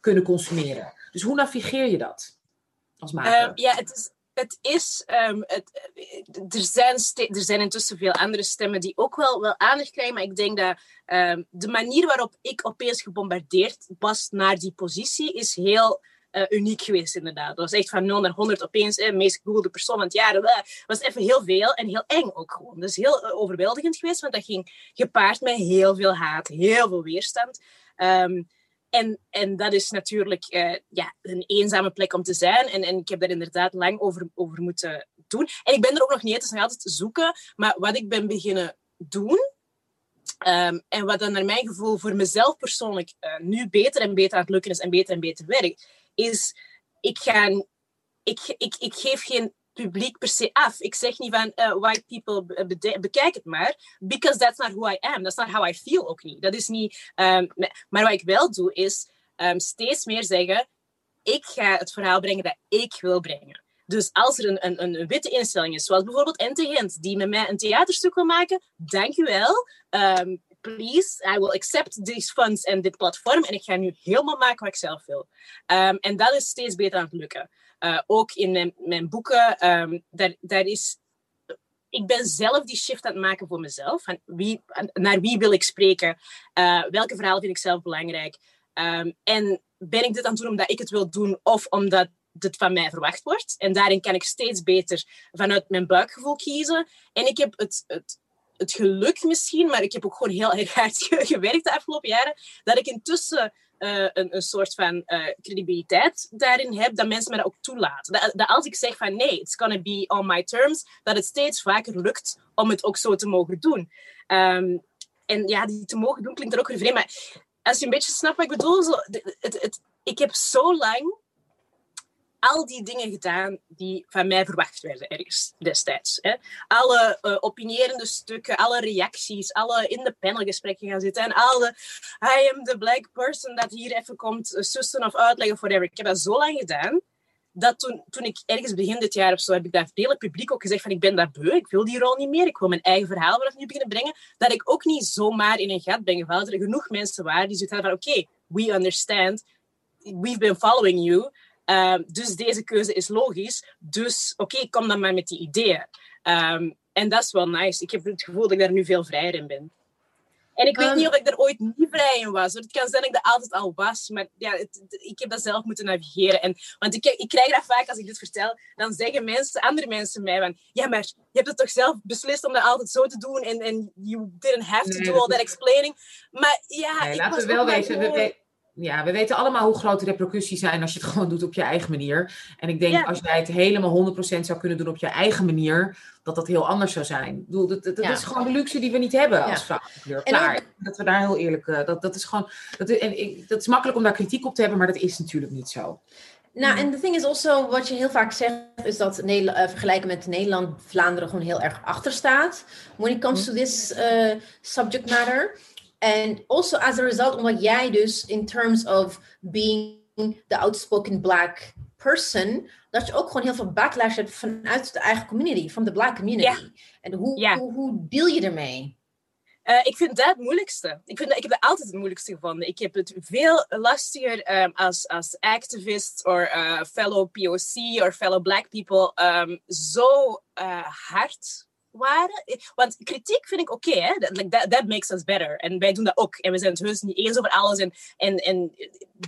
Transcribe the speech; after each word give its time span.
kunnen 0.00 0.22
consumeren. 0.22 0.92
Dus 1.10 1.22
hoe 1.22 1.34
navigeer 1.34 1.86
je 1.86 1.98
dat 1.98 2.38
als 2.98 3.12
maker? 3.12 3.48
Um, 3.48 3.52
ja, 3.54 3.74
het 3.74 3.90
is, 3.90 4.10
het 4.32 4.58
is 4.60 5.04
um, 5.28 5.44
het, 5.46 5.90
er, 6.54 6.60
zijn 6.60 6.94
er 7.28 7.42
zijn 7.42 7.60
intussen 7.60 7.98
veel 7.98 8.12
andere 8.12 8.42
stemmen 8.42 8.80
die 8.80 8.96
ook 8.96 9.16
wel, 9.16 9.40
wel 9.40 9.58
aandacht 9.58 9.90
krijgen, 9.90 10.14
maar 10.14 10.22
ik 10.22 10.36
denk 10.36 10.56
dat 10.56 10.78
um, 11.06 11.46
de 11.50 11.68
manier 11.68 12.06
waarop 12.06 12.36
ik 12.40 12.66
opeens 12.66 13.02
gebombardeerd 13.02 13.88
was 13.98 14.28
naar 14.30 14.56
die 14.56 14.72
positie 14.72 15.32
is 15.32 15.54
heel 15.54 16.00
uh, 16.32 16.42
uniek 16.48 16.82
geweest, 16.82 17.16
inderdaad. 17.16 17.56
Dat 17.56 17.70
was 17.70 17.72
echt 17.72 17.88
van 17.88 18.04
0 18.04 18.20
naar 18.20 18.30
100 18.30 18.62
opeens, 18.62 18.96
eh, 18.96 19.12
meest 19.12 19.36
gegoogelde 19.36 19.70
persoon 19.70 19.96
van 19.96 20.04
het 20.04 20.14
jaar. 20.14 20.32
Dat 20.32 20.84
was 20.86 21.00
even 21.00 21.22
heel 21.22 21.42
veel 21.44 21.72
en 21.72 21.88
heel 21.88 22.04
eng 22.06 22.30
ook 22.32 22.52
gewoon. 22.52 22.80
Dus 22.80 22.96
heel 22.96 23.32
overweldigend 23.32 23.96
geweest, 23.96 24.20
want 24.20 24.32
dat 24.32 24.44
ging 24.44 24.90
gepaard 24.94 25.40
met 25.40 25.56
heel 25.56 25.96
veel 25.96 26.14
haat, 26.14 26.48
heel 26.48 26.88
veel 26.88 27.02
weerstand. 27.02 27.60
En, 28.90 29.18
en 29.30 29.56
dat 29.56 29.72
is 29.72 29.90
natuurlijk 29.90 30.54
uh, 30.54 30.76
ja, 30.88 31.14
een 31.22 31.44
eenzame 31.46 31.90
plek 31.90 32.12
om 32.12 32.22
te 32.22 32.34
zijn. 32.34 32.68
En, 32.68 32.82
en 32.82 32.98
ik 32.98 33.08
heb 33.08 33.20
daar 33.20 33.30
inderdaad 33.30 33.74
lang 33.74 34.00
over, 34.00 34.28
over 34.34 34.62
moeten 34.62 35.08
doen. 35.26 35.48
En 35.62 35.74
ik 35.74 35.80
ben 35.80 35.94
er 35.94 36.02
ook 36.02 36.10
nog 36.10 36.22
niet, 36.22 36.34
het 36.34 36.42
is 36.42 36.50
nog 36.50 36.62
altijd 36.62 36.82
zoeken. 36.82 37.34
Maar 37.56 37.74
wat 37.78 37.96
ik 37.96 38.08
ben 38.08 38.26
beginnen 38.26 38.76
doen, 38.96 39.38
um, 40.46 40.82
en 40.88 41.04
wat 41.04 41.18
dan 41.18 41.32
naar 41.32 41.44
mijn 41.44 41.68
gevoel 41.68 41.96
voor 41.96 42.14
mezelf 42.14 42.56
persoonlijk 42.56 43.12
uh, 43.20 43.38
nu 43.38 43.68
beter 43.68 44.00
en 44.00 44.14
beter 44.14 44.34
aan 44.34 44.40
het 44.40 44.50
lukken 44.50 44.70
is 44.70 44.78
en 44.78 44.90
beter 44.90 45.14
en 45.14 45.20
beter 45.20 45.46
werkt, 45.46 45.88
is 46.14 46.54
ik 47.00 47.18
ga... 47.18 47.64
Ik, 48.22 48.54
ik, 48.56 48.76
ik 48.78 48.94
geef 48.94 49.22
geen 49.24 49.54
publiek 49.82 50.18
per 50.18 50.28
se 50.28 50.50
af. 50.52 50.80
Ik 50.80 50.94
zeg 50.94 51.18
niet 51.18 51.34
van 51.34 51.52
uh, 51.56 51.72
white 51.72 52.04
people 52.06 52.66
bekijk 53.00 53.34
het 53.34 53.44
maar, 53.44 53.96
because 53.98 54.38
that's 54.38 54.58
not 54.58 54.72
who 54.72 54.88
I 54.88 54.96
am. 55.00 55.22
That's 55.22 55.36
not 55.36 55.50
how 55.50 55.68
I 55.68 55.74
feel 55.74 56.08
ook 56.08 56.22
niet. 56.22 56.42
Dat 56.42 56.54
is 56.54 56.68
niet. 56.68 57.12
Um, 57.14 57.52
maar 57.88 58.02
wat 58.02 58.12
ik 58.12 58.22
wel 58.22 58.50
doe 58.50 58.72
is 58.72 59.08
um, 59.36 59.60
steeds 59.60 60.04
meer 60.04 60.24
zeggen: 60.24 60.68
ik 61.22 61.44
ga 61.44 61.76
het 61.76 61.92
verhaal 61.92 62.20
brengen 62.20 62.44
dat 62.44 62.56
ik 62.68 62.98
wil 63.00 63.20
brengen. 63.20 63.62
Dus 63.86 64.08
als 64.12 64.38
er 64.38 64.48
een, 64.48 64.66
een, 64.66 65.00
een 65.00 65.06
witte 65.06 65.28
instelling 65.28 65.74
is, 65.74 65.84
zoals 65.84 66.02
bijvoorbeeld 66.02 66.40
Intelligent, 66.40 67.02
die 67.02 67.16
met 67.16 67.28
mij 67.28 67.48
een 67.48 67.56
theaterstuk 67.56 68.14
wil 68.14 68.24
maken, 68.24 68.62
dank 68.76 69.16
u 69.16 69.22
wel. 69.22 69.66
Um, 69.90 70.42
please, 70.60 71.24
I 71.34 71.38
will 71.38 71.50
accept 71.50 72.04
these 72.04 72.32
funds 72.32 72.62
en 72.62 72.80
dit 72.80 72.96
platform. 72.96 73.44
En 73.44 73.54
ik 73.54 73.62
ga 73.62 73.76
nu 73.76 73.96
helemaal 74.02 74.36
maken 74.36 74.64
wat 74.64 74.68
ik 74.68 74.76
zelf 74.76 75.06
wil. 75.06 75.28
En 76.00 76.16
dat 76.16 76.34
is 76.34 76.48
steeds 76.48 76.74
beter 76.74 76.98
aan 76.98 77.04
het 77.04 77.12
lukken. 77.12 77.50
Uh, 77.80 78.00
ook 78.06 78.32
in 78.32 78.74
mijn, 78.76 79.08
boeken, 79.08 79.68
um, 79.68 80.04
daar, 80.10 80.34
daar 80.40 80.64
is 80.64 80.98
ik 81.90 82.06
ben 82.06 82.26
zelf 82.26 82.64
die 82.64 82.76
shift 82.76 83.04
aan 83.04 83.12
het 83.12 83.20
maken 83.20 83.46
voor 83.46 83.60
mezelf. 83.60 84.02
Van 84.02 84.20
wie, 84.24 84.62
naar 84.92 85.20
wie 85.20 85.38
wil 85.38 85.52
ik 85.52 85.62
spreken? 85.62 86.18
Uh, 86.58 86.84
welke 86.90 87.16
verhalen 87.16 87.40
vind 87.40 87.56
ik 87.56 87.62
zelf 87.62 87.82
belangrijk? 87.82 88.38
Um, 88.74 89.16
en 89.22 89.62
ben 89.78 90.04
ik 90.04 90.14
dit 90.14 90.24
aan 90.24 90.30
het 90.30 90.40
doen 90.40 90.50
omdat 90.50 90.70
ik 90.70 90.78
het 90.78 90.90
wil 90.90 91.10
doen 91.10 91.40
of 91.42 91.66
omdat 91.66 92.08
dit 92.32 92.56
van 92.56 92.72
mij 92.72 92.90
verwacht 92.90 93.22
wordt? 93.22 93.54
En 93.58 93.72
daarin 93.72 94.00
kan 94.00 94.14
ik 94.14 94.22
steeds 94.22 94.62
beter 94.62 95.04
vanuit 95.32 95.68
mijn 95.68 95.86
buikgevoel 95.86 96.36
kiezen. 96.36 96.88
En 97.12 97.26
ik 97.26 97.38
heb 97.38 97.52
het, 97.56 97.84
het, 97.86 98.18
het 98.56 98.72
geluk 98.72 99.22
misschien, 99.22 99.66
maar 99.66 99.82
ik 99.82 99.92
heb 99.92 100.04
ook 100.04 100.14
gewoon 100.14 100.32
heel 100.32 100.52
erg 100.52 100.74
hard 100.74 100.96
gewerkt 101.32 101.64
de 101.64 101.74
afgelopen 101.74 102.08
jaren, 102.08 102.34
dat 102.64 102.78
ik 102.78 102.86
intussen 102.86 103.52
uh, 103.80 104.08
een, 104.12 104.34
een 104.34 104.42
soort 104.42 104.74
van 104.74 105.02
uh, 105.06 105.26
credibiliteit 105.42 106.28
daarin 106.30 106.78
heb, 106.78 106.96
dat 106.96 107.08
mensen 107.08 107.30
me 107.30 107.36
dat 107.36 107.46
ook 107.46 107.56
toelaten. 107.60 108.32
Dat, 108.32 108.48
als 108.48 108.66
ik 108.66 108.74
zeg 108.74 108.96
van 108.96 109.16
nee, 109.16 109.40
it's 109.40 109.54
gonna 109.54 109.78
be 109.78 110.04
on 110.06 110.26
my 110.26 110.44
terms, 110.44 110.86
dat 111.02 111.16
het 111.16 111.24
steeds 111.24 111.62
vaker 111.62 112.00
lukt 112.00 112.38
om 112.54 112.70
het 112.70 112.84
ook 112.84 112.96
zo 112.96 113.14
te 113.14 113.26
mogen 113.26 113.60
doen. 113.60 113.90
Um, 114.26 114.82
en 115.26 115.48
ja, 115.48 115.66
die 115.66 115.84
te 115.84 115.96
mogen 115.96 116.22
doen 116.22 116.34
klinkt 116.34 116.54
er 116.54 116.60
ook 116.60 116.68
weer 116.68 116.78
vreemd, 116.78 116.94
maar 116.94 117.10
als 117.62 117.78
je 117.78 117.84
een 117.84 117.90
beetje 117.90 118.12
snapt 118.12 118.36
wat 118.36 118.44
ik 118.44 118.56
bedoel, 118.56 118.82
zo, 118.82 118.92
het, 119.40 119.62
het, 119.62 119.80
ik 120.02 120.18
heb 120.18 120.34
zo 120.34 120.76
lang 120.76 121.14
al 122.40 122.66
die 122.66 122.82
dingen 122.82 123.10
gedaan 123.10 123.58
die 123.68 124.04
van 124.08 124.26
mij 124.26 124.44
verwacht 124.44 124.80
werden 124.80 125.08
ergens 125.08 125.54
destijds. 125.58 126.18
Hè. 126.20 126.34
Alle 126.66 127.18
uh, 127.22 127.36
opinierende 127.40 128.06
stukken, 128.06 128.56
alle 128.56 128.80
reacties, 128.80 129.52
alle 129.52 129.86
in 129.86 130.04
de 130.04 130.16
panelgesprekken 130.20 130.88
gaan 130.88 131.00
zitten 131.00 131.24
en 131.24 131.32
alle 131.32 131.74
I 132.24 132.50
am 132.54 132.64
the 132.64 132.78
black 132.78 133.12
person 133.12 133.56
dat 133.56 133.70
hier 133.70 133.92
even 133.92 134.16
komt 134.16 134.54
uh, 134.54 134.62
sussen 134.62 135.04
of 135.04 135.16
uitleggen 135.16 135.54
of 135.54 135.60
whatever. 135.60 135.84
Ik 135.84 135.96
heb 135.96 136.06
dat 136.06 136.20
zo 136.20 136.38
lang 136.38 136.58
gedaan 136.58 137.00
dat 137.52 137.78
toen, 137.78 138.02
toen 138.10 138.24
ik 138.24 138.42
ergens 138.46 138.74
begin 138.74 138.98
dit 139.00 139.14
jaar 139.14 139.32
of 139.32 139.40
zo, 139.40 139.52
heb 139.52 139.64
ik 139.64 139.74
het 139.74 139.90
hele 139.94 140.16
publiek 140.16 140.52
ook 140.52 140.62
gezegd 140.62 140.82
van 140.82 140.90
ik 140.90 141.00
ben 141.00 141.16
daar 141.16 141.30
beu, 141.30 141.50
ik 141.50 141.68
wil 141.68 141.84
die 141.84 141.98
rol 141.98 142.16
niet 142.16 142.28
meer, 142.28 142.46
ik 142.46 142.58
wil 142.58 142.68
mijn 142.68 142.80
eigen 142.80 143.06
verhaal 143.08 143.38
vanaf 143.38 143.56
nu 143.56 143.66
beginnen 143.66 143.88
brengen, 143.88 144.14
dat 144.38 144.52
ik 144.52 144.70
ook 144.70 144.84
niet 144.84 145.04
zomaar 145.04 145.58
in 145.58 145.70
een 145.70 145.80
gat 145.80 146.04
ben 146.04 146.16
gevallen, 146.16 146.44
dat 146.44 146.54
er 146.54 146.60
genoeg 146.60 146.88
mensen 146.88 147.24
waren 147.24 147.48
die 147.48 147.56
zoiets 147.56 147.74
hadden 147.74 147.98
van 147.98 148.12
oké, 148.14 148.26
we 148.46 148.72
understand, 148.72 149.44
we've 149.98 150.38
been 150.38 150.56
following 150.56 151.04
you, 151.04 151.30
Um, 151.64 152.04
dus 152.06 152.34
deze 152.34 152.64
keuze 152.64 152.92
is 152.92 153.08
logisch. 153.08 153.74
Dus 153.78 154.32
oké, 154.36 154.56
okay, 154.56 154.68
kom 154.68 154.88
dan 154.88 155.00
maar 155.00 155.14
met 155.14 155.26
die 155.26 155.38
ideeën. 155.38 155.86
Um, 156.22 156.76
en 156.92 157.08
dat 157.08 157.22
is 157.22 157.32
wel 157.32 157.48
nice. 157.48 157.82
Ik 157.82 157.90
heb 157.90 158.04
het 158.04 158.22
gevoel 158.22 158.42
dat 158.42 158.52
ik 158.52 158.58
daar 158.58 158.72
nu 158.72 158.84
veel 158.84 159.04
vrijer 159.04 159.34
in 159.34 159.46
ben. 159.46 159.72
En 160.54 160.66
ik 160.66 160.76
weet 160.76 160.88
um, 160.88 160.96
niet 160.96 161.08
of 161.08 161.16
ik 161.16 161.28
er 161.28 161.36
ooit 161.36 161.58
niet 161.58 161.88
vrij 161.90 162.18
in 162.20 162.30
was. 162.30 162.52
Het 162.52 162.72
kan 162.72 162.88
zijn 162.88 163.02
dat 163.02 163.10
ik 163.10 163.22
dat 163.22 163.32
altijd 163.32 163.52
al 163.52 163.72
was. 163.74 164.08
Maar 164.08 164.26
ja, 164.38 164.50
het, 164.50 164.80
ik 164.88 165.18
heb 165.18 165.30
dat 165.30 165.42
zelf 165.42 165.64
moeten 165.64 165.84
navigeren. 165.84 166.42
En, 166.42 166.54
want 166.78 166.94
ik, 166.94 167.04
ik 167.04 167.28
krijg 167.28 167.54
dat 167.54 167.64
vaak 167.64 167.88
als 167.88 167.98
ik 167.98 168.06
dit 168.06 168.18
vertel. 168.18 168.58
Dan 168.74 168.92
zeggen 168.92 169.24
mensen, 169.24 169.60
andere 169.60 169.86
mensen 169.86 170.22
mij 170.22 170.38
van... 170.38 170.58
Ja, 170.72 170.88
maar 170.88 171.02
je 171.02 171.24
hebt 171.32 171.48
het 171.48 171.56
toch 171.56 171.70
zelf 171.70 171.96
beslist 172.02 172.46
om 172.46 172.52
dat 172.52 172.62
altijd 172.62 172.90
zo 172.90 173.06
te 173.06 173.18
doen. 173.18 173.42
En, 173.42 173.58
en 173.58 173.92
you 173.94 174.28
didn't 174.38 174.64
have 174.64 174.90
to 174.90 174.98
nee, 174.98 175.12
do 175.12 175.18
all 175.18 175.26
that 175.26 175.40
explaining. 175.40 175.94
Maar 176.30 176.62
ja, 176.66 177.04
nee, 177.04 177.12
ik 177.12 177.18
laten 177.18 177.46
we 177.46 177.52
wel 177.52 177.66
weten. 177.66 177.98
We, 177.98 178.36
ja, 178.80 179.04
we 179.04 179.12
weten 179.12 179.36
allemaal 179.36 179.66
hoe 179.66 179.78
groot 179.78 180.00
de 180.00 180.04
repercussies 180.04 180.60
zijn 180.60 180.82
als 180.82 180.92
je 180.92 181.00
het 181.00 181.08
gewoon 181.12 181.28
doet 181.28 181.42
op 181.42 181.54
je 181.54 181.62
eigen 181.62 181.90
manier. 181.90 182.32
En 182.58 182.68
ik 182.68 182.80
denk, 182.80 182.92
ja. 182.92 183.02
als 183.02 183.20
jij 183.22 183.38
het 183.38 183.48
helemaal 183.48 184.14
100% 184.16 184.40
zou 184.40 184.58
kunnen 184.58 184.78
doen 184.78 184.88
op 184.88 184.96
je 184.96 185.06
eigen 185.06 185.44
manier, 185.44 185.96
dat 186.22 186.34
dat 186.34 186.46
heel 186.46 186.68
anders 186.68 186.92
zou 186.92 187.04
zijn. 187.04 187.36
Ik 187.36 187.46
bedoel, 187.46 187.66
dat, 187.66 187.84
dat, 187.84 187.96
dat 187.96 188.04
ja. 188.04 188.10
is 188.10 188.24
gewoon 188.24 188.44
de 188.44 188.52
luxe 188.52 188.78
die 188.78 188.92
we 188.92 188.98
niet 188.98 189.12
hebben 189.12 189.44
als 189.44 189.64
vrouw. 189.64 189.80
Klaar. 190.22 190.56
Ook, 190.56 190.62
dat 190.76 190.96
we 190.96 191.04
daar 191.04 191.20
heel 191.20 191.38
eerlijk... 191.38 191.66
Uh, 191.66 191.84
dat, 191.84 192.02
dat 192.02 192.14
is 192.14 192.24
gewoon... 192.24 192.50
Dat, 192.76 192.88
en 192.88 193.18
ik, 193.18 193.48
dat 193.48 193.60
is 193.60 193.66
makkelijk 193.66 193.96
om 193.96 194.02
daar 194.02 194.12
kritiek 194.12 194.46
op 194.46 194.54
te 194.54 194.60
hebben, 194.60 194.78
maar 194.78 194.92
dat 194.92 195.02
is 195.02 195.18
natuurlijk 195.18 195.52
niet 195.52 195.68
zo. 195.68 196.00
Nou, 196.52 196.78
en 196.78 196.90
de 196.90 197.00
ding 197.00 197.16
is 197.16 197.24
also, 197.24 197.68
wat 197.68 197.88
je 197.88 197.94
heel 197.94 198.10
vaak 198.10 198.32
zegt, 198.32 198.54
is 198.84 198.96
dat 198.96 199.22
Nederland, 199.22 199.58
uh, 199.58 199.68
vergelijken 199.68 200.08
met 200.08 200.26
Nederland, 200.26 200.82
Vlaanderen 200.86 201.28
gewoon 201.28 201.44
heel 201.44 201.60
erg 201.60 201.80
achter 201.84 202.12
staat. 202.12 202.64
When 202.96 203.12
it 203.12 203.20
comes 203.20 203.44
to 203.44 203.52
this 203.52 203.92
uh, 203.96 204.34
subject 204.60 205.10
matter. 205.10 205.58
And 206.00 206.44
also 206.46 206.76
as 206.76 206.98
a 206.98 207.02
result, 207.02 207.36
omdat 207.36 207.62
jij 207.62 207.90
dus 207.90 208.24
in 208.24 208.46
terms 208.46 208.86
of 208.86 209.20
being 209.40 209.98
the 210.48 210.58
outspoken 210.58 211.20
black 211.20 211.72
person, 211.96 212.70
dat 212.90 213.06
je 213.06 213.14
ook 213.14 213.26
gewoon 213.26 213.42
heel 213.42 213.54
veel 213.54 213.72
backlash 213.72 214.16
hebt 214.16 214.30
vanuit 214.30 214.92
de 214.92 214.98
eigen 214.98 215.26
community, 215.26 215.68
van 215.68 215.84
de 215.84 215.92
black 215.92 216.16
community. 216.16 216.70
En 217.00 217.12
hoe, 217.12 217.58
hoe 217.74 218.06
deal 218.08 218.26
je 218.26 218.40
ermee? 218.40 218.98
Uh, 219.64 219.80
ik 219.82 219.96
vind 219.96 220.16
dat 220.16 220.26
het 220.26 220.36
moeilijkste. 220.36 221.00
Ik, 221.04 221.16
vind 221.16 221.28
dat, 221.28 221.36
ik 221.36 221.42
heb 221.42 221.52
dat 221.52 221.70
altijd 221.70 221.86
het 221.86 221.96
moeilijkste 221.96 222.32
gevonden. 222.32 222.68
Ik 222.68 222.78
heb 222.78 222.94
het 222.94 223.14
veel 223.20 223.64
lastiger 223.68 224.62
um, 224.62 224.72
als, 224.74 225.08
als 225.08 225.36
activist 225.40 226.24
of 226.24 226.54
uh, 226.54 226.82
fellow 226.82 227.30
POC 227.30 228.02
of 228.06 228.16
fellow 228.16 228.42
black 228.42 228.68
people 228.68 229.12
um, 229.24 229.60
zo 229.66 230.42
uh, 230.60 230.86
hard 231.08 231.68
waren. 231.90 232.44
Want 232.74 232.96
kritiek 233.02 233.48
vind 233.48 233.60
ik 233.60 233.72
oké, 233.72 234.14
that 234.68 234.86
makes 234.86 235.10
us 235.10 235.24
better. 235.24 235.56
En 235.56 235.78
wij 235.78 235.92
doen 235.92 236.04
dat 236.04 236.16
ook. 236.16 236.36
En 236.36 236.52
we 236.52 236.58
zijn 236.58 236.72
het 236.72 236.80
heus 236.80 237.00
niet 237.00 237.16
eens 237.16 237.38
over 237.38 237.50
alles. 237.50 237.78
En, 237.78 237.92
en, 238.16 238.36
en 238.36 238.74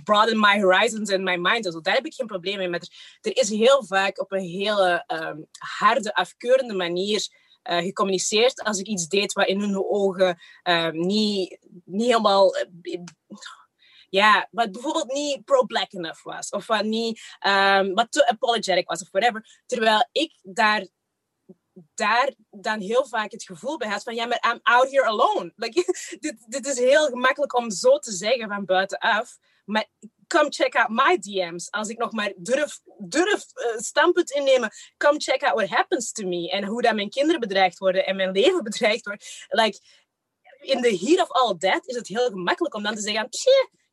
broaden 0.03 0.39
my 0.39 0.61
horizons 0.61 1.11
and 1.11 1.23
my 1.23 1.35
mind. 1.35 1.63
Dus 1.63 1.75
daar 1.81 1.95
heb 1.95 2.05
ik 2.05 2.13
geen 2.13 2.27
probleem 2.27 2.57
mee. 2.57 2.69
Maar 2.69 2.87
er, 3.21 3.37
is 3.37 3.49
heel 3.49 3.85
vaak 3.85 4.19
op 4.19 4.31
een 4.31 4.43
hele 4.43 5.03
um, 5.07 5.47
harde, 5.57 6.13
afkeurende 6.13 6.73
manier 6.73 7.27
uh, 7.63 7.77
gecommuniceerd 7.77 8.63
als 8.63 8.79
ik 8.79 8.87
iets 8.87 9.07
deed 9.07 9.33
wat 9.33 9.47
in 9.47 9.59
hun 9.59 9.83
ogen 9.85 10.41
uh, 10.63 10.89
niet, 10.89 11.57
niet 11.85 12.07
helemaal. 12.07 12.55
Uh, 12.57 12.99
ja, 14.09 14.47
wat 14.51 14.71
bijvoorbeeld 14.71 15.13
niet 15.13 15.45
pro-black 15.45 15.93
enough 15.93 16.23
was. 16.23 16.49
Of 16.49 16.67
wat 16.67 16.83
niet 16.83 17.21
um, 17.47 17.93
wat 17.93 18.11
te 18.11 18.27
apologetic 18.27 18.87
was 18.87 19.01
of 19.01 19.11
whatever. 19.11 19.61
Terwijl 19.65 20.07
ik 20.11 20.39
daar 20.41 20.87
daar 21.93 22.33
dan 22.49 22.79
heel 22.79 23.07
vaak 23.07 23.31
het 23.31 23.43
gevoel 23.43 23.77
bij 23.77 23.89
had 23.89 24.03
van 24.03 24.15
ja, 24.15 24.25
maar 24.25 24.45
I'm 24.51 24.59
out 24.63 24.91
here 24.91 25.05
alone. 25.05 25.53
Like, 25.55 25.83
dit, 26.19 26.35
dit 26.47 26.65
is 26.65 26.77
heel 26.77 27.05
gemakkelijk 27.05 27.57
om 27.57 27.71
zo 27.71 27.97
te 27.99 28.11
zeggen 28.11 28.47
van 28.47 28.65
buitenaf. 28.65 29.37
Maar 29.65 29.85
come 30.27 30.49
check 30.49 30.75
out 30.75 30.89
my 30.89 31.17
DM's. 31.17 31.71
Als 31.71 31.87
ik 31.87 31.97
nog 31.97 32.11
maar 32.11 32.33
durf, 32.35 32.79
durf 32.97 33.45
uh, 33.53 33.77
standpunt 33.77 34.31
innemen, 34.31 34.71
come 34.97 35.19
check 35.19 35.43
out 35.43 35.55
what 35.55 35.69
happens 35.69 36.11
to 36.11 36.27
me. 36.27 36.49
En 36.49 36.65
hoe 36.65 36.81
dat 36.81 36.95
mijn 36.95 37.09
kinderen 37.09 37.39
bedreigd 37.39 37.77
worden 37.77 38.05
en 38.05 38.15
mijn 38.15 38.31
leven 38.31 38.63
bedreigd 38.69 39.05
wordt. 39.05 39.45
Like, 39.49 39.79
in 40.59 40.81
the 40.81 40.97
heat 41.05 41.21
of 41.21 41.31
all 41.31 41.57
that 41.57 41.87
is 41.87 41.95
het 41.95 42.07
heel 42.07 42.29
gemakkelijk 42.29 42.75
om 42.75 42.83
dan 42.83 42.95
te 42.95 43.01
zeggen, 43.01 43.27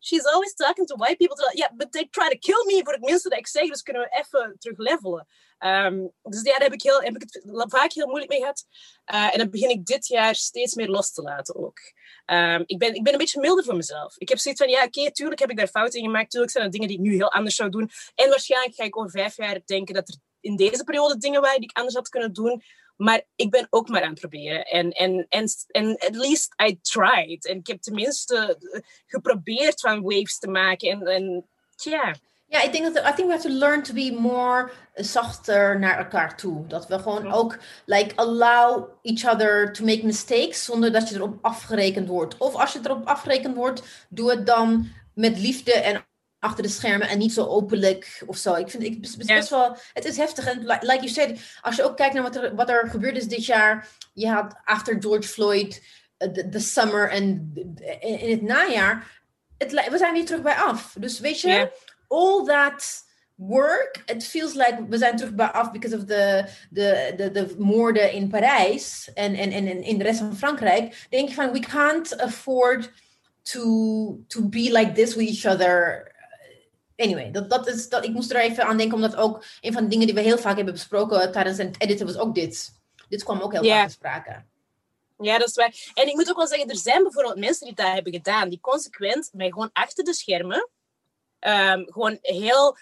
she's 0.01 0.24
always 0.24 0.55
talking 0.55 0.87
to 0.87 0.97
white 0.97 1.16
people. 1.16 1.37
Ja, 1.37 1.51
yeah, 1.53 1.76
but 1.76 1.93
they 1.93 2.09
try 2.11 2.28
to 2.28 2.39
kill 2.39 2.64
me 2.66 2.81
voor 2.85 2.93
het 2.93 3.03
minste 3.03 3.28
dat 3.28 3.39
ik 3.39 3.47
zeg, 3.47 3.68
dus 3.68 3.83
kunnen 3.83 4.03
we 4.03 4.18
even 4.18 4.57
terug 4.59 4.78
levelen. 4.78 5.26
Um, 5.65 6.13
dus 6.23 6.43
ja, 6.43 6.53
daar 6.53 6.63
heb 6.63 6.73
ik, 6.73 6.83
heel, 6.83 7.01
heb 7.01 7.15
ik 7.15 7.23
het 7.23 7.65
vaak 7.69 7.93
heel 7.93 8.07
moeilijk 8.07 8.31
mee 8.31 8.41
gehad. 8.41 8.67
Uh, 9.13 9.33
en 9.33 9.39
dan 9.39 9.51
begin 9.51 9.69
ik 9.69 9.85
dit 9.85 10.07
jaar 10.07 10.35
steeds 10.35 10.75
meer 10.75 10.89
los 10.89 11.13
te 11.13 11.23
laten 11.23 11.55
ook. 11.55 11.79
Um, 12.27 12.63
ik, 12.67 12.79
ben, 12.79 12.95
ik 12.95 13.03
ben 13.03 13.13
een 13.13 13.19
beetje 13.19 13.41
milder 13.41 13.65
voor 13.65 13.77
mezelf. 13.77 14.15
Ik 14.19 14.29
heb 14.29 14.39
zoiets 14.39 14.63
van, 14.63 14.71
ja, 14.71 14.85
oké, 14.85 14.99
okay, 14.99 15.13
tuurlijk 15.13 15.41
heb 15.41 15.51
ik 15.51 15.57
daar 15.57 15.69
fouten 15.69 15.99
in 15.99 16.05
gemaakt. 16.05 16.31
Tuurlijk 16.31 16.53
zijn 16.53 16.65
er 16.65 16.71
dingen 16.71 16.89
die 16.89 16.97
ik 16.97 17.03
nu 17.03 17.15
heel 17.15 17.33
anders 17.33 17.57
zou 17.57 17.71
doen. 17.71 17.91
En 18.15 18.29
waarschijnlijk 18.29 18.75
ga 18.75 18.85
ik 18.85 18.97
over 18.97 19.11
vijf 19.11 19.37
jaar 19.37 19.61
denken 19.65 19.95
dat 19.95 20.09
er 20.09 20.15
in 20.41 20.57
deze 20.57 20.85
periode 20.85 21.17
dingen 21.17 21.41
waren 21.41 21.61
die 21.61 21.69
ik 21.69 21.77
anders 21.77 21.97
had 21.97 22.09
kunnen 22.09 22.33
doen. 22.33 22.63
Maar 22.97 23.23
ik 23.37 23.51
ben 23.51 23.67
ook 23.71 23.89
maar 23.89 24.03
aan 24.03 24.11
het 24.11 24.21
proberen. 24.21 24.65
En, 24.65 24.91
en, 24.91 25.27
en, 25.29 25.49
en 25.67 25.99
at 25.99 26.15
least 26.15 26.55
I 26.63 26.81
tried. 26.81 27.47
En 27.47 27.59
ik 27.59 27.67
heb 27.67 27.81
tenminste 27.81 28.59
geprobeerd 29.07 29.81
van 29.81 30.03
waves 30.03 30.39
te 30.39 30.49
maken. 30.49 30.91
En, 30.91 31.07
en 31.07 31.49
ja... 31.77 32.15
Ja, 32.51 32.63
ik 32.63 32.73
denk 32.73 32.95
dat 32.95 33.07
I 33.07 33.15
think 33.15 33.29
we 33.29 33.35
have 33.35 33.49
to 33.49 33.55
learn 33.55 33.83
to 33.83 33.95
be 33.95 34.17
more 34.19 34.71
zachter 34.95 35.79
naar 35.79 35.99
elkaar 35.99 36.37
toe. 36.37 36.67
Dat 36.67 36.87
we 36.87 36.99
gewoon 36.99 37.33
ook 37.33 37.59
like 37.85 38.17
allow 38.17 38.89
each 39.03 39.33
other 39.35 39.73
to 39.73 39.85
make 39.85 40.07
mistakes 40.07 40.65
zonder 40.65 40.93
dat 40.93 41.09
je 41.09 41.15
erop 41.15 41.39
afgerekend 41.43 42.09
wordt. 42.09 42.37
Of 42.39 42.55
als 42.55 42.73
je 42.73 42.81
erop 42.83 43.07
afgerekend 43.07 43.57
wordt, 43.57 43.83
doe 44.09 44.31
het 44.31 44.47
dan 44.47 44.89
met 45.15 45.39
liefde 45.39 45.73
en 45.73 46.07
achter 46.39 46.63
de 46.63 46.69
schermen 46.69 47.09
en 47.09 47.19
niet 47.19 47.33
zo 47.33 47.47
openlijk 47.47 48.23
of 48.27 48.37
zo. 48.37 48.55
Ik 48.55 48.71
vind 48.71 48.83
ik 48.83 48.99
het 49.01 49.27
best 49.27 49.51
wel. 49.51 49.77
Het 49.93 50.05
is 50.05 50.17
heftig. 50.17 50.47
En 50.47 50.59
like 50.67 51.01
you 51.01 51.09
said, 51.09 51.41
als 51.61 51.77
je 51.77 51.85
ook 51.85 51.97
kijkt 51.97 52.15
naar 52.15 52.23
wat 52.23 52.37
er, 52.37 52.55
wat 52.55 52.69
er 52.69 52.89
gebeurd 52.89 53.17
is 53.17 53.29
dit 53.29 53.47
jaar. 53.47 53.89
Je 54.13 54.29
had 54.29 54.55
achter 54.65 54.97
George 55.01 55.29
Floyd 55.29 55.83
de, 56.17 56.49
de 56.49 56.61
summer 56.61 57.11
en 57.11 57.53
in 58.01 58.31
het 58.31 58.43
najaar. 58.43 59.19
Het, 59.59 59.73
we 59.91 59.99
zijn 59.99 60.13
weer 60.13 60.27
terug 60.27 60.43
bij 60.43 60.55
af. 60.55 60.97
Dus 60.99 61.21
weet 61.21 61.41
je, 61.41 61.71
all 62.11 62.45
that 62.45 63.05
work, 63.35 64.03
it 64.07 64.23
feels 64.23 64.55
like 64.55 64.87
we 64.89 64.99
zijn 64.99 65.17
terug 65.17 65.35
bij 65.35 65.47
af 65.47 65.73
because 65.73 65.97
of 65.97 66.05
the, 66.05 66.45
the, 66.73 67.15
the, 67.17 67.31
the 67.31 67.55
moorden 67.59 68.13
in 68.13 68.29
Parijs 68.29 69.11
en, 69.15 69.35
en, 69.35 69.53
en 69.53 69.83
in 69.83 69.99
de 69.99 70.05
rest 70.05 70.19
van 70.19 70.37
Frankrijk. 70.37 71.07
Denk 71.11 71.29
je 71.29 71.35
van, 71.35 71.53
we 71.53 71.61
can't 71.61 72.19
afford 72.19 72.93
to, 73.43 74.25
to 74.27 74.49
be 74.49 74.71
like 74.73 74.93
this 74.93 75.15
with 75.15 75.29
each 75.29 75.53
other 75.53 76.09
anyway, 77.01 77.31
dat, 77.31 77.51
dat 77.51 77.67
is, 77.67 77.89
dat, 77.89 78.05
ik 78.05 78.13
moest 78.13 78.31
er 78.31 78.41
even 78.41 78.65
aan 78.65 78.77
denken, 78.77 78.95
omdat 78.95 79.17
ook 79.17 79.45
een 79.61 79.73
van 79.73 79.83
de 79.83 79.89
dingen 79.89 80.07
die 80.07 80.15
we 80.15 80.21
heel 80.21 80.39
vaak 80.39 80.57
hebben 80.57 80.75
besproken 80.75 81.33
tijdens 81.33 81.59
het 81.59 81.77
editen 81.79 82.07
was 82.07 82.17
ook 82.17 82.35
dit. 82.35 82.79
Dit 83.09 83.25
kwam 83.25 83.41
ook 83.41 83.53
heel 83.53 83.65
yeah. 83.65 83.79
vaak 83.79 83.87
te 83.87 83.93
sprake. 83.93 84.45
Ja, 85.19 85.39
dat 85.39 85.49
is 85.49 85.55
waar. 85.55 85.91
En 85.95 86.09
ik 86.09 86.15
moet 86.15 86.31
ook 86.31 86.37
wel 86.37 86.47
zeggen, 86.47 86.69
er 86.69 86.77
zijn 86.77 87.03
bijvoorbeeld 87.03 87.39
mensen 87.39 87.67
die 87.67 87.75
dat 87.75 87.93
hebben 87.93 88.13
gedaan, 88.13 88.49
die 88.49 88.61
consequent 88.61 89.31
mij 89.33 89.51
gewoon 89.51 89.71
achter 89.73 90.05
de 90.05 90.15
schermen, 90.15 90.69
um, 91.41 91.93
gewoon 91.93 92.18
heel 92.20 92.76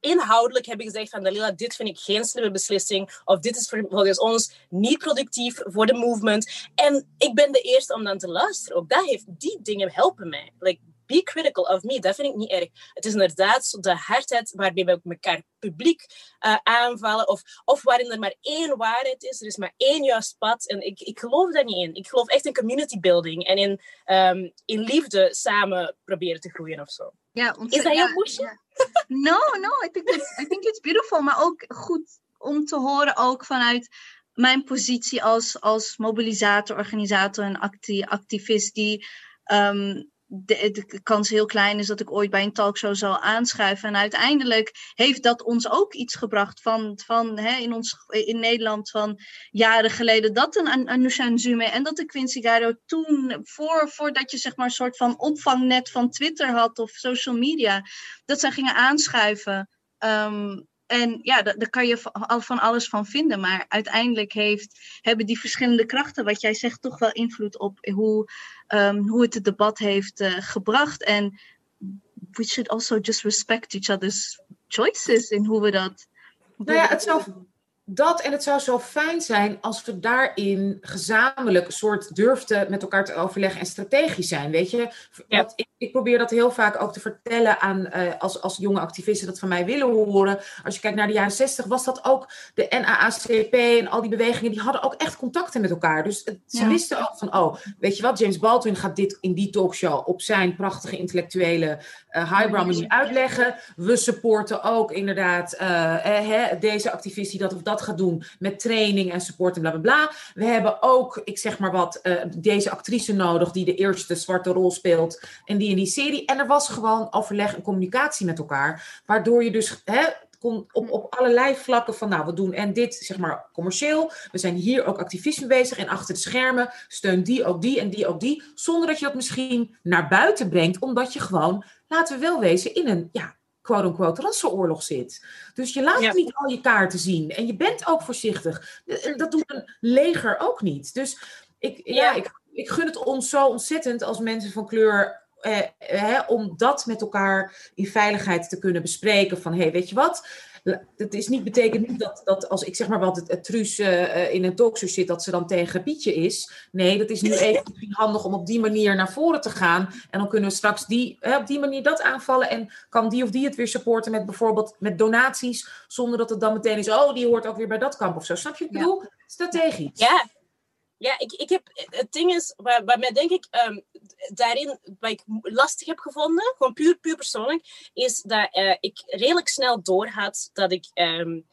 inhoudelijk 0.00 0.66
hebben 0.66 0.86
gezegd 0.86 1.10
van 1.10 1.22
Dalila, 1.22 1.50
dit 1.50 1.76
vind 1.76 1.88
ik 1.88 1.98
geen 1.98 2.24
slimme 2.24 2.50
beslissing. 2.50 3.20
Of 3.24 3.38
dit 3.38 3.56
is 3.56 3.68
volgens 3.68 4.18
ons 4.18 4.52
niet 4.68 4.98
productief 4.98 5.60
voor 5.64 5.86
de 5.86 5.94
movement. 5.94 6.68
En 6.74 7.14
ik 7.18 7.34
ben 7.34 7.52
de 7.52 7.60
eerste 7.60 7.94
om 7.94 8.04
dan 8.04 8.18
te 8.18 8.28
luisteren. 8.28 8.76
Ook 8.76 8.88
dat 8.88 9.04
heeft, 9.04 9.24
die 9.28 9.58
dingen 9.62 9.92
helpen 9.92 10.28
mij. 10.28 10.52
Like, 10.58 10.80
be 11.06 11.22
critical 11.22 11.64
of 11.64 11.82
me. 11.82 12.00
Dat 12.00 12.14
vind 12.14 12.28
ik 12.28 12.34
niet 12.34 12.50
erg. 12.50 12.68
Het 12.92 13.04
is 13.04 13.12
inderdaad 13.12 13.76
de 13.80 13.94
hardheid 13.94 14.52
waarmee 14.56 14.84
we 14.84 15.00
elkaar 15.04 15.42
publiek 15.58 16.06
uh, 16.46 16.56
aanvallen. 16.62 17.28
Of, 17.28 17.42
of 17.64 17.82
waarin 17.82 18.10
er 18.10 18.18
maar 18.18 18.34
één 18.40 18.76
waarheid 18.76 19.22
is. 19.22 19.40
Er 19.40 19.46
is 19.46 19.56
maar 19.56 19.74
één 19.76 20.04
juist 20.04 20.38
pad. 20.38 20.66
En 20.66 20.86
ik, 20.86 21.00
ik 21.00 21.18
geloof 21.18 21.52
daar 21.52 21.64
niet 21.64 21.88
in. 21.88 21.94
Ik 21.94 22.08
geloof 22.08 22.28
echt 22.28 22.46
in 22.46 22.54
community 22.54 23.00
building. 23.00 23.44
En 23.44 23.56
in, 23.56 23.80
um, 24.06 24.52
in 24.64 24.80
liefde 24.80 25.34
samen 25.34 25.96
proberen 26.04 26.40
te 26.40 26.50
groeien 26.50 26.80
of 26.80 26.90
zo. 26.90 27.12
Ja, 27.38 27.56
is 27.68 27.82
dat 27.82 27.92
heel 27.92 28.12
pushy? 28.12 28.42
Ja. 28.42 28.58
No, 29.06 29.38
no. 29.60 29.70
I 29.84 29.90
think, 29.92 30.08
it's, 30.08 30.38
I 30.38 30.46
think 30.46 30.64
it's 30.64 30.80
beautiful. 30.80 31.20
Maar 31.20 31.42
ook 31.42 31.64
goed 31.68 32.20
om 32.38 32.64
te 32.64 32.76
horen 32.76 33.16
ook 33.16 33.44
vanuit 33.44 33.88
mijn 34.32 34.64
positie 34.64 35.22
als, 35.22 35.60
als 35.60 35.96
mobilisator, 35.96 36.76
organisator 36.76 37.44
en 37.44 37.58
acti 37.58 38.02
activist 38.02 38.74
die 38.74 39.06
um, 39.52 40.10
de, 40.30 40.70
de, 40.70 41.02
kans 41.02 41.28
heel 41.28 41.46
klein 41.46 41.78
is 41.78 41.86
dat 41.86 42.00
ik 42.00 42.12
ooit 42.12 42.30
bij 42.30 42.42
een 42.42 42.52
talkshow 42.52 42.94
zal 42.94 43.20
aanschuiven. 43.20 43.88
En 43.88 43.96
uiteindelijk 43.96 44.70
heeft 44.94 45.22
dat 45.22 45.42
ons 45.42 45.70
ook 45.70 45.94
iets 45.94 46.14
gebracht 46.14 46.62
van, 46.62 47.00
van 47.04 47.38
hè, 47.38 47.56
in, 47.56 47.72
ons, 47.72 47.96
in 48.08 48.38
Nederland 48.38 48.90
van 48.90 49.18
jaren 49.50 49.90
geleden. 49.90 50.34
Dat 50.34 50.56
een 50.56 50.88
Anusha 50.88 51.28
Nzume 51.28 51.64
en 51.64 51.82
dat 51.82 51.96
de 51.96 52.04
Quincy 52.04 52.40
Garo 52.40 52.72
toen, 52.86 53.38
voor, 53.42 53.88
voordat 53.88 54.30
je 54.30 54.38
zeg 54.38 54.56
maar 54.56 54.66
een 54.66 54.72
soort 54.72 54.96
van 54.96 55.18
opvangnet 55.18 55.90
van 55.90 56.10
Twitter 56.10 56.50
had 56.50 56.78
of 56.78 56.90
social 56.90 57.36
media, 57.36 57.82
dat 58.24 58.40
zij 58.40 58.50
gingen 58.50 58.74
aanschuiven. 58.74 59.68
Um, 59.98 60.66
en 60.88 61.18
ja, 61.22 61.42
daar 61.42 61.70
kan 61.70 61.86
je 61.86 61.98
van 62.38 62.58
alles 62.58 62.88
van 62.88 63.06
vinden. 63.06 63.40
Maar 63.40 63.64
uiteindelijk 63.68 64.32
heeft, 64.32 64.98
hebben 65.00 65.26
die 65.26 65.40
verschillende 65.40 65.86
krachten, 65.86 66.24
wat 66.24 66.40
jij 66.40 66.54
zegt, 66.54 66.82
toch 66.82 66.98
wel 66.98 67.12
invloed 67.12 67.58
op 67.58 67.78
hoe, 67.92 68.30
um, 68.68 69.08
hoe 69.08 69.22
het 69.22 69.34
het 69.34 69.44
debat 69.44 69.78
heeft 69.78 70.20
uh, 70.20 70.36
gebracht. 70.38 71.04
En 71.04 71.40
we 72.30 72.44
should 72.44 72.68
also 72.68 72.98
just 72.98 73.22
respect 73.22 73.74
each 73.74 73.88
other's 73.96 74.40
choices 74.68 75.30
in 75.30 75.44
hoe 75.44 75.60
we 75.60 75.70
dat. 75.70 76.06
Nou 76.56 76.78
ja, 76.78 76.98
dat 77.90 78.20
en 78.20 78.32
het 78.32 78.42
zou 78.42 78.60
zo 78.60 78.78
fijn 78.78 79.20
zijn 79.20 79.58
als 79.60 79.84
we 79.84 80.00
daarin 80.00 80.78
gezamenlijk 80.80 81.66
een 81.66 81.72
soort 81.72 82.14
durfden 82.14 82.70
met 82.70 82.82
elkaar 82.82 83.04
te 83.04 83.14
overleggen 83.14 83.60
en 83.60 83.66
strategisch 83.66 84.28
zijn. 84.28 84.50
Weet 84.50 84.70
je, 84.70 84.90
ja. 85.28 85.52
ik, 85.56 85.66
ik, 85.78 85.92
probeer 85.92 86.18
dat 86.18 86.30
heel 86.30 86.50
vaak 86.50 86.82
ook 86.82 86.92
te 86.92 87.00
vertellen 87.00 87.60
aan 87.60 87.88
uh, 87.96 88.12
als, 88.18 88.42
als 88.42 88.56
jonge 88.56 88.80
activisten 88.80 89.26
dat 89.26 89.38
van 89.38 89.48
mij 89.48 89.64
willen 89.64 89.86
horen. 89.86 90.38
Als 90.64 90.74
je 90.74 90.80
kijkt 90.80 90.96
naar 90.96 91.06
de 91.06 91.12
jaren 91.12 91.32
zestig, 91.32 91.64
was 91.64 91.84
dat 91.84 92.04
ook 92.04 92.32
de 92.54 92.66
NAACP 92.70 93.52
en 93.52 93.88
al 93.88 94.00
die 94.00 94.10
bewegingen, 94.10 94.50
die 94.50 94.60
hadden 94.60 94.82
ook 94.82 94.94
echt 94.94 95.16
contacten 95.16 95.60
met 95.60 95.70
elkaar. 95.70 96.04
Dus 96.04 96.22
het, 96.24 96.38
ze 96.46 96.62
ja. 96.62 96.68
wisten 96.68 96.98
ook 96.98 97.18
van, 97.18 97.36
oh, 97.36 97.56
weet 97.78 97.96
je 97.96 98.02
wat, 98.02 98.18
James 98.18 98.38
Baldwin 98.38 98.76
gaat 98.76 98.96
dit 98.96 99.18
in 99.20 99.34
die 99.34 99.50
talkshow 99.50 100.08
op 100.08 100.22
zijn 100.22 100.56
prachtige 100.56 100.96
intellectuele 100.96 101.78
uh, 102.12 102.38
highbrow 102.38 102.66
manier 102.66 102.88
uitleggen. 102.88 103.54
We 103.76 103.96
supporten 103.96 104.62
ook 104.62 104.92
inderdaad 104.92 105.56
uh, 105.60 106.50
eh, 106.50 106.60
deze 106.60 106.92
activist 106.92 107.30
die 107.30 107.40
dat 107.40 107.54
of 107.54 107.62
dat 107.62 107.82
gaat 107.82 107.98
doen 107.98 108.22
met 108.38 108.60
training 108.60 109.12
en 109.12 109.20
support 109.20 109.54
en 109.54 109.60
bla 109.60 109.70
bla 109.70 109.80
bla. 109.80 110.10
We 110.34 110.44
hebben 110.44 110.82
ook, 110.82 111.20
ik 111.24 111.38
zeg 111.38 111.58
maar 111.58 111.72
wat, 111.72 112.00
deze 112.36 112.70
actrice 112.70 113.14
nodig 113.14 113.50
die 113.50 113.64
de 113.64 113.74
eerste 113.74 114.14
zwarte 114.14 114.50
rol 114.50 114.70
speelt 114.70 115.20
en 115.44 115.58
die 115.58 115.70
in 115.70 115.76
die 115.76 115.86
serie. 115.86 116.26
En 116.26 116.38
er 116.38 116.46
was 116.46 116.68
gewoon 116.68 117.12
overleg 117.12 117.54
en 117.54 117.62
communicatie 117.62 118.26
met 118.26 118.38
elkaar, 118.38 119.02
waardoor 119.06 119.44
je 119.44 119.50
dus 119.50 119.82
hè, 119.84 120.04
op, 120.40 120.90
op 120.90 121.14
allerlei 121.14 121.54
vlakken 121.54 121.94
van, 121.94 122.08
nou, 122.08 122.26
we 122.26 122.32
doen 122.32 122.52
en 122.52 122.72
dit, 122.72 122.94
zeg 122.94 123.18
maar, 123.18 123.46
commercieel. 123.52 124.12
We 124.32 124.38
zijn 124.38 124.54
hier 124.54 124.84
ook 124.84 124.98
activisme 124.98 125.46
bezig 125.46 125.78
en 125.78 125.88
achter 125.88 126.14
de 126.14 126.20
schermen 126.20 126.70
steun 126.88 127.22
die 127.22 127.44
ook 127.44 127.62
die 127.62 127.80
en 127.80 127.90
die 127.90 128.06
ook 128.06 128.20
die. 128.20 128.42
Zonder 128.54 128.88
dat 128.88 128.98
je 128.98 129.04
dat 129.04 129.14
misschien 129.14 129.76
naar 129.82 130.08
buiten 130.08 130.48
brengt, 130.48 130.78
omdat 130.78 131.12
je 131.12 131.20
gewoon, 131.20 131.64
laten 131.88 132.14
we 132.14 132.20
wel 132.20 132.40
wezen, 132.40 132.74
in 132.74 132.88
een 132.88 133.08
ja, 133.12 133.36
quote-unquote 133.60 134.22
rassenoorlog 134.22 134.82
zit. 134.82 135.26
Dus 135.54 135.72
je 135.74 135.82
laat 135.82 136.14
niet 136.14 136.34
al 136.34 136.50
je 136.50 136.60
kaarten 136.60 136.98
zien. 136.98 137.30
En 137.30 137.46
je 137.46 137.56
bent 137.56 137.86
ook 137.86 138.02
voorzichtig. 138.02 138.82
Dat 139.16 139.30
doet 139.30 139.44
een 139.46 139.76
leger 139.80 140.36
ook 140.38 140.62
niet. 140.62 140.94
Dus 140.94 141.18
ik, 141.58 141.80
ja, 141.84 142.14
ik, 142.14 142.30
ik 142.52 142.68
gun 142.68 142.86
het 142.86 143.04
ons 143.04 143.28
zo 143.28 143.46
ontzettend 143.46 144.02
als 144.02 144.18
mensen 144.18 144.52
van 144.52 144.66
kleur. 144.66 145.26
Eh, 145.38 145.58
hè, 145.78 146.20
om 146.20 146.54
dat 146.56 146.86
met 146.86 147.00
elkaar 147.00 147.70
in 147.74 147.86
veiligheid 147.86 148.48
te 148.48 148.58
kunnen 148.58 148.82
bespreken. 148.82 149.40
Van 149.40 149.52
hé, 149.52 149.62
hey, 149.62 149.72
weet 149.72 149.88
je 149.88 149.94
wat? 149.94 150.26
Het 150.96 151.14
is 151.14 151.28
niet, 151.28 151.44
betekent 151.44 151.88
niet 151.88 151.98
dat, 151.98 152.20
dat 152.24 152.48
als 152.48 152.62
ik 152.62 152.76
zeg 152.76 152.88
maar 152.88 152.98
wat 152.98 153.16
het, 153.16 153.28
het 153.28 153.44
Truus 153.44 153.78
uh, 153.78 154.34
in 154.34 154.44
een 154.44 154.54
talkshow 154.54 154.88
zit, 154.88 155.06
dat 155.06 155.22
ze 155.22 155.30
dan 155.30 155.46
tegen 155.46 155.82
Pietje 155.82 156.14
is. 156.14 156.68
Nee, 156.72 156.98
dat 156.98 157.10
is 157.10 157.22
nu 157.22 157.32
even 157.46 157.64
handig 157.90 158.24
om 158.24 158.34
op 158.34 158.46
die 158.46 158.60
manier 158.60 158.96
naar 158.96 159.12
voren 159.12 159.40
te 159.40 159.50
gaan. 159.50 159.88
En 160.10 160.18
dan 160.18 160.28
kunnen 160.28 160.48
we 160.48 160.54
straks 160.54 160.86
die, 160.86 161.16
hè, 161.20 161.36
op 161.36 161.46
die 161.46 161.58
manier 161.58 161.82
dat 161.82 162.02
aanvallen. 162.02 162.50
En 162.50 162.72
kan 162.88 163.08
die 163.08 163.22
of 163.22 163.30
die 163.30 163.44
het 163.44 163.54
weer 163.54 163.68
supporten 163.68 164.12
met 164.12 164.26
bijvoorbeeld 164.26 164.76
met 164.78 164.98
donaties. 164.98 165.68
Zonder 165.88 166.18
dat 166.18 166.30
het 166.30 166.40
dan 166.40 166.52
meteen 166.52 166.78
is, 166.78 166.90
oh, 166.90 167.14
die 167.14 167.26
hoort 167.26 167.46
ook 167.46 167.56
weer 167.56 167.68
bij 167.68 167.78
dat 167.78 167.96
kamp 167.96 168.16
of 168.16 168.24
zo. 168.24 168.34
Snap 168.34 168.56
je 168.56 168.64
het 168.64 168.72
bedoel? 168.72 169.02
Strategisch. 169.26 169.90
Ja, 169.94 170.26
ja, 170.98 171.18
ik, 171.18 171.32
ik 171.32 171.48
heb, 171.48 171.62
het 171.74 172.12
ding 172.12 172.34
is, 172.34 172.54
waar, 172.56 172.84
waar 172.84 172.98
mij 172.98 173.12
denk 173.12 173.30
ik 173.30 173.46
um, 173.66 173.84
daarin, 174.28 174.78
wat 175.00 175.10
ik 175.10 175.22
lastig 175.42 175.86
heb 175.86 175.98
gevonden, 175.98 176.54
gewoon 176.56 176.72
puur, 176.72 176.98
puur 176.98 177.16
persoonlijk, 177.16 177.90
is 177.92 178.22
dat 178.22 178.56
uh, 178.56 178.76
ik 178.80 179.02
redelijk 179.06 179.48
snel 179.48 179.82
doorhad 179.82 180.50
dat 180.52 180.72
ik 180.72 180.90
um, 180.94 181.46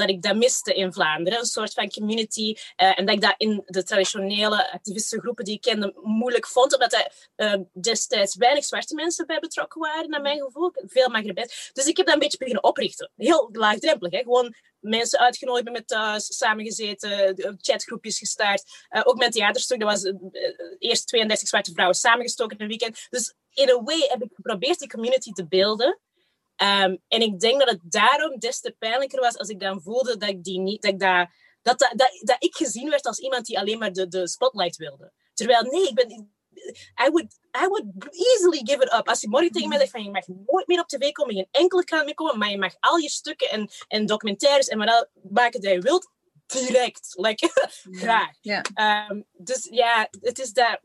dat 0.00 0.08
ik 0.08 0.22
dat 0.22 0.36
miste 0.36 0.74
in 0.74 0.92
Vlaanderen. 0.92 1.38
Een 1.38 1.44
soort 1.44 1.72
van 1.72 1.90
community. 1.90 2.54
Uh, 2.76 2.98
en 2.98 3.06
dat 3.06 3.14
ik 3.14 3.20
dat 3.20 3.34
in 3.36 3.62
de 3.66 3.82
traditionele 3.82 4.72
activistische 4.72 5.20
groepen 5.20 5.44
die 5.44 5.54
ik 5.54 5.60
kende 5.60 5.92
moeilijk 6.02 6.46
vond. 6.46 6.72
Omdat 6.72 6.92
er 6.92 7.12
uh, 7.36 7.60
destijds 7.72 8.36
weinig 8.36 8.64
zwarte 8.64 8.94
mensen 8.94 9.26
bij 9.26 9.38
betrokken 9.38 9.80
waren, 9.80 10.10
naar 10.10 10.20
mijn 10.20 10.40
gevoel. 10.40 10.72
Veel 10.74 11.08
Maghrебijns. 11.08 11.70
Dus 11.72 11.86
ik 11.86 11.96
heb 11.96 12.06
dat 12.06 12.14
een 12.14 12.20
beetje 12.20 12.38
beginnen 12.38 12.64
oprichten. 12.64 13.10
Heel 13.16 13.48
laagdrempelig. 13.52 14.12
Hè? 14.12 14.18
Gewoon 14.18 14.54
mensen 14.80 15.18
uitgenodigd 15.18 15.64
bij 15.64 15.72
me 15.72 15.84
thuis, 15.84 16.36
samengezeten, 16.36 17.36
chatgroepjes 17.60 18.18
gestart. 18.18 18.86
Ook 19.04 19.18
met 19.18 19.32
theaterstuk. 19.32 19.80
Dat 19.80 19.90
was 19.90 20.12
eerst 20.78 21.06
32 21.06 21.48
zwarte 21.48 21.72
vrouwen 21.72 21.96
samengestoken 21.96 22.56
in 22.56 22.62
een 22.62 22.68
weekend. 22.68 23.06
Dus 23.10 23.34
in 23.52 23.68
een 23.68 23.84
way 23.84 24.06
heb 24.08 24.22
ik 24.22 24.30
geprobeerd 24.34 24.78
die 24.78 24.88
community 24.88 25.32
te 25.32 25.46
beelden. 25.46 25.98
Um, 26.62 26.98
en 27.08 27.20
ik 27.20 27.40
denk 27.40 27.58
dat 27.58 27.68
het 27.68 27.80
daarom 27.82 28.38
des 28.38 28.60
te 28.60 28.74
pijnlijker 28.78 29.20
was 29.20 29.36
als 29.38 29.48
ik 29.48 29.60
dan 29.60 29.82
voelde 29.82 30.16
dat 30.16 30.28
ik 30.28 30.44
die 30.44 30.58
niet, 30.58 30.82
dat 30.82 30.92
ik, 30.92 30.98
dat, 30.98 31.28
dat, 31.62 31.78
dat, 31.78 32.20
dat 32.20 32.36
ik 32.38 32.54
gezien 32.54 32.90
werd 32.90 33.06
als 33.06 33.18
iemand 33.18 33.46
die 33.46 33.58
alleen 33.58 33.78
maar 33.78 33.92
de, 33.92 34.08
de 34.08 34.28
spotlight 34.28 34.76
wilde. 34.76 35.12
Terwijl 35.34 35.62
nee, 35.62 35.88
ik 35.88 35.94
ben, 35.94 36.30
I 37.06 37.10
would, 37.10 37.38
I 37.64 37.66
would 37.68 37.84
easily 38.10 38.60
give 38.64 38.82
it 38.82 38.92
up. 38.92 39.08
Als 39.08 39.20
je 39.20 39.28
morgen 39.28 39.50
tegen 39.50 39.68
mij 39.68 39.78
zegt 39.78 39.90
van 39.90 40.02
je 40.02 40.10
mag 40.10 40.26
nooit 40.26 40.66
meer 40.66 40.80
op 40.80 40.88
tv 40.88 41.12
komen, 41.12 41.34
geen 41.34 41.48
enkele 41.50 41.84
krant 41.84 42.04
meer 42.04 42.14
komen, 42.14 42.38
maar 42.38 42.50
je 42.50 42.58
mag 42.58 42.74
al 42.80 42.96
je 42.96 43.08
stukken 43.08 43.50
en, 43.50 43.70
en 43.88 44.06
documentaires 44.06 44.68
en 44.68 44.78
wat 44.78 45.08
maken 45.30 45.60
dat 45.60 45.72
je 45.72 45.80
wilt, 45.80 46.10
direct. 46.46 47.12
Like, 47.16 47.50
graag. 48.02 48.36
Yeah. 48.40 49.08
Um, 49.10 49.24
dus 49.32 49.68
ja, 49.70 50.08
het 50.20 50.38
is 50.38 50.52
dat 50.52 50.80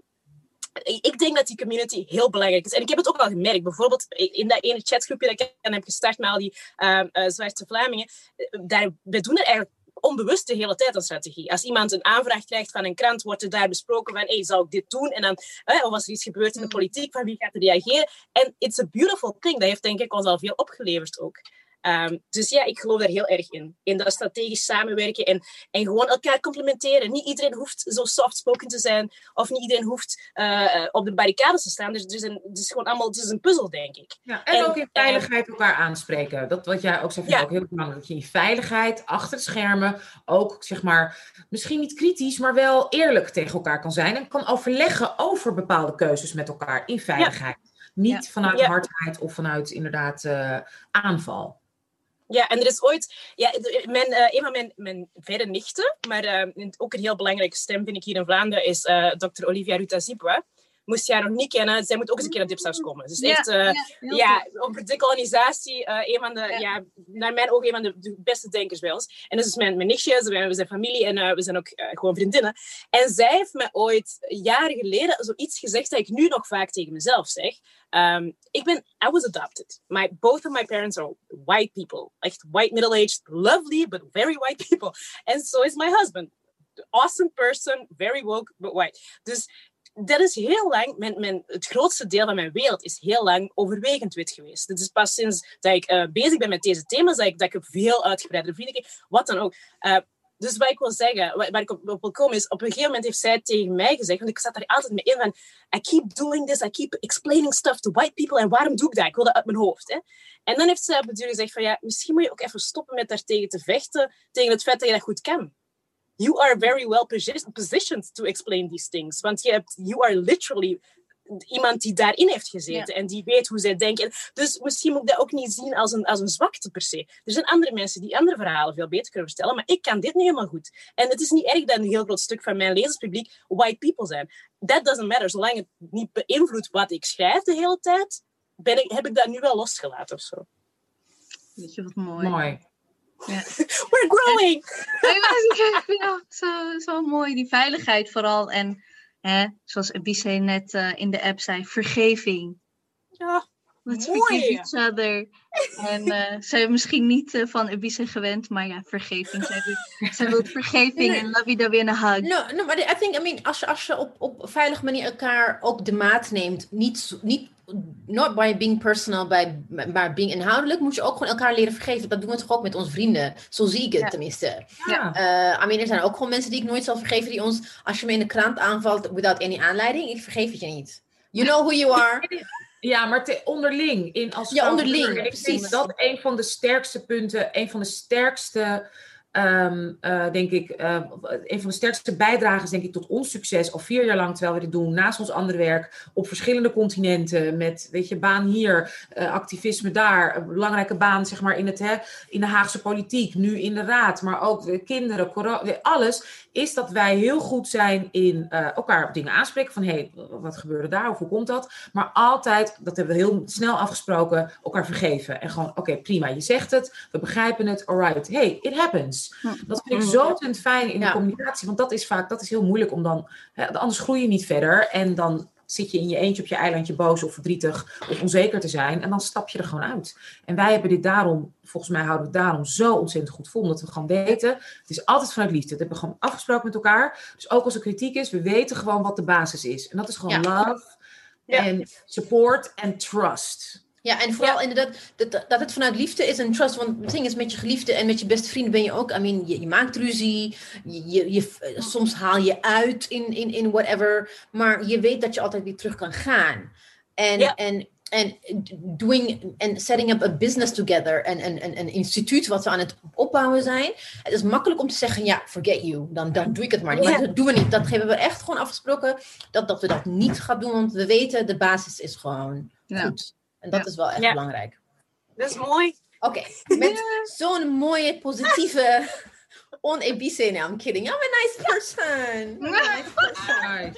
ik 0.84 1.18
denk 1.18 1.36
dat 1.36 1.48
die 1.48 1.58
community 1.58 2.06
heel 2.08 2.30
belangrijk 2.30 2.66
is. 2.66 2.72
En 2.72 2.82
ik 2.82 2.90
heb 2.90 2.98
het 2.98 3.08
ook 3.08 3.18
al 3.18 3.28
gemerkt. 3.28 3.64
Bijvoorbeeld 3.64 4.06
in 4.10 4.48
dat 4.48 4.64
ene 4.64 4.82
chatgroepje 4.84 5.28
dat 5.28 5.42
ik 5.42 5.56
heb 5.62 5.84
gestart 5.84 6.18
met 6.18 6.30
al 6.30 6.38
die 6.38 6.58
uh, 6.78 7.04
uh, 7.12 7.28
Zwarte 7.28 7.66
Vlamingen. 7.68 8.10
Eh, 8.36 8.60
daar, 8.66 8.90
we 9.04 9.20
doen 9.20 9.38
er 9.38 9.44
eigenlijk 9.44 9.76
onbewust 9.94 10.48
de 10.48 10.56
hele 10.56 10.76
tijd 10.76 10.96
een 10.96 11.02
strategie. 11.02 11.52
Als 11.52 11.64
iemand 11.64 11.92
een 11.92 12.06
aanvraag 12.06 12.46
krijgt 12.46 12.72
van 12.72 12.86
een 12.86 12.96
krant, 12.96 13.22
wordt 13.22 13.44
er 13.44 13.50
daar 13.50 13.70
besproken 13.70 14.14
van, 14.14 14.28
hey, 14.28 14.44
zou 14.44 14.64
ik 14.64 14.72
dit 14.72 14.90
doen? 14.90 15.10
En 15.10 15.22
dan, 15.22 15.38
of 15.66 15.92
als 15.92 16.08
er 16.08 16.14
iets 16.14 16.24
gebeurt 16.24 16.56
in 16.56 16.62
de 16.62 16.68
mm. 16.68 16.74
politiek, 16.74 17.12
van 17.14 17.24
wie 17.24 17.36
gaat 17.38 17.56
er 17.56 17.62
reageren? 17.62 18.10
En 18.32 18.56
it's 18.58 18.80
a 18.80 18.88
beautiful 18.92 19.38
thing. 19.40 19.60
Dat 19.60 19.70
heeft 19.70 19.84
denk 19.84 20.00
ik 20.00 20.14
ons 20.14 20.26
al 20.26 20.40
veel 20.40 20.54
opgeleverd 20.56 21.20
ook. 21.20 21.42
Um, 21.88 22.24
dus 22.30 22.50
ja, 22.50 22.64
ik 22.64 22.80
geloof 22.80 23.00
daar 23.00 23.10
heel 23.10 23.28
erg 23.28 23.52
in. 23.52 23.78
In 23.84 23.98
dat 23.98 24.14
strategisch 24.14 24.66
samenwerken 24.66 25.26
en, 25.26 25.42
en 25.72 25.84
gewoon 25.84 26.08
elkaar 26.08 26.40
complementeren. 26.40 27.12
Niet 27.12 27.26
iedereen 27.26 27.54
hoeft 27.54 27.82
zo 27.82 28.04
soft-spoken 28.04 28.68
te 28.68 28.80
zijn, 28.80 29.12
of 29.34 29.50
niet 29.50 29.62
iedereen 29.62 29.84
hoeft 29.84 30.32
uh, 30.34 30.88
op 30.92 31.06
de 31.06 31.14
barricades 31.14 31.64
te 31.64 31.70
staan. 31.70 31.94
Dus 31.94 32.02
het 32.02 32.14
is, 32.14 32.22
het 32.22 32.58
is 32.58 32.72
gewoon 32.72 32.86
allemaal 32.86 33.08
het 33.08 33.18
is 33.18 33.30
een 33.30 33.40
puzzel, 33.40 33.70
denk 33.70 33.96
ik. 33.96 34.18
Ja, 34.22 34.44
en, 34.44 34.66
ook 34.66 34.78
in 34.78 34.90
veiligheid 34.94 35.48
elkaar 35.48 35.74
aanspreken. 35.74 36.48
Dat 36.48 36.66
wat 36.66 36.82
jij 36.82 37.02
ook 37.02 37.12
zegt, 37.12 37.28
vind 37.28 37.40
ik 37.40 37.46
ook 37.46 37.52
heel 37.52 37.68
belangrijk. 37.70 38.00
Dat 38.00 38.10
je 38.10 38.16
in 38.16 38.24
veiligheid, 38.24 39.06
achter 39.06 39.40
schermen, 39.40 40.00
ook 40.26 40.64
zeg 40.64 40.84
maar, 40.84 41.34
misschien 41.50 41.80
niet 41.80 41.94
kritisch, 41.94 42.38
maar 42.38 42.54
wel 42.54 42.90
eerlijk 42.90 43.30
tegen 43.30 43.54
elkaar 43.54 43.82
kan 43.82 43.92
zijn. 43.92 44.16
En 44.16 44.28
kan 44.28 44.48
overleggen 44.48 45.20
over 45.20 45.54
bepaalde 45.54 45.96
keuzes 45.96 46.34
met 46.34 46.48
elkaar 46.48 46.84
in 46.86 47.00
veiligheid. 47.00 47.58
Niet 47.94 48.30
vanuit 48.30 48.62
hardheid 48.62 49.20
of 49.20 49.34
vanuit 49.34 49.72
inderdaad 49.72 50.24
uh, 50.24 50.58
aanval. 50.92 51.64
Ja, 52.28 52.48
en 52.48 52.60
er 52.60 52.66
is 52.66 52.84
ooit, 52.84 53.16
ja, 53.36 53.54
mijn, 53.86 54.12
uh, 54.12 54.28
een 54.30 54.42
van 54.42 54.52
mijn, 54.52 54.74
mijn 54.76 55.10
verre 55.16 55.46
nichten, 55.46 55.98
maar 56.08 56.48
uh, 56.56 56.68
ook 56.78 56.94
een 56.94 57.00
heel 57.00 57.16
belangrijke 57.16 57.56
stem 57.56 57.84
vind 57.86 57.98
ik 57.98 58.04
hier 58.04 58.16
in 58.16 58.26
Vlaanderen, 58.26 58.66
is 58.66 58.86
uh, 58.86 59.12
Dr. 59.12 59.46
Olivia 59.46 59.76
Rutazibwa 59.76 60.44
moest 60.86 61.08
jij 61.08 61.20
nog 61.20 61.32
niet 61.32 61.54
kennen, 61.54 61.84
zij 61.84 61.98
moet 61.98 62.12
ook 62.12 62.16
eens 62.16 62.26
een 62.26 62.32
keer 62.32 62.40
naar 62.40 62.50
Dipsaus 62.50 62.80
komen. 62.80 63.08
Dus 63.08 63.20
echt, 63.20 63.48
uh, 63.48 63.72
ja, 64.00 64.48
over 64.54 64.86
decolonisatie, 64.86 65.88
uh, 65.88 66.00
een 66.04 66.20
van 66.20 66.34
de, 66.34 66.40
ja. 66.40 66.58
ja. 66.60 66.84
naar 67.06 67.34
mijn 67.34 67.52
ogen, 67.52 67.68
een 67.68 67.84
van 67.84 67.94
de, 68.00 68.16
beste 68.18 68.50
denkers 68.50 68.80
bij 68.80 68.92
ons. 68.92 69.26
En 69.28 69.38
dat 69.38 69.46
is 69.46 69.56
mijn, 69.56 69.76
mijn 69.76 69.88
nichtje, 69.88 70.24
we 70.24 70.54
zijn 70.54 70.68
familie 70.68 71.06
en 71.06 71.18
uh, 71.18 71.34
we 71.34 71.42
zijn 71.42 71.58
ook 71.58 71.72
gewoon 71.76 72.16
vriendinnen. 72.16 72.54
En 72.90 73.10
zij 73.10 73.38
heeft 73.38 73.54
me 73.54 73.70
ooit 73.72 74.18
jaren 74.28 74.78
geleden 74.78 75.16
zoiets 75.20 75.60
gezegd 75.60 75.90
dat 75.90 76.00
ik 76.00 76.10
nu 76.10 76.28
nog 76.28 76.48
vaak 76.48 76.70
tegen 76.70 76.94
mezelf 76.94 77.28
zeg. 77.28 77.56
Um, 77.90 78.36
ik 78.52 78.64
ben, 78.64 78.84
I 79.08 79.10
was 79.10 79.26
adopted. 79.26 79.80
My, 79.88 80.10
both 80.20 80.46
of 80.46 80.52
my 80.52 80.66
parents 80.66 80.98
are 80.98 81.16
white 81.46 81.72
people. 81.74 82.12
Echt 82.20 82.44
white, 82.52 82.74
middle-aged, 82.74 83.22
lovely, 83.26 83.88
but 83.88 84.02
very 84.12 84.36
white 84.36 84.66
people. 84.70 84.94
And 85.24 85.46
so 85.46 85.64
is 85.64 85.76
my 85.76 85.90
husband. 85.90 86.30
Awesome 86.90 87.32
person, 87.34 87.88
very 87.98 88.22
woke, 88.24 88.54
but 88.60 88.74
white. 88.74 89.00
Dus 89.24 89.48
dat 90.04 90.20
is 90.20 90.36
heel 90.36 90.70
lang, 90.70 90.98
mijn, 90.98 91.20
mijn, 91.20 91.44
het 91.46 91.66
grootste 91.66 92.08
deel 92.08 92.26
van 92.26 92.36
mijn 92.36 92.52
wereld 92.52 92.84
is 92.84 93.00
heel 93.00 93.24
lang 93.24 93.52
overwegend 93.54 94.14
wit 94.14 94.32
geweest. 94.32 94.68
Het 94.68 94.80
is 94.80 94.88
pas 94.88 95.14
sinds 95.14 95.58
dat 95.60 95.74
ik 95.74 95.92
uh, 95.92 96.06
bezig 96.12 96.38
ben 96.38 96.50
met 96.50 96.62
deze 96.62 96.84
thema's 96.84 97.18
dat 97.18 97.26
ik, 97.26 97.38
dat 97.38 97.54
ik 97.54 97.66
veel 97.66 98.04
uitgebreidere 98.06 98.56
vrienden 98.56 98.86
wat 99.10 99.28
dan 99.28 99.38
ook. 99.38 99.54
Uh, 99.80 99.98
dus 100.38 100.58
wat 100.58 100.70
ik 100.70 100.80
wil 100.80 100.92
zeggen, 100.92 101.52
waar, 101.52 101.62
ik 101.62 101.72
op, 101.72 101.90
op 101.90 102.02
wil 102.02 102.12
komen 102.12 102.36
is, 102.36 102.48
op 102.48 102.62
een 102.62 102.68
gegeven 102.68 102.88
moment 102.88 103.06
heeft 103.06 103.18
zij 103.18 103.42
tegen 103.42 103.76
mij 103.76 103.96
gezegd, 103.96 104.20
want 104.20 104.32
ik 104.32 104.40
zat 104.40 104.54
daar 104.54 104.66
altijd 104.66 104.94
mee 104.94 105.04
in 105.04 105.20
van, 105.20 105.36
I 105.76 105.82
keep 105.82 106.16
doing 106.16 106.48
this, 106.48 106.62
I 106.62 106.70
keep 106.70 106.94
explaining 106.94 107.54
stuff 107.54 107.80
to 107.80 107.92
white 107.92 108.14
people, 108.14 108.40
en 108.40 108.50
waarom 108.50 108.76
doe 108.76 108.90
ik 108.90 108.96
dat? 108.96 109.06
Ik 109.06 109.16
wil 109.16 109.24
dat 109.24 109.36
uit 109.36 109.46
mijn 109.46 109.58
hoofd. 109.58 109.90
Hè? 109.90 110.00
En 110.44 110.56
dan 110.56 110.68
heeft 110.68 110.84
zij 110.84 111.00
op 111.00 111.16
duur 111.16 111.28
gezegd 111.28 111.52
van, 111.52 111.64
ja, 111.64 111.78
misschien 111.82 112.14
moet 112.14 112.24
je 112.24 112.32
ook 112.32 112.42
even 112.42 112.60
stoppen 112.60 112.96
met 112.96 113.08
daar 113.08 113.24
tegen 113.24 113.50
te 113.50 113.60
vechten, 113.60 114.14
tegen 114.32 114.52
het 114.52 114.64
feit 114.64 114.80
dat 114.80 114.88
je 114.88 114.96
dat 114.96 115.04
goed 115.04 115.22
kan 115.22 115.54
you 116.16 116.42
are 116.42 116.56
very 116.60 116.88
well 116.88 117.06
positioned 117.54 118.14
to 118.14 118.24
explain 118.24 118.70
these 118.70 118.90
things. 118.90 119.22
Want 119.22 119.42
je 119.42 119.52
hebt, 119.52 119.74
you 119.76 120.04
are 120.04 120.16
literally 120.22 120.80
iemand 121.48 121.82
die 121.82 121.94
daarin 121.94 122.30
heeft 122.30 122.50
gezeten 122.50 122.96
en 122.96 123.08
die 123.08 123.24
weet 123.24 123.48
hoe 123.48 123.60
zij 123.60 123.76
denken. 123.76 124.12
Dus 124.34 124.60
misschien 124.60 124.92
moet 124.92 125.02
ik 125.02 125.08
dat 125.08 125.18
ook 125.18 125.32
niet 125.32 125.54
zien 125.54 125.76
als 125.76 125.92
een, 125.92 126.06
als 126.06 126.20
een 126.20 126.28
zwakte 126.28 126.70
per 126.70 126.82
se. 126.82 126.98
Er 127.24 127.34
zijn 127.34 127.46
andere 127.46 127.74
mensen 127.74 128.02
die 128.02 128.18
andere 128.18 128.38
verhalen 128.38 128.74
veel 128.74 128.88
beter 128.88 129.12
kunnen 129.12 129.30
vertellen, 129.30 129.56
maar 129.56 129.64
ik 129.68 129.82
kan 129.82 130.00
dit 130.00 130.14
niet 130.14 130.24
helemaal 130.24 130.48
goed. 130.48 130.72
En 130.96 131.10
het 131.10 131.22
is 131.22 131.30
niet 131.30 131.46
erg 131.46 131.64
dat 131.64 131.78
een 131.78 131.84
heel 131.84 132.04
groot 132.04 132.20
stuk 132.20 132.44
van 132.44 132.58
mijn 132.58 132.74
lezerspubliek 132.74 133.44
white 133.48 133.78
people 133.78 134.08
zijn. 134.08 134.30
That 134.66 134.86
doesn't 134.86 135.08
matter. 135.08 135.30
Zolang 135.30 135.56
het 135.56 135.68
niet 135.78 136.12
beïnvloedt 136.12 136.70
wat 136.70 136.92
ik 136.92 137.06
schrijf 137.06 137.44
de 137.44 137.54
hele 137.54 137.80
tijd, 137.80 138.24
ben 138.56 138.84
ik, 138.84 138.92
heb 138.92 139.08
ik 139.08 139.16
dat 139.16 139.28
nu 139.28 139.40
wel 139.40 139.56
losgelaten 139.56 140.16
of 140.16 140.22
zo. 140.22 140.46
Weet 141.54 141.74
je 141.74 141.84
wat 141.84 141.96
mooi. 141.96 142.28
Mooi. 142.28 142.60
Ja. 143.28 143.44
We're 143.92 144.08
growing! 144.08 144.64
zo, 146.30 146.80
zo 146.80 147.02
mooi, 147.02 147.36
die 147.36 147.48
veiligheid 147.48 148.12
vooral. 148.12 148.52
En 148.52 148.84
hè, 149.20 149.48
zoals 149.64 149.92
Ebise 149.92 150.30
net 150.30 150.74
uh, 150.74 150.92
in 150.96 151.10
de 151.10 151.22
app 151.22 151.40
zei, 151.40 151.66
vergeving. 151.66 152.60
Ja, 153.10 153.48
Let's 153.88 154.06
forgive 154.06 154.50
each 154.50 154.74
other. 154.74 155.28
En 155.78 156.08
uh, 156.08 156.42
ze 156.42 156.56
hebben 156.56 156.72
misschien 156.72 157.08
niet 157.08 157.34
uh, 157.34 157.48
van 157.48 157.68
Ebise 157.68 158.08
gewend, 158.08 158.50
maar 158.50 158.68
ja, 158.68 158.82
vergeving. 158.86 159.46
Zij 159.46 159.62
wil, 159.66 160.10
zij 160.12 160.30
wil 160.30 160.44
vergeving 160.44 161.16
en 161.16 161.26
love 161.26 161.56
you 161.56 161.70
weer 161.70 161.80
een 161.80 161.98
hug. 161.98 162.22
No, 162.22 162.56
no, 162.56 162.66
maar 162.66 162.80
I 162.80 162.96
think, 163.00 163.16
I 163.16 163.22
mean, 163.22 163.44
als 163.44 163.60
je, 163.60 163.68
als 163.68 163.86
je 163.86 163.98
op, 163.98 164.16
op 164.18 164.50
veilige 164.50 164.84
manier 164.84 165.04
elkaar 165.04 165.58
ook 165.62 165.86
de 165.86 165.94
maat 165.94 166.32
neemt, 166.32 166.68
niet, 166.72 167.18
niet 167.22 167.50
not 168.06 168.36
by 168.36 168.58
being 168.58 168.80
personal, 168.80 169.28
by, 169.28 169.54
maar 169.94 170.14
being 170.14 170.32
inhoudelijk, 170.32 170.80
moet 170.80 170.96
je 170.96 171.02
ook 171.02 171.14
gewoon 171.14 171.28
elkaar 171.28 171.54
leren 171.54 171.74
vergeven. 171.74 172.10
Dat 172.10 172.22
doen 172.22 172.30
we 172.30 172.38
toch 172.38 172.52
ook 172.58 172.64
met 172.64 172.76
onze 172.76 172.92
vrienden. 172.92 173.34
Zo 173.50 173.66
zie 173.66 173.86
ik 173.86 173.94
het 173.94 174.10
tenminste. 174.10 174.66
Ja. 174.86 175.16
Uh, 175.16 175.64
I 175.64 175.68
mean, 175.68 175.80
er 175.80 175.88
zijn 175.88 176.02
ook 176.02 176.14
gewoon 176.14 176.30
mensen 176.30 176.52
die 176.52 176.62
ik 176.62 176.68
nooit 176.68 176.84
zal 176.84 176.98
vergeven, 176.98 177.32
die 177.32 177.44
ons, 177.44 177.82
als 177.84 178.00
je 178.00 178.06
me 178.06 178.12
in 178.12 178.20
de 178.20 178.26
krant 178.26 178.60
aanvalt 178.60 179.10
without 179.14 179.44
any 179.44 179.60
aanleiding, 179.60 180.10
ik 180.10 180.24
vergeef 180.24 180.52
het 180.52 180.60
je 180.60 180.68
niet. 180.68 181.04
You 181.32 181.48
know 181.48 181.60
who 181.60 181.74
you 181.74 182.02
are. 182.02 182.46
Ja, 182.88 183.06
maar 183.06 183.24
te, 183.24 183.42
onderling. 183.44 184.14
In 184.14 184.34
als 184.34 184.52
ja, 184.52 184.70
onderling, 184.70 185.22
precies. 185.22 185.70
Dat 185.70 185.94
een 185.96 186.18
van 186.18 186.36
de 186.36 186.44
sterkste 186.44 187.06
punten, 187.06 187.50
een 187.52 187.70
van 187.70 187.80
de 187.80 187.86
sterkste 187.86 188.90
ehm, 189.36 189.92
eh, 190.00 190.32
denk 190.32 190.52
ik, 190.52 190.70
eh, 190.70 191.02
een 191.44 191.62
van 191.62 191.70
de 191.70 191.76
sterkste 191.76 192.16
bijdragers, 192.16 192.70
denk 192.70 192.84
ik, 192.84 192.94
tot 192.94 193.08
ons 193.08 193.30
succes. 193.30 193.72
Al 193.72 193.80
vier 193.80 194.06
jaar 194.06 194.16
lang, 194.16 194.32
terwijl 194.32 194.54
we 194.54 194.60
dit 194.60 194.72
doen, 194.72 194.94
naast 194.94 195.20
ons 195.20 195.32
andere 195.32 195.58
werk, 195.58 196.08
op 196.14 196.28
verschillende 196.28 196.74
continenten. 196.74 197.58
Met, 197.58 197.88
weet 197.92 198.08
je, 198.08 198.18
baan 198.18 198.46
hier, 198.46 199.06
eh, 199.10 199.32
activisme 199.32 199.92
daar. 199.92 200.36
Een 200.36 200.48
belangrijke 200.48 200.96
baan, 200.96 201.26
zeg 201.26 201.42
maar, 201.42 201.58
in, 201.58 201.66
het, 201.66 201.80
hè, 201.80 201.96
in 202.30 202.40
de 202.40 202.46
Haagse 202.46 202.82
politiek. 202.82 203.36
Nu 203.36 203.60
in 203.60 203.74
de 203.74 203.84
raad, 203.84 204.22
maar 204.22 204.42
ook 204.42 204.66
de 204.66 204.78
kinderen, 204.80 205.32
corona, 205.32 205.80
alles. 205.82 206.48
Is 206.52 206.74
dat 206.74 206.90
wij 206.90 207.16
heel 207.16 207.40
goed 207.40 207.68
zijn 207.68 208.08
in 208.12 208.50
elkaar 208.50 209.14
dingen 209.14 209.32
aanspreken. 209.32 209.74
Van, 209.74 209.84
hé, 209.84 209.92
hey, 209.92 210.12
wat 210.30 210.58
gebeurde 210.58 210.88
daar? 210.88 211.10
Of 211.10 211.18
hoe 211.18 211.28
komt 211.28 211.48
dat? 211.48 211.74
Maar 211.94 212.10
altijd, 212.14 212.78
dat 212.80 212.98
hebben 212.98 213.16
we 213.16 213.22
heel 213.22 213.42
snel 213.46 213.78
afgesproken, 213.78 214.52
elkaar 214.64 214.86
vergeven. 214.86 215.42
En 215.42 215.50
gewoon, 215.50 215.72
oké, 215.76 215.98
prima, 215.98 216.28
je 216.28 216.42
zegt 216.42 216.72
het, 216.72 217.08
we 217.12 217.20
begrijpen 217.20 217.68
het, 217.68 217.86
alright. 217.86 218.28
Hey, 218.28 218.58
it 218.62 218.78
happens. 218.78 219.25
Hm. 219.42 219.48
Dat 219.68 219.82
vind 219.86 220.04
ik 220.04 220.10
zo 220.10 220.20
ontzettend 220.28 220.60
fijn 220.60 220.94
in 220.94 221.00
de 221.00 221.06
Ja. 221.06 221.12
communicatie, 221.12 221.66
want 221.68 221.78
dat 221.78 221.92
is 221.92 222.08
vaak, 222.08 222.30
dat 222.30 222.42
is 222.42 222.50
heel 222.50 222.64
moeilijk 222.64 222.92
om 222.92 223.04
dan, 223.04 223.30
hè, 223.54 223.74
anders 223.74 224.00
groei 224.00 224.22
je 224.22 224.28
niet 224.28 224.46
verder 224.46 224.88
en 224.88 225.16
dan 225.16 225.50
zit 225.66 225.92
je 225.92 225.98
in 226.00 226.10
je 226.10 226.18
eentje 226.18 226.42
op 226.42 226.48
je 226.48 226.56
eilandje 226.56 226.96
boos 226.96 227.24
of 227.24 227.34
verdrietig 227.34 228.00
of 228.10 228.22
onzeker 228.22 228.60
te 228.60 228.68
zijn 228.68 229.02
en 229.04 229.10
dan 229.10 229.20
stap 229.20 229.50
je 229.50 229.58
er 229.58 229.64
gewoon 229.64 229.84
uit. 229.84 230.18
En 230.46 230.56
wij 230.56 230.72
hebben 230.72 230.90
dit 230.90 231.04
daarom, 231.04 231.54
volgens 231.64 231.92
mij 231.92 232.02
houden 232.04 232.32
we 232.32 232.38
het 232.38 232.46
daarom 232.46 232.66
zo 232.66 232.96
ontzettend 232.96 233.36
goed 233.36 233.50
vol, 233.50 233.62
omdat 233.62 233.82
we 233.82 233.92
gewoon 233.92 234.08
weten, 234.08 234.50
het 234.54 234.90
is 234.90 235.06
altijd 235.06 235.34
vanuit 235.34 235.52
liefde. 235.52 235.70
Dat 235.70 235.80
hebben 235.80 235.98
we 235.98 236.04
gewoon 236.04 236.20
afgesproken 236.20 236.66
met 236.66 236.76
elkaar. 236.76 237.34
Dus 237.36 237.50
ook 237.50 237.64
als 237.64 237.76
er 237.76 237.82
kritiek 237.82 238.16
is, 238.16 238.30
we 238.30 238.42
weten 238.42 238.76
gewoon 238.76 239.02
wat 239.02 239.16
de 239.16 239.24
basis 239.24 239.66
is. 239.66 239.88
En 239.88 239.98
dat 239.98 240.08
is 240.10 240.18
gewoon 240.18 240.42
love 240.42 240.82
Ja. 241.46 241.58
en 241.66 241.88
support 242.06 242.72
en 242.76 242.98
trust. 242.98 243.85
Ja, 244.06 244.22
en 244.22 244.34
vooral 244.34 244.62
inderdaad 244.62 244.90
dat, 245.16 245.46
dat 245.48 245.60
het 245.60 245.74
vanuit 245.74 245.96
liefde 245.96 246.28
is 246.28 246.40
en 246.40 246.52
trust. 246.52 246.76
Want 246.76 247.02
het 247.02 247.12
ding 247.12 247.26
is 247.26 247.36
met 247.36 247.52
je 247.52 247.58
geliefde 247.58 247.94
en 247.94 248.06
met 248.06 248.20
je 248.20 248.26
beste 248.26 248.50
vrienden 248.50 248.72
ben 248.72 248.84
je 248.84 248.92
ook. 248.92 249.12
I 249.12 249.20
mean, 249.20 249.44
je, 249.48 249.60
je 249.60 249.68
maakt 249.68 249.96
ruzie. 249.96 250.56
Je, 250.84 251.04
je, 251.10 251.32
je- 251.32 251.52
eh, 251.60 251.82
soms 251.82 252.14
haal 252.14 252.38
je 252.38 252.62
uit 252.62 253.06
in, 253.06 253.28
in, 253.34 253.54
in 253.54 253.72
whatever. 253.72 254.30
Maar 254.52 254.86
je 254.88 255.00
weet 255.00 255.22
dat 255.22 255.34
je 255.34 255.42
altijd 255.42 255.64
weer 255.64 255.76
terug 255.76 255.96
kan 255.96 256.14
gaan. 256.14 256.72
En, 257.14 257.40
Ja. 257.40 257.56
en, 257.56 257.88
en 258.10 258.38
doing 258.78 259.54
en 259.58 259.80
setting 259.80 260.12
up 260.12 260.24
a 260.24 260.30
business 260.38 260.74
together. 260.74 261.24
En 261.24 261.46
een, 261.46 261.64
een, 261.64 261.80
een 261.80 261.94
instituut 261.94 262.48
wat 262.48 262.64
we 262.64 262.70
aan 262.70 262.80
het 262.80 262.96
opbouwen 263.14 263.64
zijn. 263.64 263.92
Het 264.24 264.34
is 264.34 264.44
makkelijk 264.44 264.82
om 264.82 264.88
te 264.88 264.96
zeggen, 264.96 265.26
ja, 265.26 265.42
forget 265.46 265.82
you. 265.82 266.08
Dan, 266.10 266.32
dan 266.32 266.54
doe 266.54 266.64
ik 266.64 266.72
het 266.72 266.82
maar 266.84 266.96
niet. 266.96 267.04
Maar 267.10 267.20
dat 267.22 267.36
doen 267.36 267.46
we 267.46 267.52
niet. 267.52 267.72
Dat 267.72 267.90
hebben 267.90 268.08
we 268.08 268.16
echt 268.16 268.42
gewoon 268.42 268.60
afgesproken. 268.60 269.18
Dat, 269.52 269.68
dat 269.68 269.82
we 269.82 269.88
dat 269.88 270.06
niet 270.06 270.40
gaan 270.42 270.60
doen. 270.60 270.72
Want 270.72 270.92
we 270.92 271.06
weten, 271.06 271.46
de 271.48 271.58
basis 271.58 272.00
is 272.00 272.16
gewoon 272.16 272.72
Ja. 272.86 273.02
goed. 273.06 273.35
En 273.66 273.72
dat 273.72 273.80
Ja. 273.80 273.86
is 273.86 273.96
wel 273.96 274.10
echt 274.10 274.22
Ja. 274.22 274.34
belangrijk. 274.34 274.78
Dat 275.36 275.50
is 275.50 275.56
mooi. 275.58 275.96
Oké, 276.20 276.42
met 276.78 277.04
zo'n 277.24 277.68
mooie, 277.68 278.18
positieve, 278.20 279.10
on-ABC, 279.82 280.38
no, 280.52 280.68
I'm 280.68 280.78
kidding. 280.78 281.08
I'm 281.08 281.14
a 281.14 281.30
nice 281.42 281.56
person. 281.64 282.58
I'm 282.62 282.74
a 282.74 282.96
nice 282.96 283.10
person. 283.16 283.94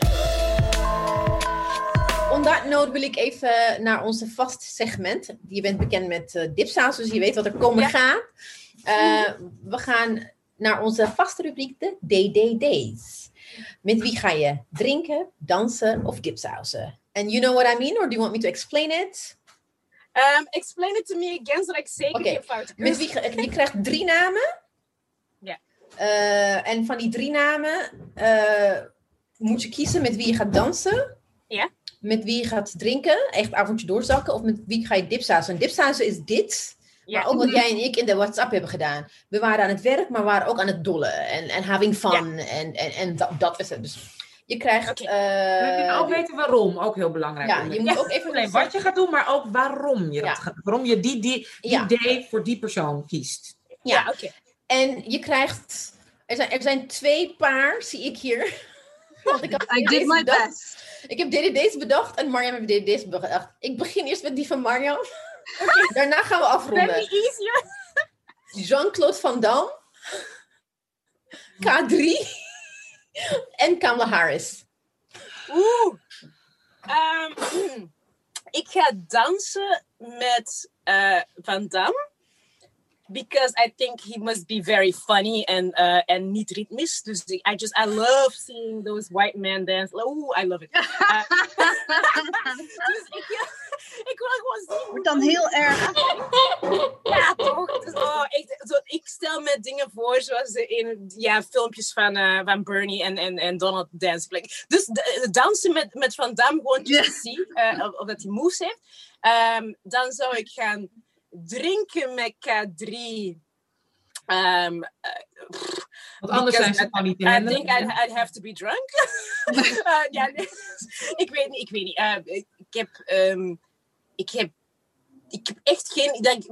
On 2.32 2.44
that 2.44 2.66
note 2.66 2.92
wil 2.92 3.02
ik 3.02 3.16
even 3.16 3.84
naar 3.84 4.04
onze 4.04 4.28
vast 4.28 4.62
segment. 4.62 5.36
Je 5.48 5.62
bent 5.62 5.78
bekend 5.78 6.08
met 6.08 6.36
eh 6.36 6.48
dipsaus, 6.56 6.96
dus 6.98 7.12
je 7.12 7.20
weet 7.20 7.36
wat 7.36 7.46
er 7.46 7.52
komen 7.54 7.84
Ja. 7.84 7.90
gaat. 7.90 8.24
Eh, 8.84 9.32
we 9.64 9.78
gaan 9.78 10.30
naar 10.56 10.82
onze 10.82 11.08
vaste 11.16 11.42
rubriek, 11.42 11.80
de 11.80 11.98
DDD's. 12.02 13.30
Met 13.82 14.02
wie 14.02 14.18
ga 14.18 14.30
je 14.30 14.58
drinken, 14.72 15.30
dansen 15.38 16.06
of 16.06 16.20
dipsausen? 16.20 17.00
And 17.14 17.32
you 17.32 17.42
know 17.44 17.56
what 17.56 17.74
I 17.74 17.78
mean, 17.78 17.98
or 17.98 18.10
do 18.10 18.16
you 18.16 18.20
want 18.20 18.32
me 18.32 18.40
to 18.40 18.48
explain 18.48 18.92
it? 18.92 19.38
Um, 20.18 20.48
explain 20.50 20.96
it 20.96 21.06
to 21.06 21.18
me 21.18 21.40
again, 21.42 21.64
zodat 21.64 21.78
ik 21.78 21.88
zeker 21.88 22.22
geen 22.22 22.44
fout 22.44 22.74
Met 22.76 22.98
wie, 22.98 23.42
je 23.42 23.50
krijgt 23.50 23.84
drie 23.84 24.06
namen. 24.06 24.60
Ja. 25.40 25.60
Eh, 25.96 26.68
en 26.68 26.86
van 26.86 26.98
die 26.98 27.10
drie 27.10 27.32
namen 27.32 27.92
eh, 28.14 28.82
moet 29.38 29.62
je 29.62 29.70
kiezen 29.70 30.02
met 30.02 30.16
wie 30.16 30.28
je 30.28 30.36
gaat 30.36 30.54
dansen. 30.54 31.18
Ja. 31.48 31.70
Met 32.00 32.24
wie 32.24 32.38
je 32.42 32.48
gaat 32.48 32.80
drinken, 32.80 33.30
echt 33.30 33.54
avondje 33.54 33.88
doorzakken. 33.88 34.34
Of 34.34 34.42
met 34.42 34.60
wie 34.66 34.88
ga 34.88 34.96
je 34.96 35.08
dipsausen. 35.08 35.54
En 35.54 35.60
dipsausen 35.60 36.06
is 36.06 36.20
dit. 36.20 36.76
Ja. 37.06 37.20
Maar 37.20 37.30
ook 37.30 37.38
wat 37.38 37.50
jij 37.50 37.70
en 37.70 37.84
ik 37.84 37.96
in 37.96 38.06
de 38.06 38.16
WhatsApp 38.16 38.52
hebben 38.52 38.70
gedaan. 38.70 39.06
We 39.30 39.40
waren 39.40 39.64
aan 39.64 39.70
het 39.70 39.82
werk, 39.82 40.10
maar 40.10 40.24
waren 40.24 40.48
ook 40.48 40.60
aan 40.60 40.68
het 40.68 40.84
dollen. 40.84 41.28
En, 41.28 41.50
en 41.50 41.64
having 41.64 41.96
fun. 41.96 42.38
En, 42.38 42.74
en, 42.74 42.92
en 42.94 43.16
dat, 43.16 43.40
dat 43.40 43.60
is 43.60 43.70
het. 43.70 43.84
Dus 43.84 43.98
je 44.48 44.58
krijgt... 44.58 45.00
Eh, 45.02 45.08
We 45.88 45.98
ook 46.00 46.10
weten 46.10 46.36
waarom, 46.36 46.78
ook 46.80 46.96
heel 46.96 47.12
belangrijk. 47.12 47.50
ja, 47.50 47.62
je 47.62 47.80
moet 47.82 47.98
ook 48.00 48.10
even... 48.10 48.30
Alleen 48.32 48.52
wat 48.52 48.72
je 48.72 48.80
gaat 48.80 48.96
doen, 48.96 49.10
maar 49.10 49.28
ook 49.30 49.46
waarom 49.52 50.12
je, 50.12 50.22
Ja. 50.22 50.28
dat 50.30 50.38
gaat, 50.40 50.54
waarom 50.64 50.86
je 50.86 51.00
die, 51.00 51.20
die, 51.20 51.48
voor 52.30 52.44
die 52.44 52.60
persoon 52.60 53.06
kiest. 53.06 53.56
Ja, 53.82 54.10
oké. 54.14 54.32
En 54.66 55.04
je 55.12 55.20
krijgt. 55.20 55.96
Er 56.26 56.36
zijn, 56.36 56.52
er 56.52 56.62
zijn 56.62 56.88
twee 56.88 57.36
paar, 57.38 57.82
zie 57.82 58.04
ik 58.06 58.18
hier. 58.18 58.54
Want 59.24 59.44
ik, 59.44 59.52
had 59.52 59.78
I 59.78 59.84
did 59.84 60.06
my 60.06 60.18
bedacht. 60.24 60.48
best. 60.48 60.86
Ik 61.08 61.18
heb 61.18 61.32
DDD's 61.32 61.78
bedacht 61.78 62.18
en 62.20 62.30
Marjam 62.30 62.54
heeft 62.56 62.68
DDD's 62.86 63.08
bedacht. 63.08 63.50
Ik 63.60 63.78
begin 63.78 64.06
eerst 64.06 64.24
met 64.24 64.36
die 64.36 64.48
van 64.48 64.60
Marjam. 64.60 64.98
Daarna 65.94 66.22
gaan 66.24 66.40
we 66.40 66.46
Very 66.46 66.56
afronden. 66.56 66.96
easy. 66.96 67.44
Jean-Claude 68.68 69.18
Van 69.18 69.40
Damme. 69.40 69.76
K3. 71.60 71.96
en 73.66 73.78
Kamala 73.80 74.06
Harris. 74.06 74.66
Oeh. 75.50 76.00
Ehm, 76.82 77.34
ik 78.60 78.68
ga 78.68 78.92
dansen 78.96 79.86
met 79.98 80.72
eh, 80.84 81.22
Van 81.36 81.68
Damme. 81.68 82.10
Because 83.10 83.54
I 83.58 83.74
think 83.78 84.02
he 84.02 84.18
must 84.18 84.48
be 84.48 84.62
very 84.62 84.92
funny 84.92 85.46
and 85.48 85.74
uh, 85.80 86.02
and 86.08 86.32
niet 86.32 86.52
ritmisch. 86.52 87.04
Dus 87.04 87.24
I 87.28 87.56
just 87.56 87.74
I 87.78 87.86
love 87.86 88.34
seeing 88.34 88.84
those 88.84 89.10
white 89.10 89.38
men 89.38 89.66
dance. 89.66 89.94
Oeh, 89.94 90.42
I 90.42 90.46
love 90.46 90.64
it. 90.64 90.70
Uh, 90.76 91.24
dus 92.88 93.08
ik, 93.10 93.28
ik 94.12 94.20
wil 94.20 94.28
gewoon 94.28 94.80
zien. 94.80 94.90
Wordt 94.90 95.06
dan 95.06 95.22
heel 95.22 95.50
erg. 95.50 95.92
Ja, 97.04 97.36
toch? 97.36 97.84
Dus, 97.84 97.94
oh, 97.94 98.26
ik, 98.30 98.64
zo, 98.68 98.74
ik 98.84 99.08
stel 99.08 99.42
me 99.42 99.58
dingen 99.62 99.92
voor 99.94 100.22
zoals 100.22 100.54
in 100.54 101.12
ja, 101.16 101.44
filmpjes 101.44 101.94
van, 101.94 102.16
eh, 102.16 102.42
van 102.44 102.64
Bernie 102.64 103.04
en, 103.04 103.18
en, 103.18 103.38
en 103.38 103.58
Donald 103.58 103.88
Dance. 103.92 104.28
Like, 104.30 104.66
dus 104.68 104.86
de- 104.86 105.28
dansen 105.32 105.74
met, 105.74 105.94
met 105.94 106.16
Van 106.16 106.34
Damme 106.34 106.62
gewoon 106.62 106.84
te 106.84 107.20
zien 107.22 107.46
eh, 107.54 107.86
of, 107.86 108.00
of 108.00 108.08
dat 108.08 108.22
hij 108.22 108.32
moves 108.32 108.60
heeft. 108.60 108.80
Ehm, 109.20 109.74
dan 109.84 110.12
zou 110.12 110.38
ik 110.38 110.50
gaan 110.50 110.90
drinken 111.46 112.14
met 112.14 112.34
K3. 112.34 112.94
Ehm, 114.26 114.82
eh, 114.84 115.12
pff, 115.50 115.88
Want 116.20 116.34
anders 116.34 116.56
zijn 116.56 116.74
ze 116.74 116.88
gewoon 116.92 117.08
niet 117.08 117.22
I 117.22 117.46
think 117.46 117.70
I'd, 117.70 118.06
I'd 118.06 118.16
have 118.16 118.32
to 118.32 118.42
be 118.42 118.54
drunk. 118.54 118.86
Eh, 119.84 120.06
ja, 120.10 120.26
nee, 120.26 120.50
ik 121.24 121.30
weet 121.30 121.50
niet, 121.50 121.62
ik 121.62 121.70
weet 121.70 121.84
niet. 121.84 121.98
Eh, 121.98 122.16
ik, 122.26 122.46
heb, 122.70 122.90
ehm, 123.06 123.56
ik 124.16 124.30
heb, 124.30 124.52
ik 125.28 125.48
heb 125.48 125.60
echt 125.64 125.92
geen, 125.92 126.14
ik 126.14 126.24
denk, 126.24 126.44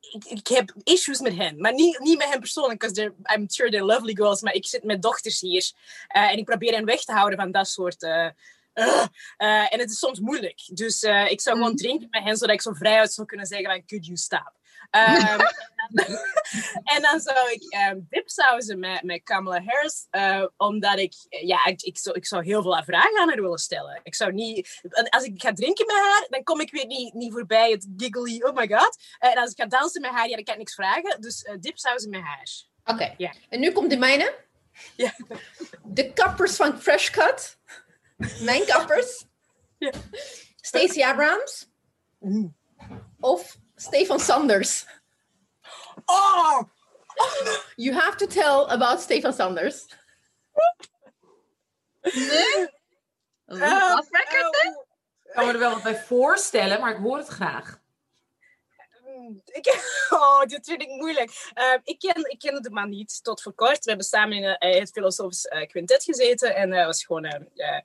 ik, 0.00 0.24
ik 0.24 0.46
heb 0.46 0.72
issues 0.82 1.20
met 1.20 1.36
hen, 1.36 1.60
maar 1.60 1.74
niet, 1.74 1.98
niet 1.98 2.18
met 2.18 2.28
hen 2.28 2.40
persoonlijk, 2.40 2.80
because 2.80 3.12
I'm 3.36 3.48
sure 3.48 3.70
they're 3.70 3.84
lovely 3.84 4.14
girls, 4.14 4.40
maar 4.40 4.54
ik 4.54 4.66
zit 4.66 4.84
met 4.84 5.02
dochters 5.02 5.40
hier 5.40 5.72
eh, 6.08 6.30
en 6.30 6.38
ik 6.38 6.44
probeer 6.44 6.72
hen 6.74 6.84
weg 6.84 7.04
te 7.04 7.12
houden 7.12 7.38
van 7.38 7.50
dat 7.50 7.68
soort. 7.68 8.06
Eh, 8.76 9.06
eh, 9.36 9.72
en 9.72 9.78
het 9.78 9.90
is 9.90 9.98
soms 9.98 10.20
moeilijk. 10.20 10.62
Dus 10.72 11.02
eh, 11.02 11.30
ik 11.30 11.40
zou 11.40 11.56
gewoon 11.56 11.72
Mhm. 11.72 11.80
drinken 11.80 12.08
met 12.10 12.22
hen, 12.22 12.36
zodat 12.36 12.54
ik 12.54 12.62
zo 12.62 12.72
vrij 12.72 12.98
uit 12.98 13.12
zou 13.12 13.26
kunnen 13.26 13.46
zeggen 13.46 13.66
van, 13.70 13.84
could 13.86 14.04
you 14.06 14.16
stop? 14.16 14.52
Ehm, 14.90 15.38
en 16.94 17.02
dan 17.02 17.20
zou 17.20 17.50
ik 17.52 17.62
ehm 17.68 17.98
dipsausen 18.08 18.78
met, 18.78 19.02
met 19.02 19.22
Kamala 19.22 19.62
Harris, 19.64 20.06
omdat 20.56 20.98
ik, 20.98 21.14
ja, 21.28 21.64
ik, 21.64 21.82
ik, 21.82 21.98
zou, 21.98 22.16
ik 22.16 22.26
zou 22.26 22.44
heel 22.44 22.62
veel 22.62 22.82
vragen 22.84 23.20
aan 23.20 23.28
haar 23.28 23.40
willen 23.40 23.58
stellen. 23.58 24.00
Ik 24.02 24.14
zou 24.14 24.32
niet, 24.32 24.80
als 25.08 25.24
ik 25.24 25.42
ga 25.42 25.52
drinken 25.52 25.86
met 25.86 25.96
haar, 25.96 26.26
dan 26.28 26.42
kom 26.42 26.60
ik 26.60 26.70
weer 26.70 26.86
niet, 26.86 27.14
niet 27.14 27.32
voorbij 27.32 27.70
het 27.70 27.88
giggly, 27.96 28.42
oh 28.42 28.54
my 28.54 28.68
god. 28.68 28.96
En 29.18 29.34
als 29.34 29.50
ik 29.50 29.60
ga 29.60 29.66
dansen 29.66 30.00
met 30.00 30.10
haar, 30.10 30.28
ja, 30.28 30.34
dan 30.34 30.44
kan 30.44 30.54
ik 30.54 30.60
niks 30.60 30.74
vragen. 30.74 31.20
Dus 31.20 31.48
dipsausen 31.60 32.10
met 32.10 32.20
haar. 32.20 32.48
Oké. 32.84 33.14
Ja. 33.16 33.32
En 33.48 33.60
nu 33.60 33.72
komt 33.72 33.90
de 33.90 33.96
mijne. 33.96 34.34
Ja. 34.96 35.14
De 35.84 36.12
kappers 36.12 36.56
van 36.56 36.80
Fresh 36.80 37.10
Cut. 37.10 37.58
Mijn 38.40 38.64
kappers. 38.66 39.24
Ja. 39.78 39.90
Stacey 40.60 41.02
Abrams. 41.04 41.68
Mm. 42.18 42.56
Of 43.20 43.56
Stefan 43.74 44.20
Sanders. 44.20 44.86
Oh! 46.04 46.62
You 47.76 47.94
have 47.94 48.16
to 48.16 48.26
tell 48.26 48.64
about 48.68 49.00
Stefan 49.00 49.32
Sanders. 49.32 49.86
Record? 52.02 52.72
eh, 53.46 53.98
Ik 55.24 55.32
kan 55.32 55.46
me 55.46 55.52
er 55.52 55.58
wel 55.58 55.70
wat 55.70 55.82
bij 55.82 55.98
voorstellen, 56.02 56.80
maar 56.80 56.90
ik 56.90 57.02
hoor 57.02 57.16
het 57.18 57.26
graag. 57.28 57.80
Ik, 59.44 59.66
oh, 60.10 60.42
dit 60.42 60.66
vind 60.66 60.82
ik 60.82 60.88
moeilijk. 60.88 61.50
Eh, 61.54 61.74
ik, 61.84 61.98
ken, 61.98 62.30
ik 62.30 62.38
kende 62.38 62.60
de 62.60 62.70
man 62.70 62.88
niet 62.88 63.24
tot 63.24 63.42
voor 63.42 63.52
kort. 63.54 63.84
We 63.84 63.88
hebben 63.88 64.06
samen 64.06 64.36
in 64.36 64.44
eh, 64.44 64.78
het 64.78 64.90
filosofisch 64.90 65.46
eh, 65.46 65.66
quintet 65.66 66.04
gezeten. 66.04 66.54
En 66.54 66.70
dat 66.70 66.84
was 66.86 67.04
gewoon... 67.04 67.24
eh, 67.24 67.40
eh, 67.54 67.82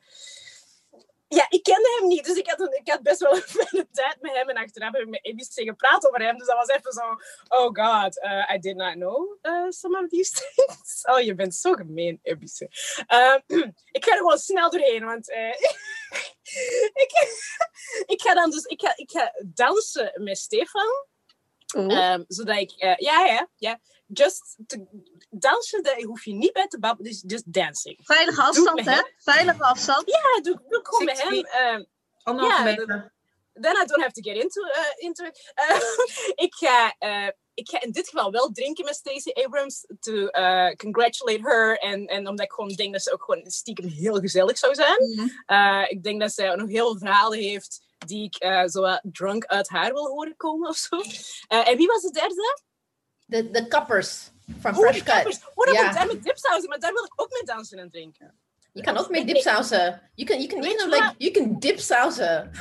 ja, 1.27 1.45
ik 1.49 1.63
kende 1.63 1.97
hem 1.99 2.07
niet, 2.07 2.25
dus 2.25 2.35
ik 2.37 2.49
had, 2.49 2.59
een, 2.59 2.77
ik 2.83 2.89
had 2.89 3.01
best 3.01 3.19
wel 3.19 3.35
een 3.35 3.41
fijne 3.41 3.87
tijd 3.91 4.17
met 4.21 4.33
hem. 4.33 4.49
En 4.49 4.57
achteraf 4.57 4.91
heb 4.91 5.01
ik 5.01 5.07
met 5.07 5.27
ABC 5.31 5.67
gepraat 5.67 6.07
over 6.07 6.21
hem. 6.21 6.37
Dus 6.37 6.47
dat 6.47 6.55
was 6.55 6.67
even 6.67 6.91
zo, 6.91 7.01
oh 7.47 7.69
god, 7.73 8.17
uh, 8.17 8.49
I 8.53 8.59
did 8.59 8.75
not 8.75 8.93
know 8.93 9.37
uh, 9.41 9.69
some 9.69 9.99
of 10.03 10.09
these 10.09 10.31
things. 10.31 11.05
Oh, 11.11 11.19
je 11.19 11.35
bent 11.35 11.55
zo 11.55 11.73
gemeen, 11.73 12.19
ABC. 12.23 12.59
Uh, 13.13 13.35
ik 13.91 14.05
ga 14.05 14.11
er 14.11 14.17
gewoon 14.17 14.37
snel 14.37 14.69
doorheen, 14.69 15.05
want 15.05 15.29
uh, 15.29 15.55
ik, 16.93 17.11
ik 18.05 18.21
ga 18.21 18.33
dan 18.33 18.49
dus, 18.49 18.63
ik 18.63 18.81
ga, 18.81 18.93
ik 18.95 19.11
ga 19.11 19.33
dansen 19.45 20.11
met 20.23 20.37
Stefan. 20.37 21.05
Um, 21.73 22.25
zodat 22.27 22.57
ik, 22.57 22.71
uh, 22.71 22.95
ja, 22.95 23.25
ja, 23.25 23.49
ja. 23.55 23.79
Just 24.07 24.57
to, 24.67 24.87
dansen, 25.29 25.83
daar 25.83 26.01
hoef 26.01 26.25
je 26.25 26.33
niet 26.33 26.53
bij 26.53 26.67
te 26.67 26.79
babbelen, 26.79 27.11
dus 27.11 27.23
just 27.27 27.53
dancing. 27.53 27.99
Veilige 28.01 28.41
afstand, 28.41 28.85
hè? 28.85 29.01
Veilige 29.17 29.63
afstand. 29.63 30.03
Ja, 30.09 30.41
doe, 30.41 30.61
doe 30.69 30.79
gewoon 30.83 31.05
met 31.05 31.21
hem. 31.21 31.33
Uh, 31.33 31.85
Anderhalve 32.23 32.57
ja, 32.57 32.63
meter. 32.63 33.13
Then 33.53 33.75
I 33.75 33.85
don't 33.85 34.01
have 34.01 34.13
to 34.13 34.21
get 34.21 34.43
into, 34.43 34.61
uh, 34.61 34.93
into 34.97 35.25
it. 35.25 35.53
Uh, 35.55 35.79
ik, 36.45 36.53
ga, 36.53 36.95
uh, 36.99 37.29
ik 37.53 37.69
ga 37.69 37.81
in 37.81 37.91
dit 37.91 38.09
geval 38.09 38.31
wel 38.31 38.51
drinken 38.51 38.85
met 38.85 38.95
Stacey 38.95 39.33
Abrams. 39.33 39.85
To 39.99 40.11
uh, 40.13 40.71
congratulate 40.71 41.41
her. 41.41 41.77
En, 41.77 42.05
en 42.05 42.27
omdat 42.27 42.45
ik 42.45 42.51
gewoon 42.51 42.73
denk 42.73 42.93
dat 42.93 43.01
ze 43.01 43.13
ook 43.13 43.23
gewoon 43.23 43.43
stiekem 43.51 43.87
heel 43.87 44.19
gezellig 44.19 44.57
zou 44.57 44.75
zijn. 44.75 45.03
Mm 45.03 45.31
-hmm. 45.45 45.85
ik 45.89 46.03
denk 46.03 46.21
dat 46.21 46.33
zij 46.33 46.55
nog 46.55 46.69
heel 46.69 46.89
veel 46.89 46.97
verhalen 46.97 47.39
heeft 47.39 47.81
die 48.05 48.25
ik 48.25 48.43
uh, 48.43 48.65
zo 48.65 48.97
drunk 49.01 49.45
uit 49.45 49.69
haar 49.69 49.93
wil 49.93 50.07
horen 50.07 50.35
komen 50.37 50.69
of 50.69 50.75
zo. 50.75 50.95
Uh, 50.97 51.67
en 51.67 51.77
wie 51.77 51.87
was 51.87 52.01
de 52.01 52.11
derde? 52.11 52.61
De, 53.25 53.51
de 53.51 53.67
kappers 53.67 54.29
van 54.59 54.71
oh, 54.71 54.79
Fresh 54.79 54.97
Cut. 54.97 55.03
Kappers. 55.03 55.39
Oh, 55.53 55.65
dat 55.65 55.93
daar 55.93 56.07
met 56.07 56.23
dipsausen, 56.23 56.69
maar 56.69 56.79
daar 56.79 56.93
wil 56.93 57.03
ik 57.03 57.13
ook 57.15 57.31
mee 57.31 57.43
dansen 57.43 57.79
en 57.79 57.89
drinken. 57.89 58.39
Je 58.73 58.81
kan 58.81 58.97
ook 58.97 59.09
met 59.09 59.27
dipsausen. 59.27 60.11
You 60.15 60.29
can, 60.29 60.41
you 60.41 60.47
can, 60.47 60.61
you 60.63 60.75
know, 60.75 60.89
like, 60.89 61.13
you 61.17 61.31
can 61.31 61.59
dipsausen. 61.59 62.51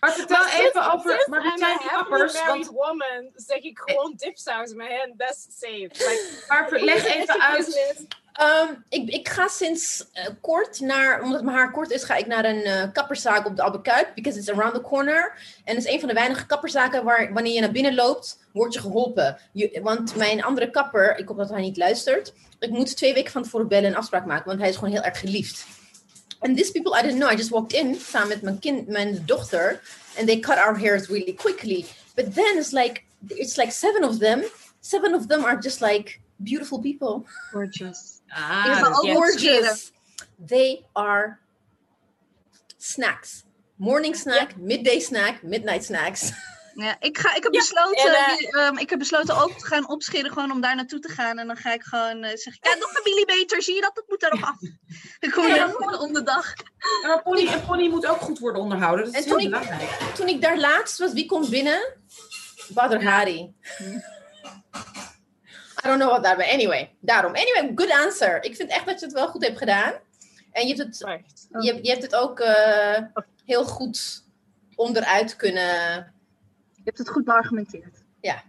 Maar 0.00 0.12
vertel 0.12 0.46
even 0.46 0.92
over. 0.92 1.26
Maar 1.28 1.44
I'm 1.44 1.62
a 1.62 1.76
happily 1.80 2.32
married 2.32 2.66
woman. 2.66 3.30
Zeg 3.34 3.58
ik 3.58 3.78
gewoon 3.78 4.14
dipsausen 4.16 4.76
met 4.76 4.88
hen. 4.88 5.14
That's 5.16 5.46
safe. 5.58 5.90
Like, 5.92 6.44
maar 6.48 6.70
leg 6.70 7.04
even 7.04 7.40
uit. 7.40 8.06
Um, 8.40 8.84
ik, 8.88 9.08
ik 9.08 9.28
ga 9.28 9.48
sinds 9.48 10.06
uh, 10.14 10.26
kort 10.40 10.80
naar, 10.80 11.22
omdat 11.22 11.42
mijn 11.42 11.56
haar 11.56 11.70
kort 11.70 11.90
is, 11.90 12.04
ga 12.04 12.14
ik 12.14 12.26
naar 12.26 12.44
een 12.44 12.66
uh, 12.66 12.82
kapperszaak 12.92 13.46
op 13.46 13.56
de 13.56 13.62
Albert 13.62 13.82
Kuip. 13.82 14.14
Because 14.14 14.38
it's 14.38 14.48
around 14.48 14.74
the 14.74 14.80
corner. 14.80 15.38
En 15.64 15.74
het 15.74 15.84
is 15.84 15.92
een 15.92 15.98
van 15.98 16.08
de 16.08 16.14
weinige 16.14 16.46
kapperszaken 16.46 17.04
waar 17.04 17.32
wanneer 17.32 17.52
je 17.52 17.60
naar 17.60 17.70
binnen 17.70 17.94
loopt, 17.94 18.38
word 18.52 18.72
je 18.74 18.80
geholpen. 18.80 19.38
Want 19.82 20.16
mijn 20.16 20.44
andere 20.44 20.70
kapper, 20.70 21.18
ik 21.18 21.28
hoop 21.28 21.36
dat 21.36 21.50
hij 21.50 21.60
niet 21.60 21.76
luistert. 21.76 22.32
Ik 22.58 22.70
moet 22.70 22.96
twee 22.96 23.14
weken 23.14 23.32
van 23.32 23.42
tevoren 23.42 23.68
bellen 23.68 23.90
en 23.90 23.96
afspraak 23.96 24.26
maken, 24.26 24.46
want 24.46 24.60
hij 24.60 24.68
is 24.68 24.76
gewoon 24.76 24.92
heel 24.92 25.02
erg 25.02 25.20
geliefd. 25.20 25.66
And 26.38 26.56
these 26.56 26.72
people, 26.72 26.98
I 26.98 27.02
didn't 27.02 27.18
know. 27.18 27.32
I 27.32 27.36
just 27.36 27.50
walked 27.50 27.72
in 27.72 27.94
samen 27.94 28.28
met 28.28 28.42
mijn 28.42 28.58
kind, 28.58 28.88
mijn 28.88 29.22
dochter. 29.26 29.80
And 30.18 30.26
they 30.26 30.38
cut 30.38 30.56
our 30.56 30.78
hairs 30.78 31.08
really 31.08 31.34
quickly. 31.34 31.86
But 32.14 32.34
then 32.34 32.58
it's 32.58 32.72
like, 32.72 33.02
it's 33.26 33.56
like 33.56 33.72
seven 33.72 34.04
of 34.04 34.18
them. 34.18 34.42
Seven 34.80 35.14
of 35.14 35.26
them 35.26 35.44
are 35.44 35.58
just 35.60 35.80
like 35.80 36.20
beautiful 36.42 36.80
people. 36.80 37.24
Gorgeous. 37.52 38.22
Ah, 38.34 38.92
gorgeous. 39.02 39.92
They 40.38 40.84
are 40.94 41.38
snacks. 42.78 43.44
Morning 43.78 44.14
snack, 44.14 44.50
yeah. 44.50 44.58
midday 44.58 45.00
snack, 45.00 45.42
midnight 45.42 45.84
snacks. 45.84 46.32
Ja, 46.76 46.96
ik, 47.00 47.18
ga, 47.18 47.34
ik, 47.34 47.42
heb 47.42 47.52
ja, 47.52 47.60
besloten, 47.60 48.14
en, 48.14 48.60
uh, 48.60 48.66
um, 48.66 48.78
ik 48.78 48.90
heb 48.90 48.98
besloten 48.98 49.42
ook 49.42 49.52
te 49.52 49.66
gaan 49.66 49.88
opscheren, 49.88 50.32
gewoon 50.32 50.50
om 50.50 50.60
daar 50.60 50.76
naartoe 50.76 50.98
te 50.98 51.08
gaan. 51.08 51.38
En 51.38 51.46
dan 51.46 51.56
ga 51.56 51.72
ik 51.72 51.82
gewoon 51.82 52.16
uh, 52.16 52.28
zeggen, 52.28 52.58
ja, 52.60 52.74
nog 52.74 52.94
een 52.94 53.02
millimeter, 53.04 53.62
zie 53.62 53.74
je 53.74 53.80
dat? 53.80 53.90
Het 53.94 54.04
moet 54.08 54.22
erop 54.22 54.42
af. 54.42 54.56
ik 55.26 55.30
kom 55.30 55.46
ja, 55.46 55.68
gewoon 55.68 55.98
om 55.98 56.12
de 56.12 56.22
dag. 56.22 56.54
Ja, 57.02 57.08
maar 57.08 57.22
pony, 57.22 57.46
en 57.46 57.64
pony 57.64 57.88
moet 57.88 58.06
ook 58.06 58.20
goed 58.20 58.38
worden 58.38 58.62
onderhouden, 58.62 59.04
dat 59.04 59.14
is 59.14 59.20
en 59.20 59.26
heel 59.26 59.38
toen 59.38 59.50
belangrijk. 59.50 59.82
Ik, 59.82 60.14
toen 60.14 60.28
ik 60.28 60.40
daar 60.40 60.58
laatst 60.58 60.98
was, 60.98 61.12
wie 61.12 61.26
komt 61.26 61.50
binnen? 61.50 61.94
Badr 62.68 63.02
Hari. 63.04 63.54
Hm. 63.76 63.98
I 65.86 65.88
don't 65.88 66.00
know 66.00 66.10
what 66.10 66.22
that, 66.22 66.36
but 66.36 66.46
anyway, 66.46 66.90
daarom. 67.00 67.32
Anyway, 67.34 67.72
good 67.74 67.92
answer. 67.92 68.42
Ik 68.42 68.56
vind 68.56 68.70
echt 68.70 68.86
dat 68.86 69.00
je 69.00 69.06
het 69.06 69.14
wel 69.14 69.28
goed 69.28 69.44
hebt 69.44 69.58
gedaan. 69.58 69.92
En 70.52 70.66
je 70.66 70.74
hebt 70.74 70.98
het, 70.98 71.04
oh. 71.04 71.62
je, 71.62 71.78
je 71.82 71.90
hebt 71.90 72.02
het 72.02 72.14
ook 72.14 72.40
uh, 72.40 72.98
heel 73.44 73.64
goed 73.64 74.24
onderuit 74.74 75.36
kunnen... 75.36 76.14
Je 76.74 76.82
hebt 76.84 76.98
het 76.98 77.08
goed 77.08 77.24
beargumenteerd. 77.24 78.04
Ja. 78.20 78.42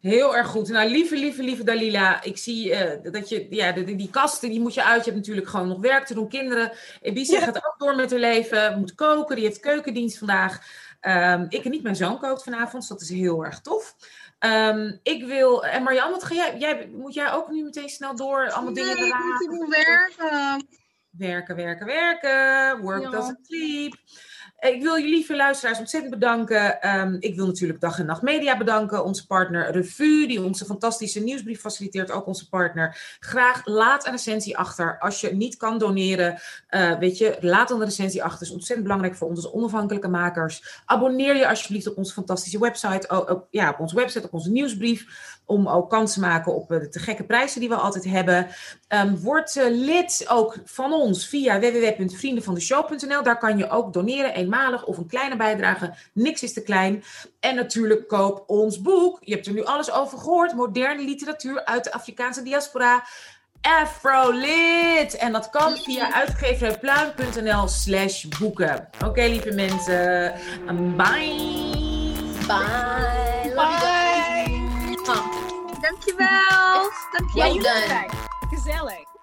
Heel 0.00 0.36
erg 0.36 0.46
goed. 0.46 0.68
Nou, 0.68 0.90
lieve, 0.90 1.16
lieve, 1.16 1.42
lieve 1.42 1.64
Dalila. 1.64 2.22
Ik 2.22 2.38
zie 2.38 2.70
uh, 2.70 3.12
dat 3.12 3.28
je, 3.28 3.46
ja, 3.50 3.72
die, 3.72 3.96
die 3.96 4.10
kasten, 4.10 4.48
die 4.48 4.60
moet 4.60 4.74
je 4.74 4.84
uit. 4.84 5.04
Je 5.04 5.10
hebt 5.10 5.16
natuurlijk 5.16 5.48
gewoon 5.48 5.68
nog 5.68 5.80
werk 5.80 6.06
te 6.06 6.14
doen. 6.14 6.28
Kinderen. 6.28 6.72
Ja. 7.02 7.40
gaat 7.40 7.56
ook 7.56 7.74
door 7.78 7.96
met 7.96 8.10
haar 8.10 8.20
leven. 8.20 8.78
Moet 8.78 8.94
koken. 8.94 9.36
Die 9.36 9.44
heeft 9.44 9.60
keukendienst 9.60 10.18
vandaag. 10.18 10.82
Um, 11.00 11.46
ik 11.48 11.64
en 11.64 11.70
niet 11.70 11.82
mijn 11.82 11.96
zoon 11.96 12.18
kookt 12.18 12.42
vanavond. 12.42 12.72
Dus 12.72 12.88
dat 12.88 13.00
is 13.00 13.08
heel 13.08 13.44
erg 13.44 13.60
tof. 13.60 13.96
Um, 14.44 15.00
ik 15.02 15.24
wil. 15.24 15.64
En 15.64 15.82
Marjan, 15.82 16.10
wat 16.10 16.24
ga 16.24 16.34
jij, 16.34 16.58
jij? 16.58 16.88
Moet 16.92 17.14
jij 17.14 17.32
ook 17.32 17.50
nu 17.50 17.62
meteen 17.62 17.88
snel 17.88 18.16
door? 18.16 18.50
Allemaal 18.50 18.72
nee, 18.72 18.84
dingen 18.84 19.06
eraan? 19.06 19.42
Ik 19.42 19.50
moet 19.50 19.68
werken. 19.68 20.66
Werken, 21.10 21.56
werken, 21.56 21.86
werken. 21.86 22.80
Work 22.80 23.02
ja. 23.02 23.10
doesn't 23.10 23.46
sleep. 23.46 23.94
Ik 24.72 24.82
wil 24.82 24.98
jullie 24.98 25.14
lieve 25.14 25.36
luisteraars 25.36 25.78
ontzettend 25.78 26.12
bedanken. 26.12 26.98
Um, 26.98 27.16
ik 27.20 27.36
wil 27.36 27.46
natuurlijk 27.46 27.80
Dag 27.80 27.98
en 27.98 28.06
Nacht 28.06 28.22
Media 28.22 28.56
bedanken. 28.56 29.04
Onze 29.04 29.26
partner 29.26 29.70
Revue, 29.70 30.26
die 30.26 30.42
onze 30.42 30.64
fantastische 30.64 31.20
nieuwsbrief 31.20 31.60
faciliteert. 31.60 32.10
Ook 32.10 32.26
onze 32.26 32.48
partner. 32.48 33.16
Graag 33.20 33.66
laat 33.66 34.06
een 34.06 34.12
recensie 34.12 34.58
achter. 34.58 34.98
Als 34.98 35.20
je 35.20 35.34
niet 35.34 35.56
kan 35.56 35.78
doneren, 35.78 36.40
uh, 36.70 36.98
weet 36.98 37.18
je, 37.18 37.36
laat 37.40 37.68
dan 37.68 37.80
een 37.80 37.86
recensie 37.86 38.22
achter. 38.22 38.38
Dat 38.38 38.48
is 38.48 38.54
ontzettend 38.54 38.86
belangrijk 38.86 39.16
voor 39.16 39.28
ons 39.28 39.44
als 39.44 39.54
onafhankelijke 39.54 40.08
makers. 40.08 40.82
Abonneer 40.84 41.36
je 41.36 41.48
alsjeblieft 41.48 41.86
op 41.86 41.96
onze 41.96 42.12
fantastische 42.12 42.58
website. 42.58 43.26
Op, 43.28 43.46
ja, 43.50 43.70
op 43.70 43.80
onze 43.80 43.96
website, 43.96 44.26
op 44.26 44.32
onze 44.32 44.50
nieuwsbrief. 44.50 45.33
Om 45.46 45.68
ook 45.68 45.90
kans 45.90 46.12
te 46.12 46.20
maken 46.20 46.54
op 46.54 46.68
de 46.68 46.88
te 46.88 46.98
gekke 46.98 47.24
prijzen 47.24 47.60
die 47.60 47.68
we 47.68 47.74
altijd 47.74 48.04
hebben. 48.04 48.46
Um, 48.88 49.18
word 49.20 49.56
uh, 49.56 49.64
lid 49.68 50.24
ook 50.28 50.56
van 50.64 50.92
ons 50.92 51.26
via 51.26 51.58
www.vriendenvandeshow.nl. 51.58 53.22
Daar 53.22 53.38
kan 53.38 53.58
je 53.58 53.70
ook 53.70 53.92
doneren, 53.92 54.34
eenmalig 54.34 54.84
of 54.84 54.98
een 54.98 55.06
kleine 55.06 55.36
bijdrage. 55.36 55.94
Niks 56.12 56.42
is 56.42 56.52
te 56.52 56.62
klein. 56.62 57.04
En 57.40 57.54
natuurlijk 57.54 58.08
koop 58.08 58.44
ons 58.46 58.80
boek. 58.80 59.18
Je 59.20 59.34
hebt 59.34 59.46
er 59.46 59.52
nu 59.52 59.64
alles 59.64 59.92
over 59.92 60.18
gehoord. 60.18 60.54
Moderne 60.54 61.04
literatuur 61.04 61.64
uit 61.64 61.84
de 61.84 61.92
Afrikaanse 61.92 62.42
diaspora. 62.42 63.04
Afrolit. 63.60 65.16
En 65.16 65.32
dat 65.32 65.50
kan 65.50 65.76
via 65.76 66.12
uitgeverijpluim.nl 66.12 67.68
slash 67.68 68.24
boeken. 68.24 68.88
Oké, 69.04 69.22
lieve 69.22 69.50
mensen. 69.50 70.32
Bye. 70.96 71.72
Bye. 72.46 73.93
Dankjewel. 76.04 76.90
Dankjewel. 77.12 77.54
Ja, 77.88 78.06
Gezellig. 78.50 79.13